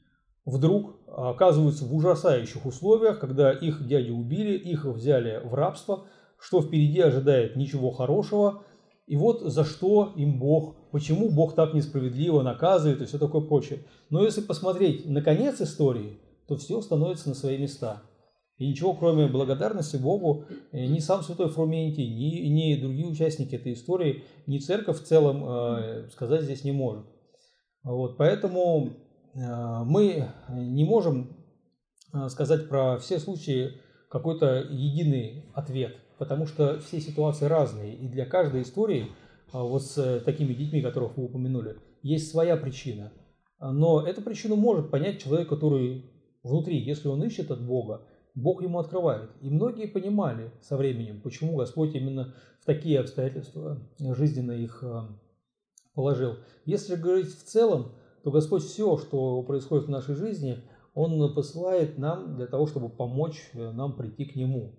[0.45, 6.05] вдруг оказываются в ужасающих условиях, когда их дядю убили, их взяли в рабство,
[6.39, 8.63] что впереди ожидает ничего хорошего,
[9.07, 13.81] и вот за что им Бог, почему Бог так несправедливо наказывает и все такое прочее.
[14.11, 16.19] Но если посмотреть на конец истории,
[16.49, 18.03] то все становится на свои места.
[18.59, 23.73] И ничего, кроме благодарности Богу, э, ни сам святой Фрументий, ни, ни другие участники этой
[23.73, 27.05] истории, ни церковь в целом э, сказать здесь не может.
[27.83, 28.91] Вот, поэтому
[29.35, 31.37] мы не можем
[32.13, 38.27] э, сказать про все случаи какой-то единый ответ, потому что все ситуации разные, и для
[38.27, 39.09] каждой истории, э,
[39.53, 43.13] вот с э, такими детьми, которых вы упомянули, есть своя причина.
[43.59, 46.11] Но эту причину может понять человек, который
[46.43, 48.05] внутри, если он ищет от Бога,
[48.35, 49.31] Бог ему открывает.
[49.41, 55.03] И многие понимали со временем, почему Господь именно в такие обстоятельства жизненно их э,
[55.95, 56.37] положил.
[56.65, 57.93] Если говорить в целом,
[58.25, 60.63] то Господь все, что происходит в нашей жизни,
[60.95, 64.79] Он посылает нам для того, чтобы помочь э, нам прийти к Нему.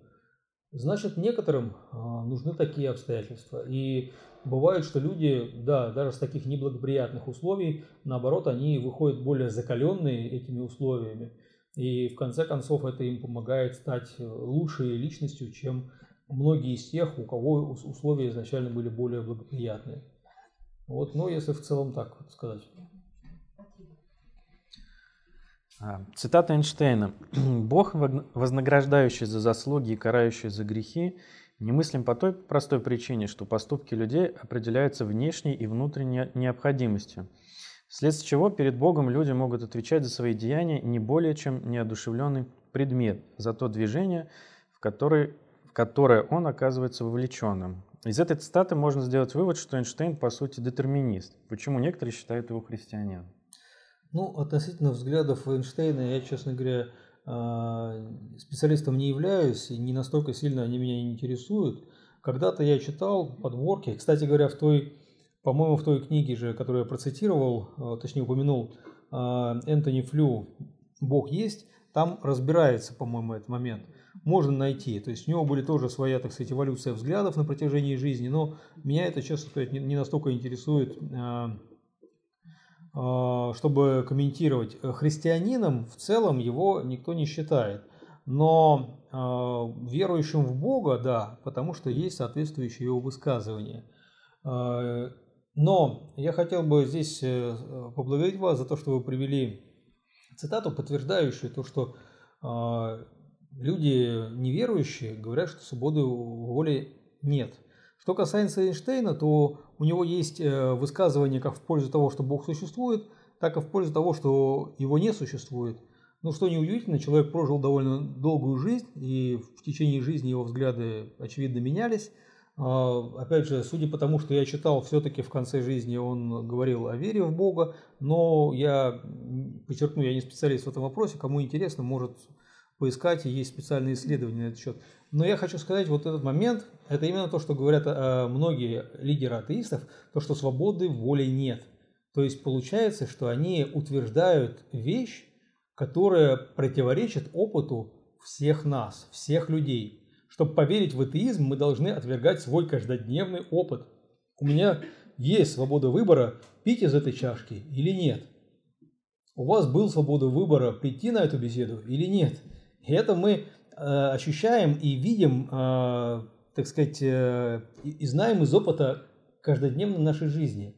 [0.72, 3.64] Значит, некоторым э, нужны такие обстоятельства.
[3.68, 4.12] И
[4.44, 10.60] бывает, что люди, да, даже с таких неблагоприятных условий, наоборот, они выходят более закаленные этими
[10.60, 11.32] условиями–
[11.76, 15.90] и в конце концов это им помогает стать э, лучшей личностью, чем
[16.28, 20.04] многие из тех, у кого условия изначально были более благоприятные.
[20.86, 22.62] Вот, ну, если в целом так вот сказать.
[25.80, 27.12] А, цитата Эйнштейна.
[27.32, 31.18] «Бог, вознаграждающий за заслуги и карающий за грехи,
[31.58, 37.28] немыслим по той простой причине, что поступки людей определяются внешней и внутренней необходимостью–
[37.94, 43.22] Вследствие чего перед Богом люди могут отвечать за свои деяния не более чем неодушевленный предмет
[43.36, 44.28] за то движение,
[44.72, 45.34] в, который,
[45.64, 47.84] в которое он оказывается вовлеченным.
[48.04, 51.36] Из этой цитаты можно сделать вывод, что Эйнштейн по сути детерминист.
[51.48, 53.26] Почему некоторые считают его христианином?
[54.14, 56.86] Ну, относительно взглядов Эйнштейна, я, честно говоря,
[57.26, 57.94] а,
[58.38, 61.86] специалистом не являюсь, и не настолько сильно они меня интересуют.
[62.22, 64.96] Когда-то я читал подборки, кстати говоря, в той
[65.44, 68.74] по-моему, в той книге же, которую я процитировал, э, точнее упомянул,
[69.12, 69.16] э,
[69.66, 70.48] Энтони Флю
[71.02, 73.84] «Бог есть», там разбирается, по-моему, этот момент.
[74.24, 74.98] Можно найти.
[75.00, 78.56] То есть у него были тоже своя, так сказать, эволюция взглядов на протяжении жизни, но
[78.82, 80.96] меня это, честно сказать, не настолько интересует,
[82.94, 84.76] чтобы комментировать.
[84.80, 87.82] Христианином в целом его никто не считает.
[88.24, 89.00] Но
[89.90, 93.84] верующим в Бога, да, потому что есть соответствующие его высказывания.
[94.44, 97.56] Но я хотел бы здесь э,
[97.94, 99.62] поблагодарить вас за то, что вы привели
[100.36, 101.94] цитату, подтверждающую то, что
[102.42, 102.98] а,
[103.52, 107.58] люди неверующие говорят, что свободы воли нет.
[108.04, 112.44] Что касается Эйнштейна, то у него есть э, высказывание как в пользу того, что Бог
[112.44, 113.06] существует,
[113.40, 115.78] так и в пользу того, что его не существует.
[116.20, 121.60] Ну, что неудивительно, человек прожил довольно долгую жизнь, и в течение жизни его взгляды, очевидно,
[121.60, 122.12] менялись.
[122.58, 126.88] А, опять же, судя по тому, что я читал, все-таки в конце жизни он говорил
[126.88, 129.00] о вере в Бога, но я
[129.66, 132.18] подчеркну, я не специалист в этом вопросе, кому интересно, может
[132.84, 134.76] поискать, и есть специальные исследования на этот счет.
[135.10, 139.36] Но я хочу сказать, вот этот момент, это именно то, что говорят э, многие лидеры
[139.36, 139.80] атеистов,
[140.12, 141.64] то, что свободы воли нет.
[142.12, 145.24] То есть получается, что они утверждают вещь,
[145.74, 150.06] которая противоречит опыту всех нас, всех людей.
[150.28, 153.86] Чтобы поверить в атеизм, мы должны отвергать свой каждодневный опыт.
[154.38, 154.82] У меня
[155.16, 156.34] есть свобода выбора,
[156.64, 158.24] пить из этой чашки или нет.
[159.36, 162.38] У вас был свобода выбора, прийти на эту беседу или нет.
[162.86, 163.44] И это мы э,
[163.76, 166.22] ощущаем и видим, э,
[166.54, 169.06] так сказать, э, и знаем из опыта
[169.42, 170.74] каждодневной нашей жизни.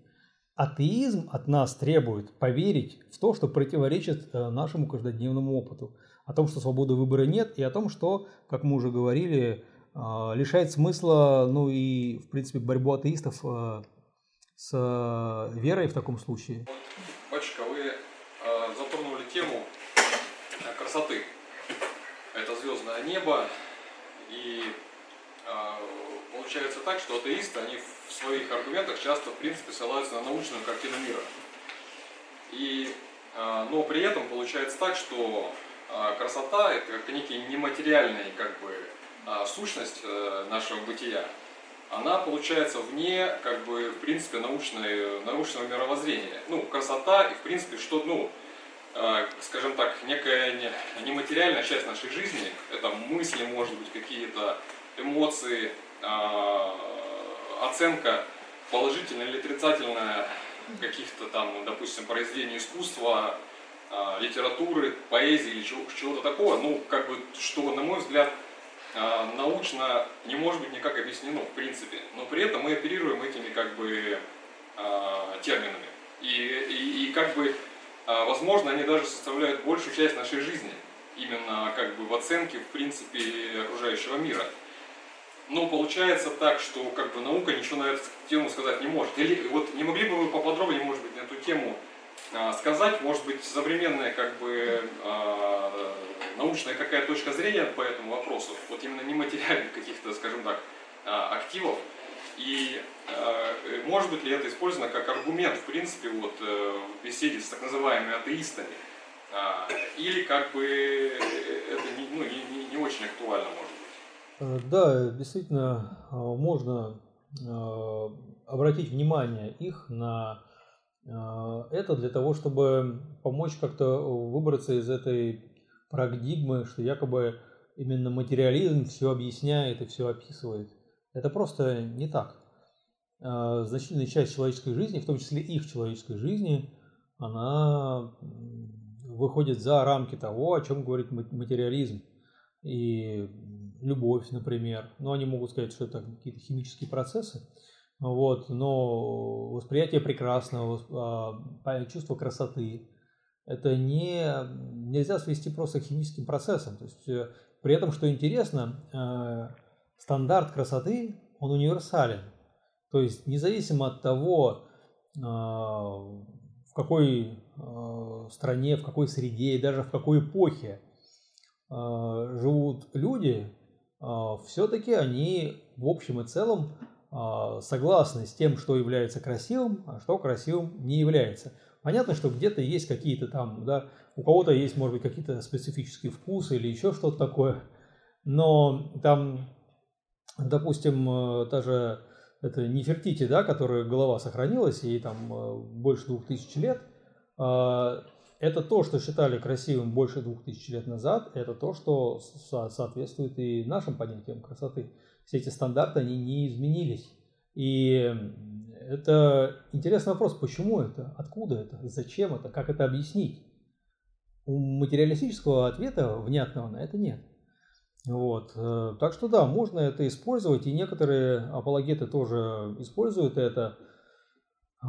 [0.55, 6.61] Атеизм от нас требует поверить в то, что противоречит нашему каждодневному опыту о том, что
[6.61, 9.65] свободы выбора нет, и о том, что, как мы уже говорили,
[9.95, 13.45] лишает смысла, ну и, в принципе, борьбу атеистов
[14.57, 14.73] с
[15.55, 16.67] верой в таком случае.
[17.31, 17.95] Батюшка, вы э,
[18.79, 19.63] затронули тему
[19.97, 21.23] э, красоты.
[22.35, 23.47] Это звездное небо.
[24.31, 24.63] И
[25.47, 25.51] э,
[26.33, 27.79] получается так, что атеисты, они
[28.09, 31.21] в своих аргументах часто, в принципе, ссылаются на научную картину мира.
[32.53, 32.95] И,
[33.35, 35.53] э, но при этом получается так, что
[35.91, 38.75] э, красота– это как некий нематериальный как бы,
[39.47, 41.27] сущность э, нашего бытия
[41.91, 46.41] она получается вне, как бы, в принципе, научной, научного мировоззрения.
[46.49, 48.31] Ну, красота и, в принципе, что, ну,
[49.41, 50.71] скажем так, некая не,
[51.05, 54.59] нематериальная часть нашей жизни, это мысли, может быть, какие-то
[54.97, 55.71] эмоции,
[56.03, 56.71] э,
[57.63, 58.25] оценка
[58.71, 60.27] положительная или отрицательная
[60.81, 63.39] каких-то там, допустим, произведений искусства,
[63.91, 68.33] э, литературы, поэзии или чего- чего-то такого, ну, как бы, что, на мой взгляд,
[68.99, 73.51] а, научно не может быть никак объяснено в принципе, но при этом мы оперируем этими
[73.51, 74.19] как бы
[74.79, 75.87] а, терминами.
[76.23, 77.66] И, и, и как бы, а,
[78.07, 80.71] возможно, они даже составляют большую часть нашей жизни,
[81.17, 83.21] именно как бы в оценке, в принципе,
[83.63, 84.45] окружающего мира.
[85.49, 89.17] Но получается так, что как бы наука ничего на эту тему сказать не может.
[89.17, 91.77] Или вот не могли бы вы поподробнее, может быть, на эту тему
[92.33, 95.95] а, сказать, может быть, современная как бы а,
[96.37, 100.61] научная какая точка зрения по этому вопросу, вот именно нематериальных каких-то, скажем так,
[101.05, 101.79] а, активов,
[102.39, 103.55] и а,
[103.87, 107.63] может быть ли это использовано как аргумент, в принципе, вот э, в беседе с так
[107.63, 108.69] называемыми атеистами,
[109.33, 109.69] а,
[109.99, 114.65] или как бы это не, ну, не, не, очень актуально может быть?
[114.65, 117.01] Э, Да, действительно, э, можно
[117.41, 118.09] э,
[118.47, 120.43] обратить внимание их на
[121.05, 121.11] э,
[121.71, 123.99] это для того, чтобы помочь как-то
[124.31, 125.45] выбраться из этой
[125.91, 127.39] парадигмы, что якобы
[127.77, 130.71] именно материализм все объясняет и все описывает.
[131.17, 132.37] Это просто не так.
[133.21, 136.71] Э, Значительная часть человеческой жизни, в том числе их человеческой жизни,
[137.17, 138.13] она
[139.07, 142.03] выходит за рамки того, о чем говорит ма- материализм.
[142.63, 143.31] И
[143.81, 144.91] любовь, например.
[144.99, 147.41] Ну, они могут сказать, что это какие-то химические процессы.
[147.99, 152.91] Вот, но восприятие прекрасного, а, чувство красоты,
[153.47, 154.27] это не,
[154.91, 156.77] нельзя свести просто к химическим процессам.
[156.77, 157.31] То есть, э,
[157.63, 159.66] при этом, что интересно, э,
[159.99, 162.21] стандарт красоты, он универсален.
[162.91, 164.65] То есть, независимо от того,
[165.17, 170.81] э, в какой э, стране, в какой среде и даже в какой эпохе
[171.71, 173.53] э, живут люди,
[174.47, 176.75] все-таки они в общем и целом
[177.63, 181.55] согласны с тем, что является красивым, а что красивым не является.
[181.83, 186.57] Понятно, что где-то есть какие-то там, да, у кого-то есть, может быть, какие-то специфические вкусы
[186.57, 187.63] или еще что-то такое,
[188.25, 189.49] но там,
[190.39, 192.01] допустим, э, та же
[192.43, 196.81] это Нефертити, да, которая голова сохранилась, ей там э, больше двух тысяч лет,
[197.39, 198.03] э,
[198.39, 203.39] это то, что считали красивым больше двух тысяч лет назад, это то, что со- соответствует
[203.39, 204.91] и нашим понятиям красоты.
[205.25, 207.11] Все эти стандарты, они не изменились.
[207.55, 208.15] И
[208.89, 213.43] это интересный вопрос, почему это, откуда это, зачем это, как это объяснить.
[214.45, 217.21] У материалистического ответа внятного на это нет.
[218.07, 218.53] Вот.
[218.55, 223.77] э, Так что да, можно это использовать, и некоторые апологеты тоже используют это
[224.83, 224.87] э,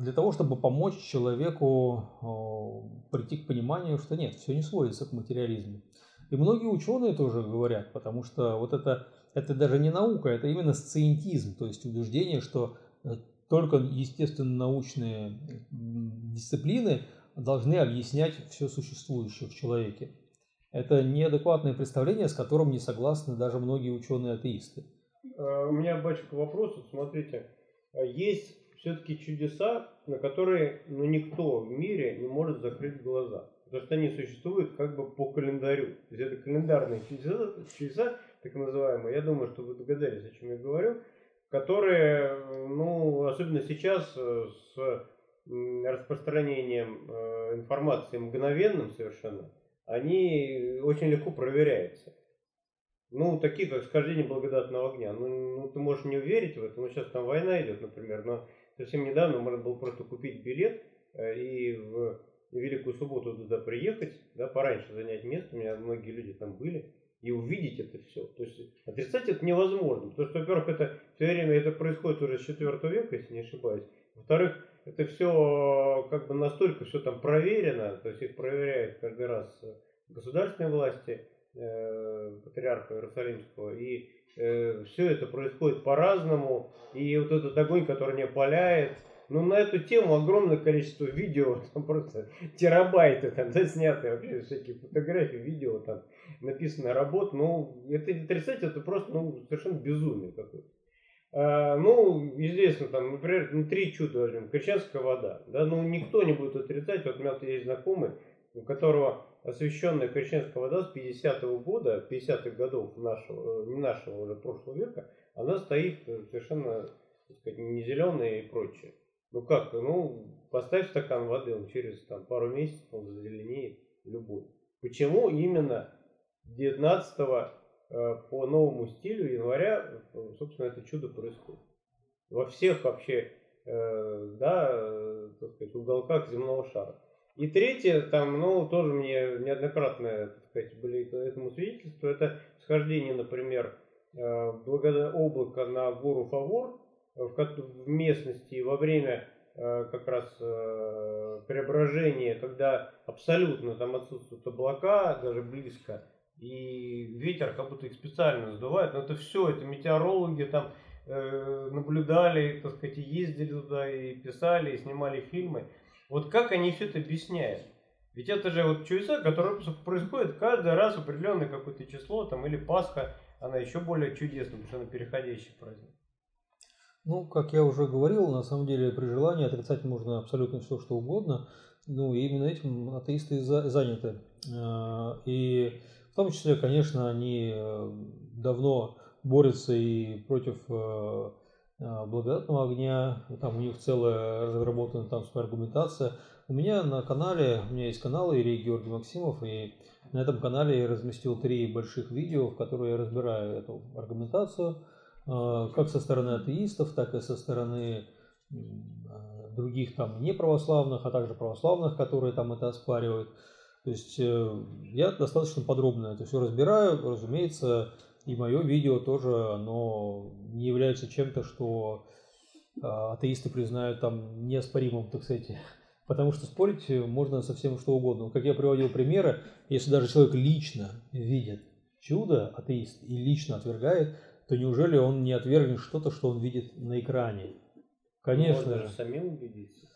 [0.00, 5.12] для того, чтобы помочь человеку э, прийти к пониманию, что нет, все не сводится к
[5.12, 5.80] материализму.
[6.30, 10.72] И многие ученые тоже говорят, потому что вот это, это даже не наука, это именно
[10.72, 13.14] сциентизм, то есть убеждение, что э,
[13.48, 15.38] только естественно-научные
[15.70, 17.02] дисциплины
[17.36, 20.10] должны объяснять все существующее в человеке.
[20.74, 24.82] Это неадекватное представление, с которым не согласны даже многие ученые-атеисты.
[25.38, 26.74] А, У меня, батюшка, вопрос.
[26.76, 27.46] Вот смотрите,
[27.92, 33.48] а есть все-таки чудеса, на которые ну, никто в мире не может закрыть глаза.
[33.66, 35.94] Потому что они существуют как бы по календарю.
[36.08, 39.14] То есть это календарные чудеса, чудеса, так называемые.
[39.14, 40.96] Я думаю, что вы догадались, о чем я говорю.
[41.50, 42.36] Которые,
[42.68, 45.06] ну, особенно сейчас э, с
[45.86, 49.48] распространением э, информации мгновенным совершенно,
[49.86, 52.14] они очень легко проверяются.
[53.10, 55.12] Ну, такие как схождение благодатного огня.
[55.12, 58.48] Ну, ну, ты можешь не верить в это, ну, сейчас там война идет, например, но
[58.76, 60.82] совсем недавно можно было просто купить билет
[61.12, 62.20] э, и в
[62.50, 66.92] Великую Субботу туда приехать, да, пораньше занять место, у меня многие люди там были,
[67.24, 68.26] и увидеть это все.
[68.36, 72.44] То есть отрицать это невозможно, потому что, во-первых, это все время это происходит уже с
[72.44, 73.84] 4 века, если не ошибаюсь.
[74.14, 74.52] Во-вторых,
[74.84, 79.72] это все как бы настолько все там проверено, то есть их проверяют каждый раз э,
[80.10, 83.74] государственные власти, э, патриарха Иерусалимского.
[83.74, 86.74] И э, все это происходит по-разному.
[86.92, 88.92] И вот этот огонь, который не опаляет,
[89.30, 94.76] ну, на эту тему огромное количество видео, там просто терабайты там, да, сняты вообще всякие
[94.76, 96.02] фотографии, видео, там
[96.40, 97.36] написанная работа.
[97.36, 100.68] Ну, это отрицать, это просто ну, совершенно безумие какое-то.
[101.32, 104.48] А, ну, известно, там, например, ну, три чуда возьмем.
[104.48, 105.42] Крещенская вода.
[105.48, 107.04] Да, ну, никто не будет отрицать.
[107.04, 108.10] Вот у меня есть знакомый,
[108.54, 114.36] у которого освященная крещенская вода с 50-го года, 50-х годов нашего, э, не нашего уже
[114.36, 116.88] прошлого века, она стоит совершенно,
[117.28, 118.94] так сказать, не зеленая и прочее.
[119.32, 124.44] Ну как, ну, поставь стакан воды, он через там, пару месяцев он зазеленеет любой.
[124.80, 125.93] Почему именно
[126.44, 127.52] 19
[127.90, 129.84] Э, по новому стилю января,
[130.14, 131.60] э, собственно, это чудо происходит.
[132.30, 133.30] Во всех вообще,
[133.66, 137.00] э, да, так сказать, уголках земного шара.
[137.36, 143.76] И третье, там, ну, тоже мне неоднократно, так сказать, были этому свидетельства, это схождение, например,
[144.16, 146.80] облака на гору Фавор
[147.16, 150.28] в местности во время как раз
[151.48, 156.04] преображения, когда абсолютно там отсутствуют облака, даже близко,
[156.36, 158.94] и ветер как будто их специально сдувает.
[158.94, 160.72] Но это все, это метеорологи там
[161.06, 165.68] э, наблюдали, так сказать, и ездили туда, и писали, и снимали фильмы.
[166.08, 167.62] Вот как они все это объясняют?
[168.14, 173.16] Ведь это же вот чудеса, которые происходят каждый раз определенное какое-то число, там, или Пасха,
[173.40, 175.90] она еще более чудесна, потому что она переходящий праздник.
[177.04, 180.94] Ну, как я уже говорил, на самом деле при желании отрицать можно абсолютно все, что
[180.94, 181.48] угодно.
[181.86, 184.20] Ну, и именно этим атеисты заняты.
[184.50, 185.82] Э, и
[186.14, 187.92] в том числе, конечно, они э,
[188.36, 191.30] давно борются и против э,
[191.80, 196.12] э, благодатного огня, там у них целая разработана там своя аргументация.
[196.46, 199.74] У меня на канале, у меня есть канал Ирий Георгий Максимов, и
[200.12, 204.84] на этом канале я разместил три больших видео, в которые я разбираю эту аргументацию,
[205.24, 208.04] как со стороны атеистов, так и со стороны
[209.56, 213.30] других там неправославных, а также православных, которые там это оспаривают.
[213.84, 217.02] То есть э, я достаточно подробно это все разбираю.
[217.02, 217.92] Разумеется,
[218.24, 222.06] и мое видео тоже, оно не является чем-то, что
[222.82, 225.48] а, атеисты признают там неоспоримым, так сказать.
[226.06, 228.30] Потому что спорить можно со всем что угодно.
[228.30, 231.62] Как я приводил примеры, если даже человек лично видит
[232.00, 234.16] чудо, атеист, и лично отвергает,
[234.48, 237.54] то неужели он не отвергнет что-то, что он видит на экране?
[238.20, 238.88] Конечно Можно же.
[238.88, 239.86] самим убедиться.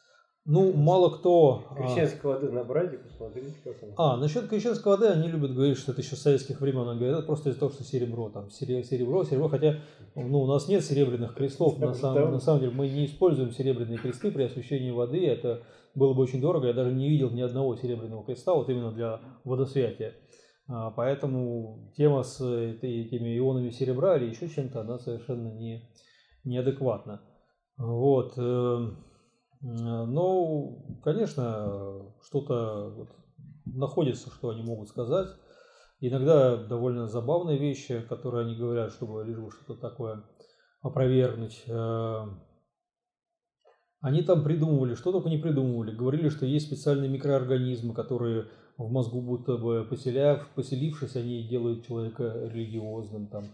[0.44, 1.66] Ну, мало кто...
[1.70, 3.90] А, крещенской воды набрать и посмотрите, как он.
[3.98, 6.88] А, насчет крещенской воды они любят говорить, что это еще с советских времен.
[6.88, 9.80] Они говорят, просто из-за того, что серебро, там, серебро, серебро, хотя
[10.14, 13.98] ну, у нас нет серебряных крестов, на самом, на самом деле мы не используем серебряные
[13.98, 17.76] кресты при освящении воды, это было бы очень дорого, я даже не видел ни одного
[17.76, 20.14] серебряного креста, вот именно для водосвятия.
[20.66, 25.90] А, поэтому тема с этими ионами серебра или еще чем-то, она совершенно не,
[26.44, 27.20] неадекватна.
[27.76, 28.34] Вот.
[29.62, 33.10] Эм, ну, конечно, что-то вот
[33.66, 35.28] находится, что они могут сказать.
[36.00, 40.24] Иногда довольно забавные вещи, которые они говорят, чтобы лишь бы что-то такое
[40.80, 41.64] опровергнуть.
[41.66, 42.24] Э,
[44.00, 45.94] они там придумывали, что только не придумывали.
[45.94, 52.48] Говорили, что есть специальные микроорганизмы, которые в мозгу будто бы поселяв, поселившись, они делают человека
[52.52, 53.26] религиозным.
[53.26, 53.46] Там.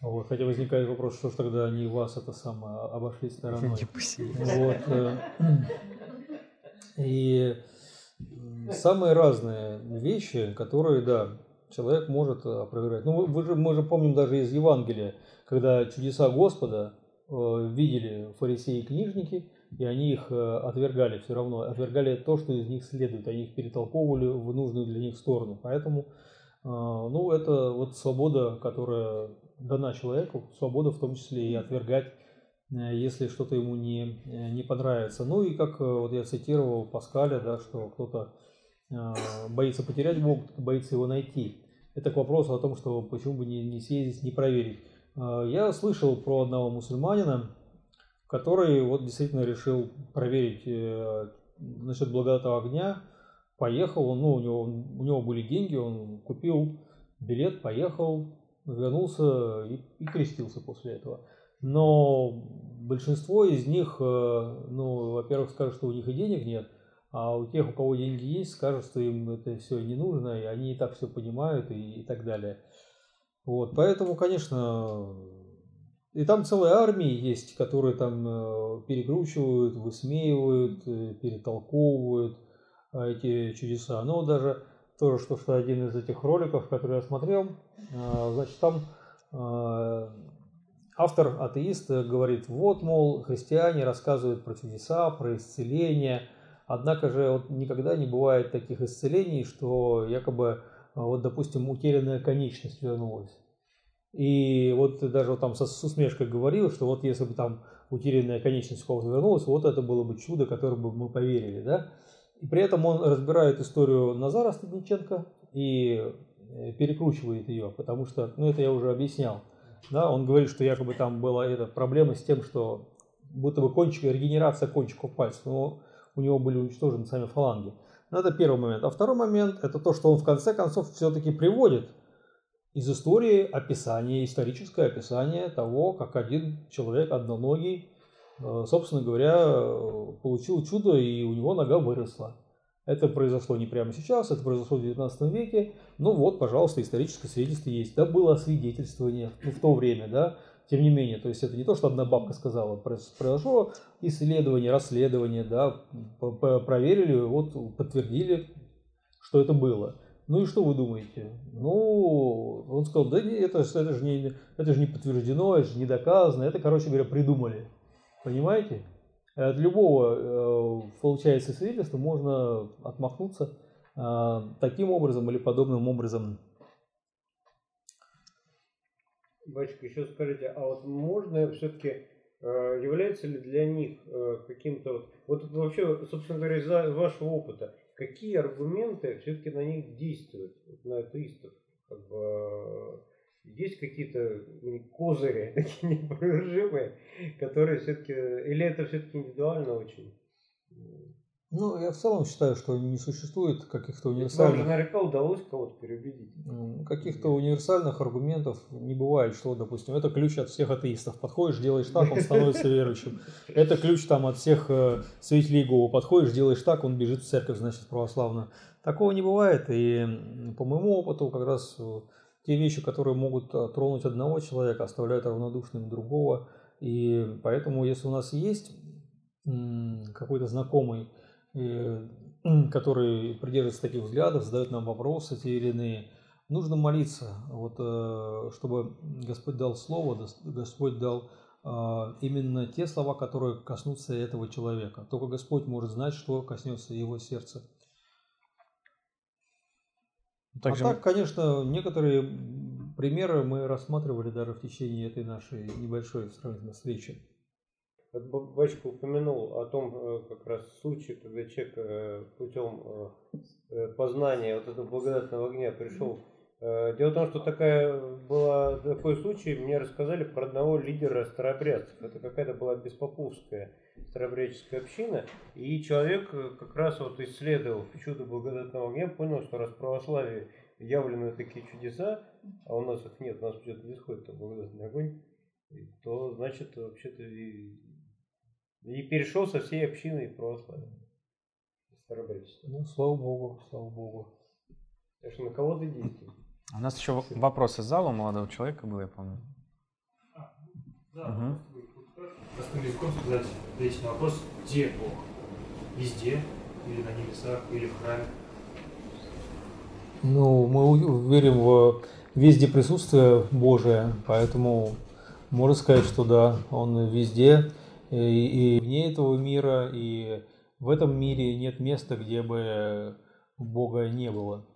[0.00, 3.70] Вот, хотя возникает вопрос, что ж тогда они вас это самое обошли стороной.
[3.70, 5.16] Вот, э,
[6.98, 7.56] и
[8.70, 11.38] самые разные вещи, которые, да,
[11.70, 13.04] человек может опровергать.
[13.04, 15.16] Ну, вы же, мы же помним даже из Евангелия,
[15.46, 16.94] когда чудеса Господа
[17.28, 22.52] э, видели фарисеи и книжники, и они их э, отвергали все равно, отвергали то, что
[22.52, 25.58] из них следует, они их перетолковывали в нужную для них сторону.
[25.60, 26.06] Поэтому,
[26.62, 32.06] ну, это вот свобода, которая дана человеку свобода в том числе и отвергать,
[32.70, 35.24] э, если что-то ему не, э, не понравится.
[35.24, 38.34] Ну и как э, вот я цитировал Паскаля, да, что кто-то
[39.50, 41.66] боится потерять Бога, кто-то боится его найти.
[41.94, 44.78] Это к вопросу о том, что почему бы не, не съездить, не проверить.
[45.14, 47.50] Я слышал про одного мусульманина,
[48.26, 50.64] который вот действительно решил проверить
[51.58, 53.02] насчет благодатного огня.
[53.58, 56.78] Поехал, ну, у него, у него были деньги, он купил
[57.20, 58.37] билет, поехал,
[58.68, 61.26] вернулся и, и крестился после этого.
[61.60, 62.30] Но
[62.80, 64.02] большинство из них, э,
[64.70, 66.68] ну, во-первых, скажут, что у них и денег нет,
[67.10, 70.44] а у тех, у кого деньги есть, скажут, что им это все не нужно, и
[70.44, 72.58] они и так все понимают и, и так далее.
[73.44, 75.16] Вот, поэтому, конечно,
[76.12, 82.38] и там целая армия есть, которые там э, перекручивают, высмеивают, э, перетолковывают
[82.92, 84.02] эти чудеса.
[84.04, 84.64] Но даже
[84.98, 87.56] тоже что, что один из этих роликов, который я смотрел,
[87.90, 88.86] значит, там
[89.32, 90.08] э,
[90.96, 96.22] автор, атеист, говорит, вот, мол, христиане рассказывают про чудеса, про исцеление,
[96.66, 100.62] однако же вот никогда не бывает таких исцелений, что якобы,
[100.94, 103.36] вот, допустим, утерянная конечность вернулась.
[104.12, 108.40] И вот даже вот там со, с усмешкой говорил, что вот если бы там утерянная
[108.40, 111.92] конечность кого-то вернулась, вот это было бы чудо, которое бы мы поверили, да.
[112.40, 116.12] И при этом он разбирает историю Назара Стадниченко и э,
[116.78, 119.42] перекручивает ее, потому что, ну это я уже объяснял,
[119.90, 122.88] да, он говорит, что якобы там была эта проблема с тем, что
[123.30, 125.80] будто бы кончик, регенерация кончиков пальцев, но
[126.16, 127.72] у него были уничтожены сами фаланги.
[128.10, 128.84] Но это первый момент.
[128.84, 131.88] А второй момент это то, что он в конце концов все-таки приводит
[132.74, 137.90] из истории описание, историческое описание того, как один человек одноногий,
[138.38, 139.36] э, собственно говоря,
[140.22, 142.36] получил чудо и у него нога выросла.
[142.88, 145.74] Это произошло не прямо сейчас, это произошло в 19 веке.
[145.98, 147.94] Ну вот, пожалуйста, историческое свидетельство есть.
[147.94, 150.38] Да, было свидетельствование ну, в то время, да.
[150.70, 155.44] Тем не менее, то есть это не то, что одна бабка сказала, произошло исследование, расследование,
[155.44, 155.82] да,
[156.18, 158.48] проверили, вот подтвердили,
[159.20, 159.96] что это было.
[160.26, 161.38] Ну и что вы думаете?
[161.52, 165.84] Ну, он сказал, да это, это, же, не, это же не подтверждено, это же не
[165.84, 167.68] доказано, это, короче говоря, придумали.
[168.24, 168.82] Понимаете?
[169.38, 173.56] От любого, э, получается, свидетельства можно отмахнуться
[173.96, 174.00] э,
[174.60, 176.40] таким образом или подобным образом.
[179.46, 182.08] Батюшка, еще скажите, а вот можно все-таки
[182.40, 184.00] э, является ли для них
[184.48, 190.98] каким-то вот вообще, собственно говоря, из вашего опыта, какие аргументы все-таки на них действуют, на
[190.98, 191.52] атеистов?
[191.88, 193.04] Как бы,
[193.56, 194.44] есть какие-то
[194.92, 196.98] козыри, такие непровержимые,
[197.38, 200.14] которые все-таки, или это все-таки индивидуально очень?
[201.50, 204.58] Ну, я в целом считаю, что не существует каких-то универсальных...
[204.58, 206.34] Вам наверняка удалось кого-то переубедить.
[206.86, 211.18] Каких-то универсальных аргументов не бывает, что, допустим, это ключ от всех атеистов.
[211.18, 213.20] Подходишь, делаешь так, он становится верующим.
[213.48, 215.90] Это ключ там от всех э, святителей Иеговы.
[215.90, 218.50] Подходишь, делаешь так, он бежит в церковь, значит, православную.
[218.82, 219.70] Такого не бывает.
[219.70, 220.06] И
[220.58, 222.00] по моему опыту как раз э,
[222.44, 226.48] те вещи, которые могут э, тронуть одного человека, оставляют равнодушным другого.
[226.80, 228.72] И поэтому, если у нас есть
[230.14, 231.08] какой-то знакомый
[232.70, 236.10] который придерживается таких взглядов, задает нам вопросы те или иные,
[236.48, 238.96] нужно молиться, вот, э, чтобы
[239.26, 241.30] Господь дал слово, Господь дал
[242.22, 245.06] именно те слова, которые коснутся этого человека.
[245.10, 247.62] Только Господь может знать, что коснется его сердца.
[250.62, 250.84] Также...
[250.84, 252.22] А так, конечно, некоторые
[252.96, 257.22] примеры мы рассматривали даже в течение этой нашей небольшой сравнительной встречи.
[258.12, 263.12] Батюшка упомянул о том э, как раз случае, когда человек э, путем
[263.70, 266.24] э, познания вот этого благодатного огня пришел.
[266.60, 272.02] Дело в том, что такая была, такой случай, мне рассказали про одного лидера старобрядцев.
[272.02, 273.72] Это какая-то была беспоповская
[274.08, 275.24] старобрядческая община.
[275.54, 280.48] И человек как раз вот исследовал чудо благодатного огня, понял, что раз в православии
[280.80, 282.24] явлены такие чудеса,
[282.64, 285.22] а у нас их нет, у нас почему-то не исходит благодатный огонь,
[286.02, 287.78] то значит вообще-то и
[289.08, 290.90] перешел со всей общиной православия.
[292.04, 292.68] Старобрячество.
[292.68, 294.38] Ну, слава Богу, слава Богу.
[295.20, 296.34] Так что на кого-то действует.
[296.74, 297.40] У нас еще Спасибо.
[297.40, 299.38] вопрос из зала у молодого человека был, я помню.
[300.34, 300.52] А,
[301.14, 301.58] да, угу.
[302.56, 305.12] простым языком сказать, ответить на вопрос, где Бог?
[305.96, 306.42] Везде?
[306.86, 308.24] Или на небесах, или в храме?
[310.22, 312.02] Ну, мы верим в
[312.34, 314.94] везде присутствие Божие, поэтому
[315.50, 317.72] можно сказать, что да, Он везде
[318.10, 320.44] и, и вне этого мира, и
[320.80, 323.16] в этом мире нет места, где бы
[323.56, 324.66] Бога не было.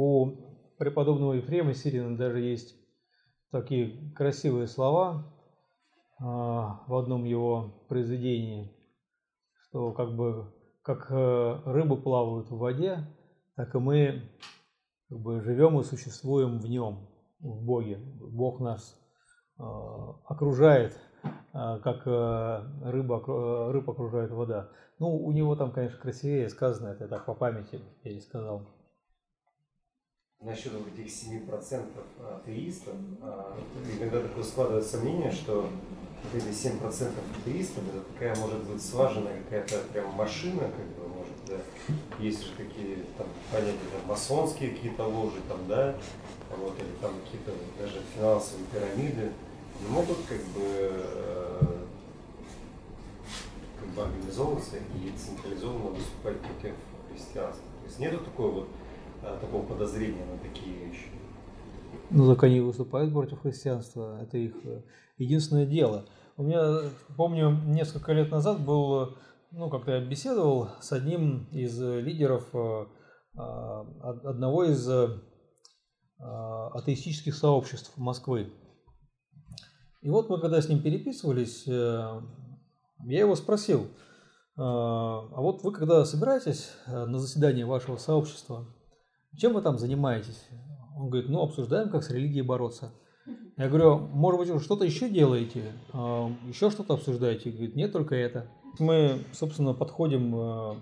[0.00, 0.30] У
[0.78, 2.76] преподобного Ефрема Сирина даже есть
[3.50, 5.34] такие красивые слова
[6.20, 8.72] а, в одном его произведении,
[9.56, 13.08] что как бы как э, рыбы плавают в воде,
[13.56, 14.22] так и мы
[15.08, 17.08] как бы живем и существуем в нем,
[17.40, 17.98] в Боге.
[18.20, 18.96] Бог нас
[19.58, 20.96] а, окружает
[21.52, 24.70] а, как э, рыба, э, рыб окружает вода.
[25.00, 28.77] Ну, у него там, конечно, красивее сказано, это так по памяти я и сказал.
[30.40, 31.82] Насчет вот этих 7%
[32.36, 33.58] атеистов, а,
[33.98, 35.68] иногда такое складывается мнение, что
[36.32, 41.56] эти 7% атеистов, это такая может быть слаженная какая-то прям машина, как бы, может, да,
[42.20, 45.96] есть же такие там понятия, там, масонские какие-то ложи, там, да,
[46.56, 49.32] вот, или там какие-то даже финансовые пирамиды,
[49.88, 51.84] могут как бы, э,
[53.80, 56.76] как бы организовываться и централизованно выступать против
[57.10, 57.64] христианства.
[57.80, 58.68] То есть нету такой вот
[59.40, 61.08] такого подозрения на такие вещи.
[62.10, 64.82] Ну так они выступают против христианства, это их э,
[65.18, 66.06] единственное дело.
[66.36, 69.16] У меня, помню, несколько лет назад был,
[69.50, 72.86] ну, как-то я беседовал с одним из лидеров э,
[73.36, 73.80] а,
[74.24, 74.88] одного из
[76.20, 78.52] а, атеистических сообществ Москвы.
[80.00, 82.20] И вот мы когда с ним переписывались, э,
[83.04, 83.88] я его спросил,
[84.56, 88.66] а, вот вы когда собираетесь э, на заседание вашего сообщества,
[89.36, 90.46] чем вы там занимаетесь?
[90.96, 92.92] Он говорит, ну обсуждаем, как с религией бороться.
[93.56, 97.50] Я говорю, может быть, вы что-то еще делаете, а, еще что-то обсуждаете?
[97.50, 98.46] Говорит, нет, только это.
[98.78, 100.74] Мы, собственно, подходим э,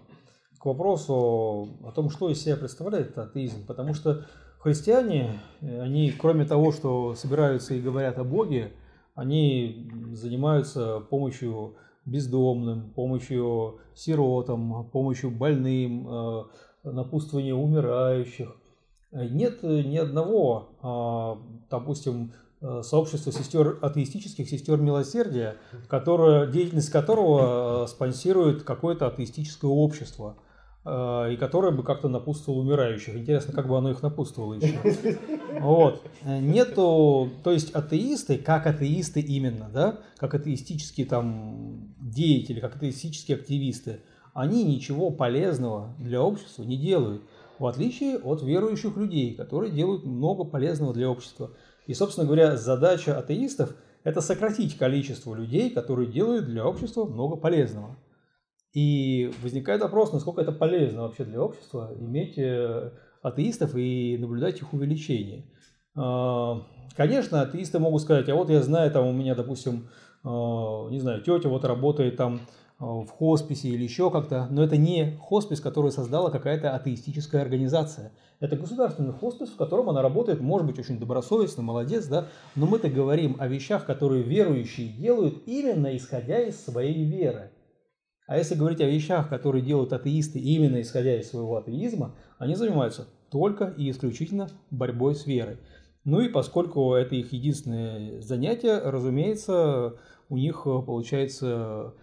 [0.59, 4.27] к вопросу о том, что из себя представляет атеизм, потому что
[4.59, 8.73] христиане, они, кроме того, что собираются и говорят о Боге,
[9.15, 16.07] они занимаются помощью бездомным, помощью сиротам, помощью больным,
[16.93, 18.57] напутствованию умирающих.
[19.13, 21.39] Нет ни одного, а,
[21.71, 25.57] допустим, э, сообщества сестер атеистических сестер милосердия,
[25.89, 30.37] которое, деятельность которого э, спонсирует какое-то атеистическое общество.
[30.85, 33.17] Э, и которое бы как-то напутствовало умирающих.
[33.17, 35.19] Интересно, как бы оно их напутствовало еще.
[35.61, 36.03] Вот.
[36.23, 44.01] Нету, то есть атеисты, как атеисты именно, да, как атеистические там деятели, как атеистические активисты,
[44.37, 47.23] они ничего полезного для общества не делают,
[47.59, 51.53] в отличие от верующих людей, которые делают много полезного для общества.
[51.87, 57.97] И, собственно говоря, задача атеистов– это сократить количество людей, которые делают для общества много полезного.
[58.75, 62.93] И возникает вопрос, насколько это полезно вообще для общества иметь э,
[63.23, 65.47] атеистов и наблюдать их увеличение.
[65.97, 66.61] А,
[66.95, 69.89] конечно, атеисты могут сказать, а вот я знаю, там у меня, допустим,
[70.25, 72.43] а, не знаю, тетя вот работает там
[72.79, 78.13] в хосписе или еще как-то, но это не хоспис, который создала какая-то атеистическая организация.
[78.39, 82.91] Это государственный хоспис, в котором она работает, может быть, очень добросовестно, молодец, да, но мы-то
[82.91, 87.51] говорим о вещах, которые верующие делают именно исходя из своей веры.
[88.27, 93.07] А если говорить о вещах, которые делают атеисты именно исходя из своего атеизма, они занимаются
[93.31, 95.59] только и исключительно борьбой с верой.
[96.05, 99.97] Ну и поскольку это их единственное занятие, разумеется,
[100.29, 101.95] у них получается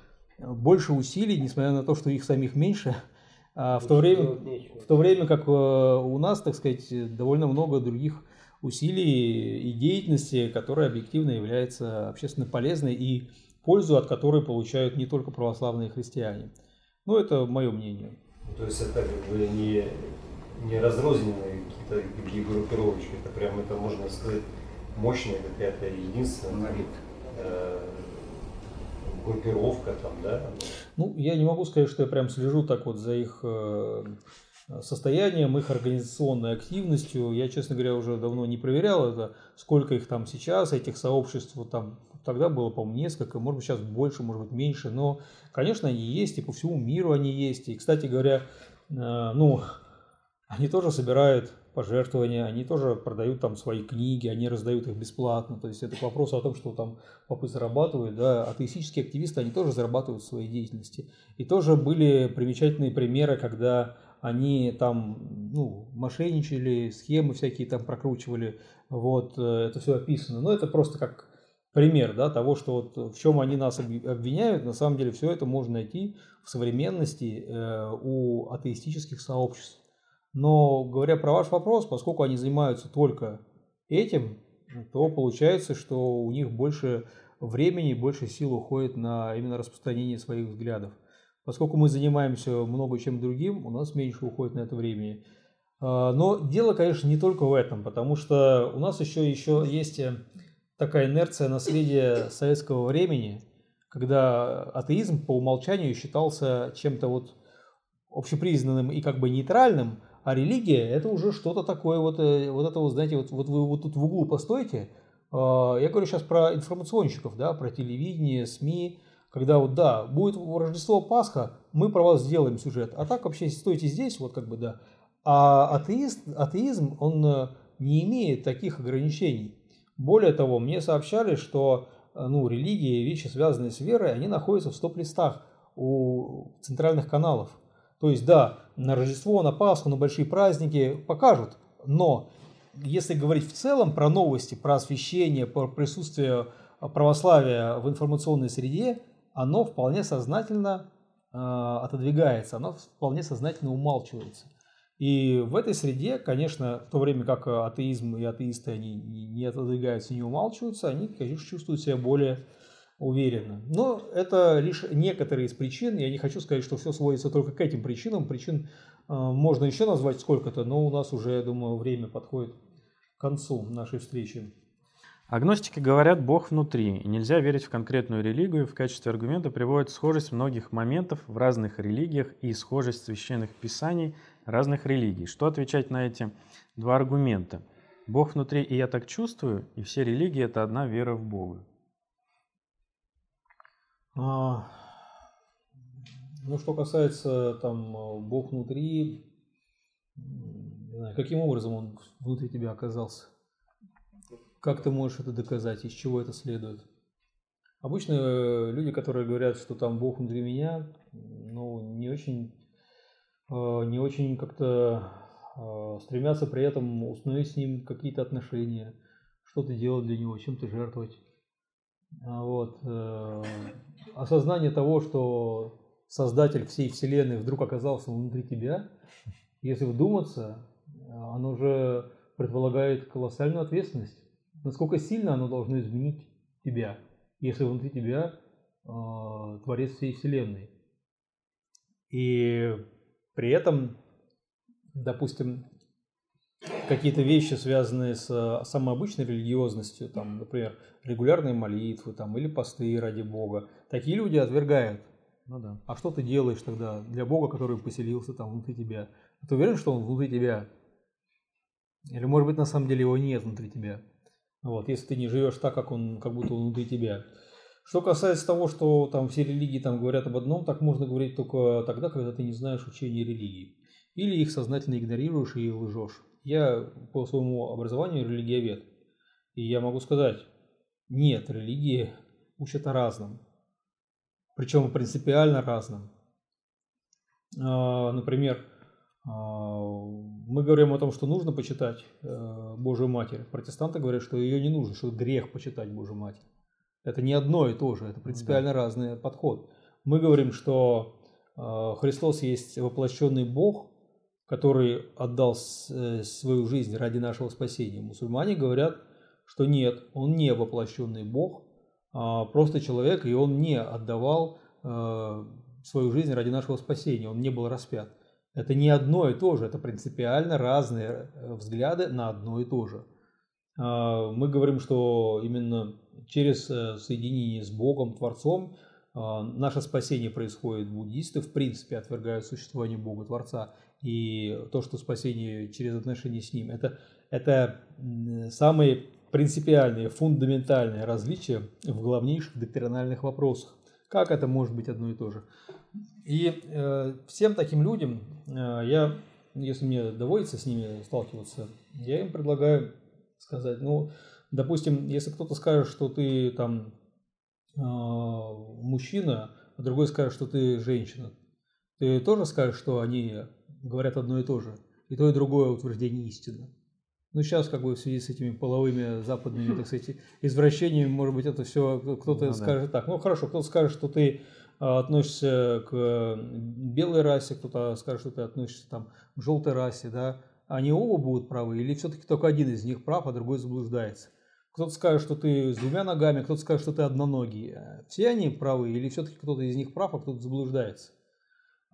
[0.47, 2.95] больше усилий, несмотря на то, что их самих меньше,
[3.55, 7.79] а в то время, в то время как э, у нас, так сказать, довольно много
[7.79, 8.23] других
[8.61, 13.29] усилий и деятельности, которая объективно является общественно полезной и
[13.63, 16.49] пользу от которой получают не только православные христиане.
[17.05, 18.17] Ну, это мое мнение.
[18.57, 19.85] То есть это как бы не,
[20.65, 24.43] не разрозненные какие-то другие группировочки, это прям, это можно сказать,
[24.97, 26.73] мощная какая-то единственная
[27.37, 27.89] э,
[29.25, 30.41] группировка там, да?
[30.97, 34.03] Ну, я не могу сказать, что я прям слежу так вот за их э,
[34.81, 37.31] состоянием, их организационной активностью.
[37.31, 41.99] Я, честно говоря, уже давно не проверял это, сколько их там сейчас, этих сообществ там
[42.23, 44.89] Тогда было, по-моему, несколько, может быть, сейчас больше, может быть, меньше.
[44.89, 45.19] Но,
[45.51, 47.67] конечно, они есть, и по всему миру они есть.
[47.67, 48.43] И, кстати говоря,
[48.89, 49.61] э, ну,
[50.57, 55.59] они тоже собирают пожертвования, они тоже продают там свои книги, они раздают их бесплатно.
[55.59, 59.51] То есть это к вопросу о том, что там попы зарабатывают, да, атеистические активисты, они
[59.51, 61.09] тоже зарабатывают в своей деятельности.
[61.37, 68.59] И тоже были примечательные примеры, когда они там, ну, мошенничали, схемы всякие там прокручивали,
[68.89, 70.41] вот, э, это все описано.
[70.41, 71.27] Но это просто как
[71.73, 75.45] пример да, того, что вот в чем они нас обвиняют, на самом деле все это
[75.45, 79.82] можно найти в современности э, у атеистических сообществ.
[80.33, 83.45] Но говоря про ваш вопрос, поскольку они занимаются только
[83.87, 84.39] этим,
[84.91, 87.07] то получается, что у них больше
[87.39, 90.93] времени, больше сил уходит на именно распространение своих взглядов.
[91.45, 95.23] Поскольку мы занимаемся много чем другим, у нас меньше уходит на это времени.
[95.79, 100.01] А, но дело, конечно, не только в этом, потому что у нас еще, еще есть
[100.77, 103.43] такая инерция наследия советского времени,
[103.89, 107.35] когда атеизм по умолчанию считался чем-то вот
[108.09, 112.79] общепризнанным и как бы нейтральным, а религия это уже что-то такое вот, э, вот это
[112.79, 114.89] вот, знаете, вот, вот вы вот тут в углу постойте,
[115.31, 118.99] а, я говорю сейчас про информационщиков, да, про телевидение, СМИ,
[119.31, 123.87] когда вот, да, будет Рождество, Пасха, мы про вас сделаем сюжет, а так вообще стойте
[123.87, 124.79] здесь, вот как бы, да.
[125.25, 127.47] А атеист, атеизм, он э,
[127.79, 129.57] не имеет таких ограничений.
[129.97, 134.69] Более того, мне сообщали, что э, ну, религии и вещи, связанные с верой, они находятся
[134.69, 135.45] в стоп-листах
[135.75, 137.57] у центральных каналов.
[137.99, 142.29] То есть, да, на Рождество, на Пасху, на большие праздники покажут, но
[142.75, 146.47] если говорить в целом про новости, про освещение, про присутствие
[146.79, 149.01] православия в информационной среде,
[149.33, 150.91] оно вполне сознательно
[151.31, 154.47] э, отодвигается, оно вполне сознательно умалчивается.
[154.99, 160.13] И в этой среде, конечно, в то время как атеизм и атеисты, они не отодвигаются,
[160.13, 162.45] не умалчиваются, они, конечно, чувствуют себя более
[163.03, 163.61] уверенно.
[163.67, 165.97] Но это лишь некоторые из причин.
[165.97, 168.27] Я не хочу сказать, что все сводится только к этим причинам.
[168.27, 168.69] Причин
[169.09, 172.53] э, можно еще назвать сколько-то, но у нас уже, я думаю, время подходит
[173.17, 174.53] к концу нашей встречи.
[175.27, 178.67] Агностики говорят «Бог внутри», и нельзя верить в конкретную религию.
[178.67, 184.15] В качестве аргумента приводят схожесть многих моментов в разных религиях и схожесть священных писаний
[184.45, 185.25] разных религий.
[185.25, 186.31] Что отвечать на эти
[186.75, 187.61] два аргумента?
[188.07, 191.65] Бог внутри, и я так чувствую, и все религии– это одна вера в Бога.
[194.15, 194.71] А,
[196.45, 199.25] ну, что касается там Бог внутри,
[200.15, 203.25] знаю, каким образом он внутри тебя оказался?
[204.59, 205.83] Как ты можешь это доказать?
[205.83, 206.81] Из чего это следует?
[207.81, 212.55] Обычно э, люди, которые говорят, что там Бог внутри меня, ну, не очень,
[213.49, 213.53] э,
[213.87, 215.11] не очень как-то
[215.57, 218.93] э, стремятся при этом установить с ним какие-то отношения,
[219.43, 221.19] что-то делать для него, чем-то жертвовать.
[222.25, 222.79] А вот.
[224.15, 228.89] Осознание того, что Создатель всей Вселенной вдруг оказался внутри тебя,
[229.61, 230.67] если вдуматься,
[231.09, 234.23] оно уже предполагает колоссальную ответственность
[234.63, 236.27] насколько сильно оно должно изменить
[236.63, 236.99] тебя,
[237.39, 238.33] если внутри тебя
[238.85, 240.69] э, творец всей Вселенной.
[242.09, 242.75] И
[243.33, 243.97] при этом,
[244.93, 245.65] допустим,
[246.87, 252.99] какие-то вещи, связанные с э, самой обычной религиозностью, там, например, регулярные молитвы там, или посты
[252.99, 255.01] ради Бога, такие люди отвергают.
[255.47, 255.81] Ну да.
[255.87, 259.09] А что ты делаешь тогда для Бога, который поселился там внутри тебя?
[259.47, 260.69] Ты уверен, что он внутри тебя?
[262.11, 264.01] Или, может быть, на самом деле его нет внутри тебя?
[264.61, 267.23] Вот, если ты не живешь так, как он, как будто он внутри тебя.
[267.85, 271.83] Что касается того, что там все религии там говорят об одном, так можно говорить только
[271.85, 273.75] тогда, когда ты не знаешь учения религии.
[274.15, 276.21] Или их сознательно игнорируешь и лжешь.
[276.43, 278.83] Я по своему образованию религиовед.
[279.55, 280.39] И я могу сказать,
[281.09, 282.13] нет, религии
[282.57, 283.39] учат о разном.
[284.55, 286.11] Причем принципиально разном.
[287.59, 288.65] А, например,
[289.25, 289.79] а,
[290.47, 293.45] мы говорим о том, что нужно почитать э, Божию Матерь.
[293.45, 296.43] Протестанты говорят, что ее не нужно, что грех почитать Божию Матерь.
[297.03, 298.81] Это не одно и то же, это принципиально да.
[298.81, 299.69] разный подход.
[300.03, 301.15] Мы говорим, что
[301.55, 303.92] э, Христос есть воплощенный Бог,
[304.53, 305.55] который отдал
[305.89, 308.01] э, свою жизнь ради нашего спасения.
[308.01, 308.97] Мусульмане говорят,
[309.45, 311.63] что нет, он не воплощенный Бог,
[312.13, 314.59] а просто человек, и он не отдавал
[315.83, 318.09] свою жизнь ради нашего спасения, он не был распят.
[318.53, 322.85] Это не одно и то же, это принципиально разные э, взгляды на одно и то
[322.85, 323.05] же.
[323.79, 325.95] А, мы говорим, что именно
[326.27, 328.75] через э, соединение с Богом, Творцом,
[329.15, 330.91] а, наше спасение происходит.
[330.91, 333.73] Буддисты, в принципе, отвергают существование Бога, Творца.
[334.03, 336.99] И то, что спасение через отношения с Ним, это,
[337.29, 337.79] это
[338.51, 343.75] самые принципиальные, фундаментальные различия в главнейших доктринальных вопросах.
[344.09, 345.43] Как это может быть одно и то же?
[346.25, 349.17] И э, всем таким людям э, я,
[349.55, 352.93] если мне доводится с ними сталкиваться, я им предлагаю
[353.39, 354.11] сказать, ну,
[354.51, 356.93] допустим, если кто-то скажет, что ты там
[357.75, 361.31] э, мужчина, а другой скажет, что ты женщина,
[361.97, 363.35] ты тоже скажешь, что они
[363.83, 364.77] говорят одно и то же,
[365.09, 366.69] и то и другое утверждение истины.
[367.33, 371.45] Ну, сейчас, как бы, в связи с этими половыми западными, так сказать, извращениями, может быть,
[371.45, 372.99] это все кто-то ну, скажет да.
[372.99, 373.07] так.
[373.07, 374.41] Ну, хорошо, кто-то скажет, что ты
[374.79, 380.41] а, относишься к белой расе, кто-то скажет, что ты относишься там, к желтой расе, да.
[380.67, 384.29] Они оба будут правы, или все-таки только один из них прав, а другой заблуждается?
[384.71, 387.75] Кто-то скажет, что ты с двумя ногами, кто-то скажет, что ты одноногий.
[388.07, 391.11] Все они правы, или все-таки кто-то из них прав, а кто-то заблуждается?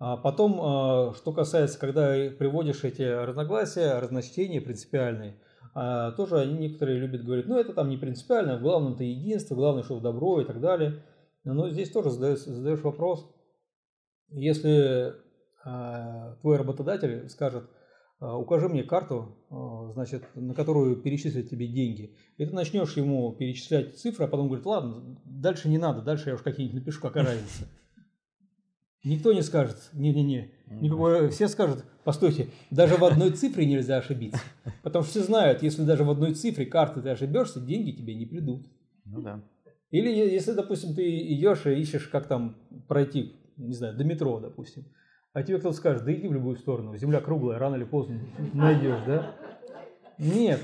[0.00, 5.38] А потом, а, что касается, когда приводишь эти разногласия, разночтения принципиальные,
[5.74, 9.82] а, тоже они некоторые любят говорить, ну это там не принципиально, главное это единство, главное,
[9.82, 11.04] что добро и так далее.
[11.44, 13.30] Но здесь тоже задаешь, задаешь вопрос,
[14.30, 15.14] если
[15.62, 17.64] твой работодатель скажет,
[18.18, 19.36] укажи мне карту,
[19.92, 22.16] значит, на которую перечислят тебе деньги.
[22.38, 26.34] И ты начнешь ему перечислять цифры, а потом говорит, ладно, дальше не надо, дальше я
[26.34, 27.68] уж какие-нибудь напишу, какая разница.
[29.02, 34.42] Никто не скажет, не-не-не, никакой, все скажут, постойте, даже в одной цифре нельзя ошибиться.
[34.82, 38.26] Потому что все знают, если даже в одной цифре карты ты ошибешься, деньги тебе не
[38.26, 38.66] придут.
[39.06, 39.42] Ну да.
[39.90, 42.56] Или если, допустим, ты идешь и ищешь, как там
[42.88, 44.84] пройти, не знаю, до метро, допустим,
[45.32, 48.20] а тебе кто-то скажет, да иди в любую сторону, земля круглая, рано или поздно
[48.52, 49.34] найдешь, да?
[50.18, 50.60] Нет,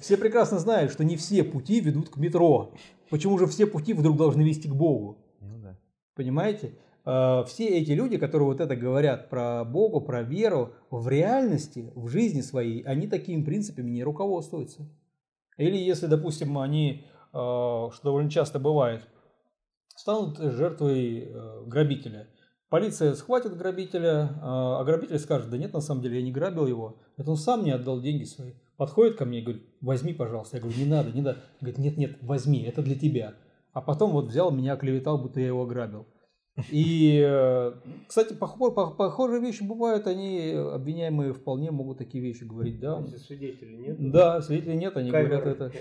[0.00, 2.72] все прекрасно знают, что не все пути ведут к метро.
[3.10, 5.18] Почему же все пути вдруг должны вести к Богу?
[5.40, 5.78] Ну да.
[6.14, 6.74] Понимаете?
[7.10, 12.08] Э, все эти люди, которые вот это говорят про Бога, про веру, в реальности, в
[12.08, 14.88] жизни своей, они такими принципами не руководствуются.
[15.56, 19.02] Или если, допустим, они, э, что довольно часто бывает,
[19.96, 22.28] станут жертвой э, грабителя.
[22.68, 27.00] Полиция схватит грабителя, а грабитель скажет, да нет, на самом деле я не грабил его,
[27.16, 28.52] это он сам не отдал деньги свои.
[28.76, 30.56] Подходит ко мне и говорит, возьми, пожалуйста.
[30.56, 31.40] Я говорю, не надо, не надо.
[31.60, 33.34] Говорит, нет, нет, возьми, это для тебя.
[33.72, 36.06] А потом вот взял меня, оклеветал, будто я его ограбил.
[36.70, 37.72] И, э,
[38.06, 43.00] кстати, похожие вещи бывают, они, обвиняемые, вполне могут такие вещи говорить, да.
[43.00, 44.10] Если свидетелей нет?
[44.10, 45.38] Да, свидетелей нет, они Камеры.
[45.38, 45.72] говорят это.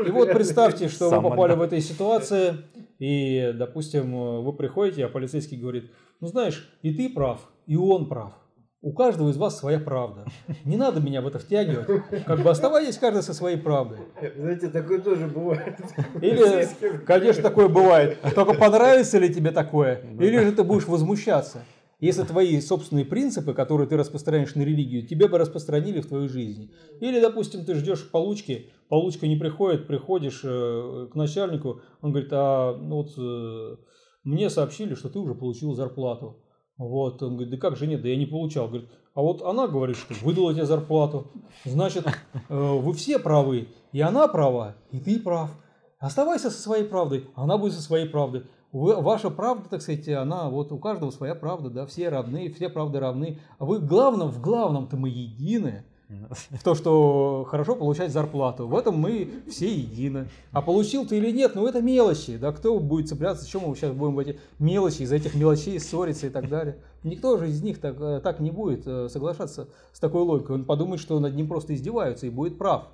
[0.06, 2.54] И вот представьте, что вы попали в этой ситуации,
[2.98, 5.90] и, допустим, вы приходите, а полицейский говорит,
[6.20, 8.32] ну знаешь, и ты прав, и он прав.
[8.80, 10.24] У каждого из вас своя правда.
[10.64, 11.86] Не надо меня в это втягивать.
[12.24, 13.98] Как бы оставайтесь каждый со своей правдой.
[14.36, 15.80] Знаете, такое тоже бывает.
[16.22, 16.68] Или,
[17.04, 18.18] конечно, такое бывает.
[18.36, 20.02] Только понравится ли тебе такое?
[20.20, 21.64] Или же ты будешь возмущаться?
[22.00, 26.70] Если твои собственные принципы, которые ты распространяешь на религию, тебе бы распространили в твоей жизни.
[27.00, 32.76] Или, допустим, ты ждешь получки, получка не приходит, приходишь э, к начальнику, он говорит, а
[32.76, 33.76] ну вот э,
[34.22, 36.40] мне сообщили, что ты уже получил зарплату.
[36.78, 38.68] Вот, он говорит, да как же нет, да я не получал.
[38.68, 41.26] Говорит, а вот она говорит, что выдала тебе зарплату.
[41.64, 43.68] Значит, э, вы все правы.
[43.92, 45.50] И она права, и ты прав.
[45.98, 48.44] Оставайся со своей правдой, она будет со своей правдой.
[48.70, 53.00] Ваша правда, так сказать, она, вот у каждого своя правда, да, все равны, все правды
[53.00, 53.40] равны.
[53.58, 58.66] А вы главном, в главном-то мы едины в то, что хорошо получать зарплату.
[58.66, 60.28] В этом мы все едины.
[60.52, 62.38] А получил ты или нет, ну это мелочи.
[62.38, 66.26] Да, кто будет цепляться, чем мы сейчас будем в эти мелочи, из этих мелочей ссориться
[66.26, 66.78] и так далее.
[67.04, 70.56] Никто же из них так, э, так не будет э, соглашаться с такой логикой.
[70.56, 72.88] Он подумает, что над ним просто издеваются и будет прав.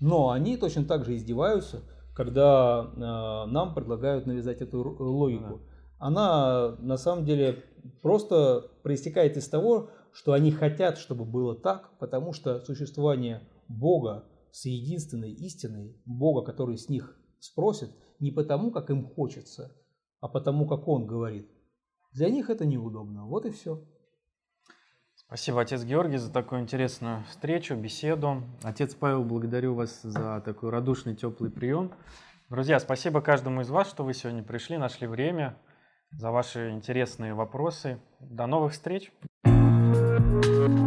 [0.00, 1.80] Но они точно так же издеваются,
[2.14, 5.60] когда э, нам предлагают навязать эту логику.
[5.98, 7.64] Она на самом деле
[8.02, 14.66] просто проистекает из того, что они хотят, чтобы было так, потому что существование Бога с
[14.66, 17.90] единственной истиной, Бога, который с них спросит,
[18.20, 19.74] не потому, как им хочется,
[20.20, 21.50] а потому, как Он говорит.
[22.12, 23.26] Для них это неудобно.
[23.26, 23.82] Вот и все.
[25.14, 28.42] Спасибо, отец Георгий, за такую интересную встречу, беседу.
[28.62, 31.90] Отец Павел, благодарю вас за такой радушный, теплый прием.
[32.50, 35.56] Друзья, спасибо каждому из вас, что вы сегодня пришли, нашли время,
[36.10, 37.98] за ваши интересные вопросы.
[38.20, 39.10] До новых встреч!
[40.42, 40.81] Thank you.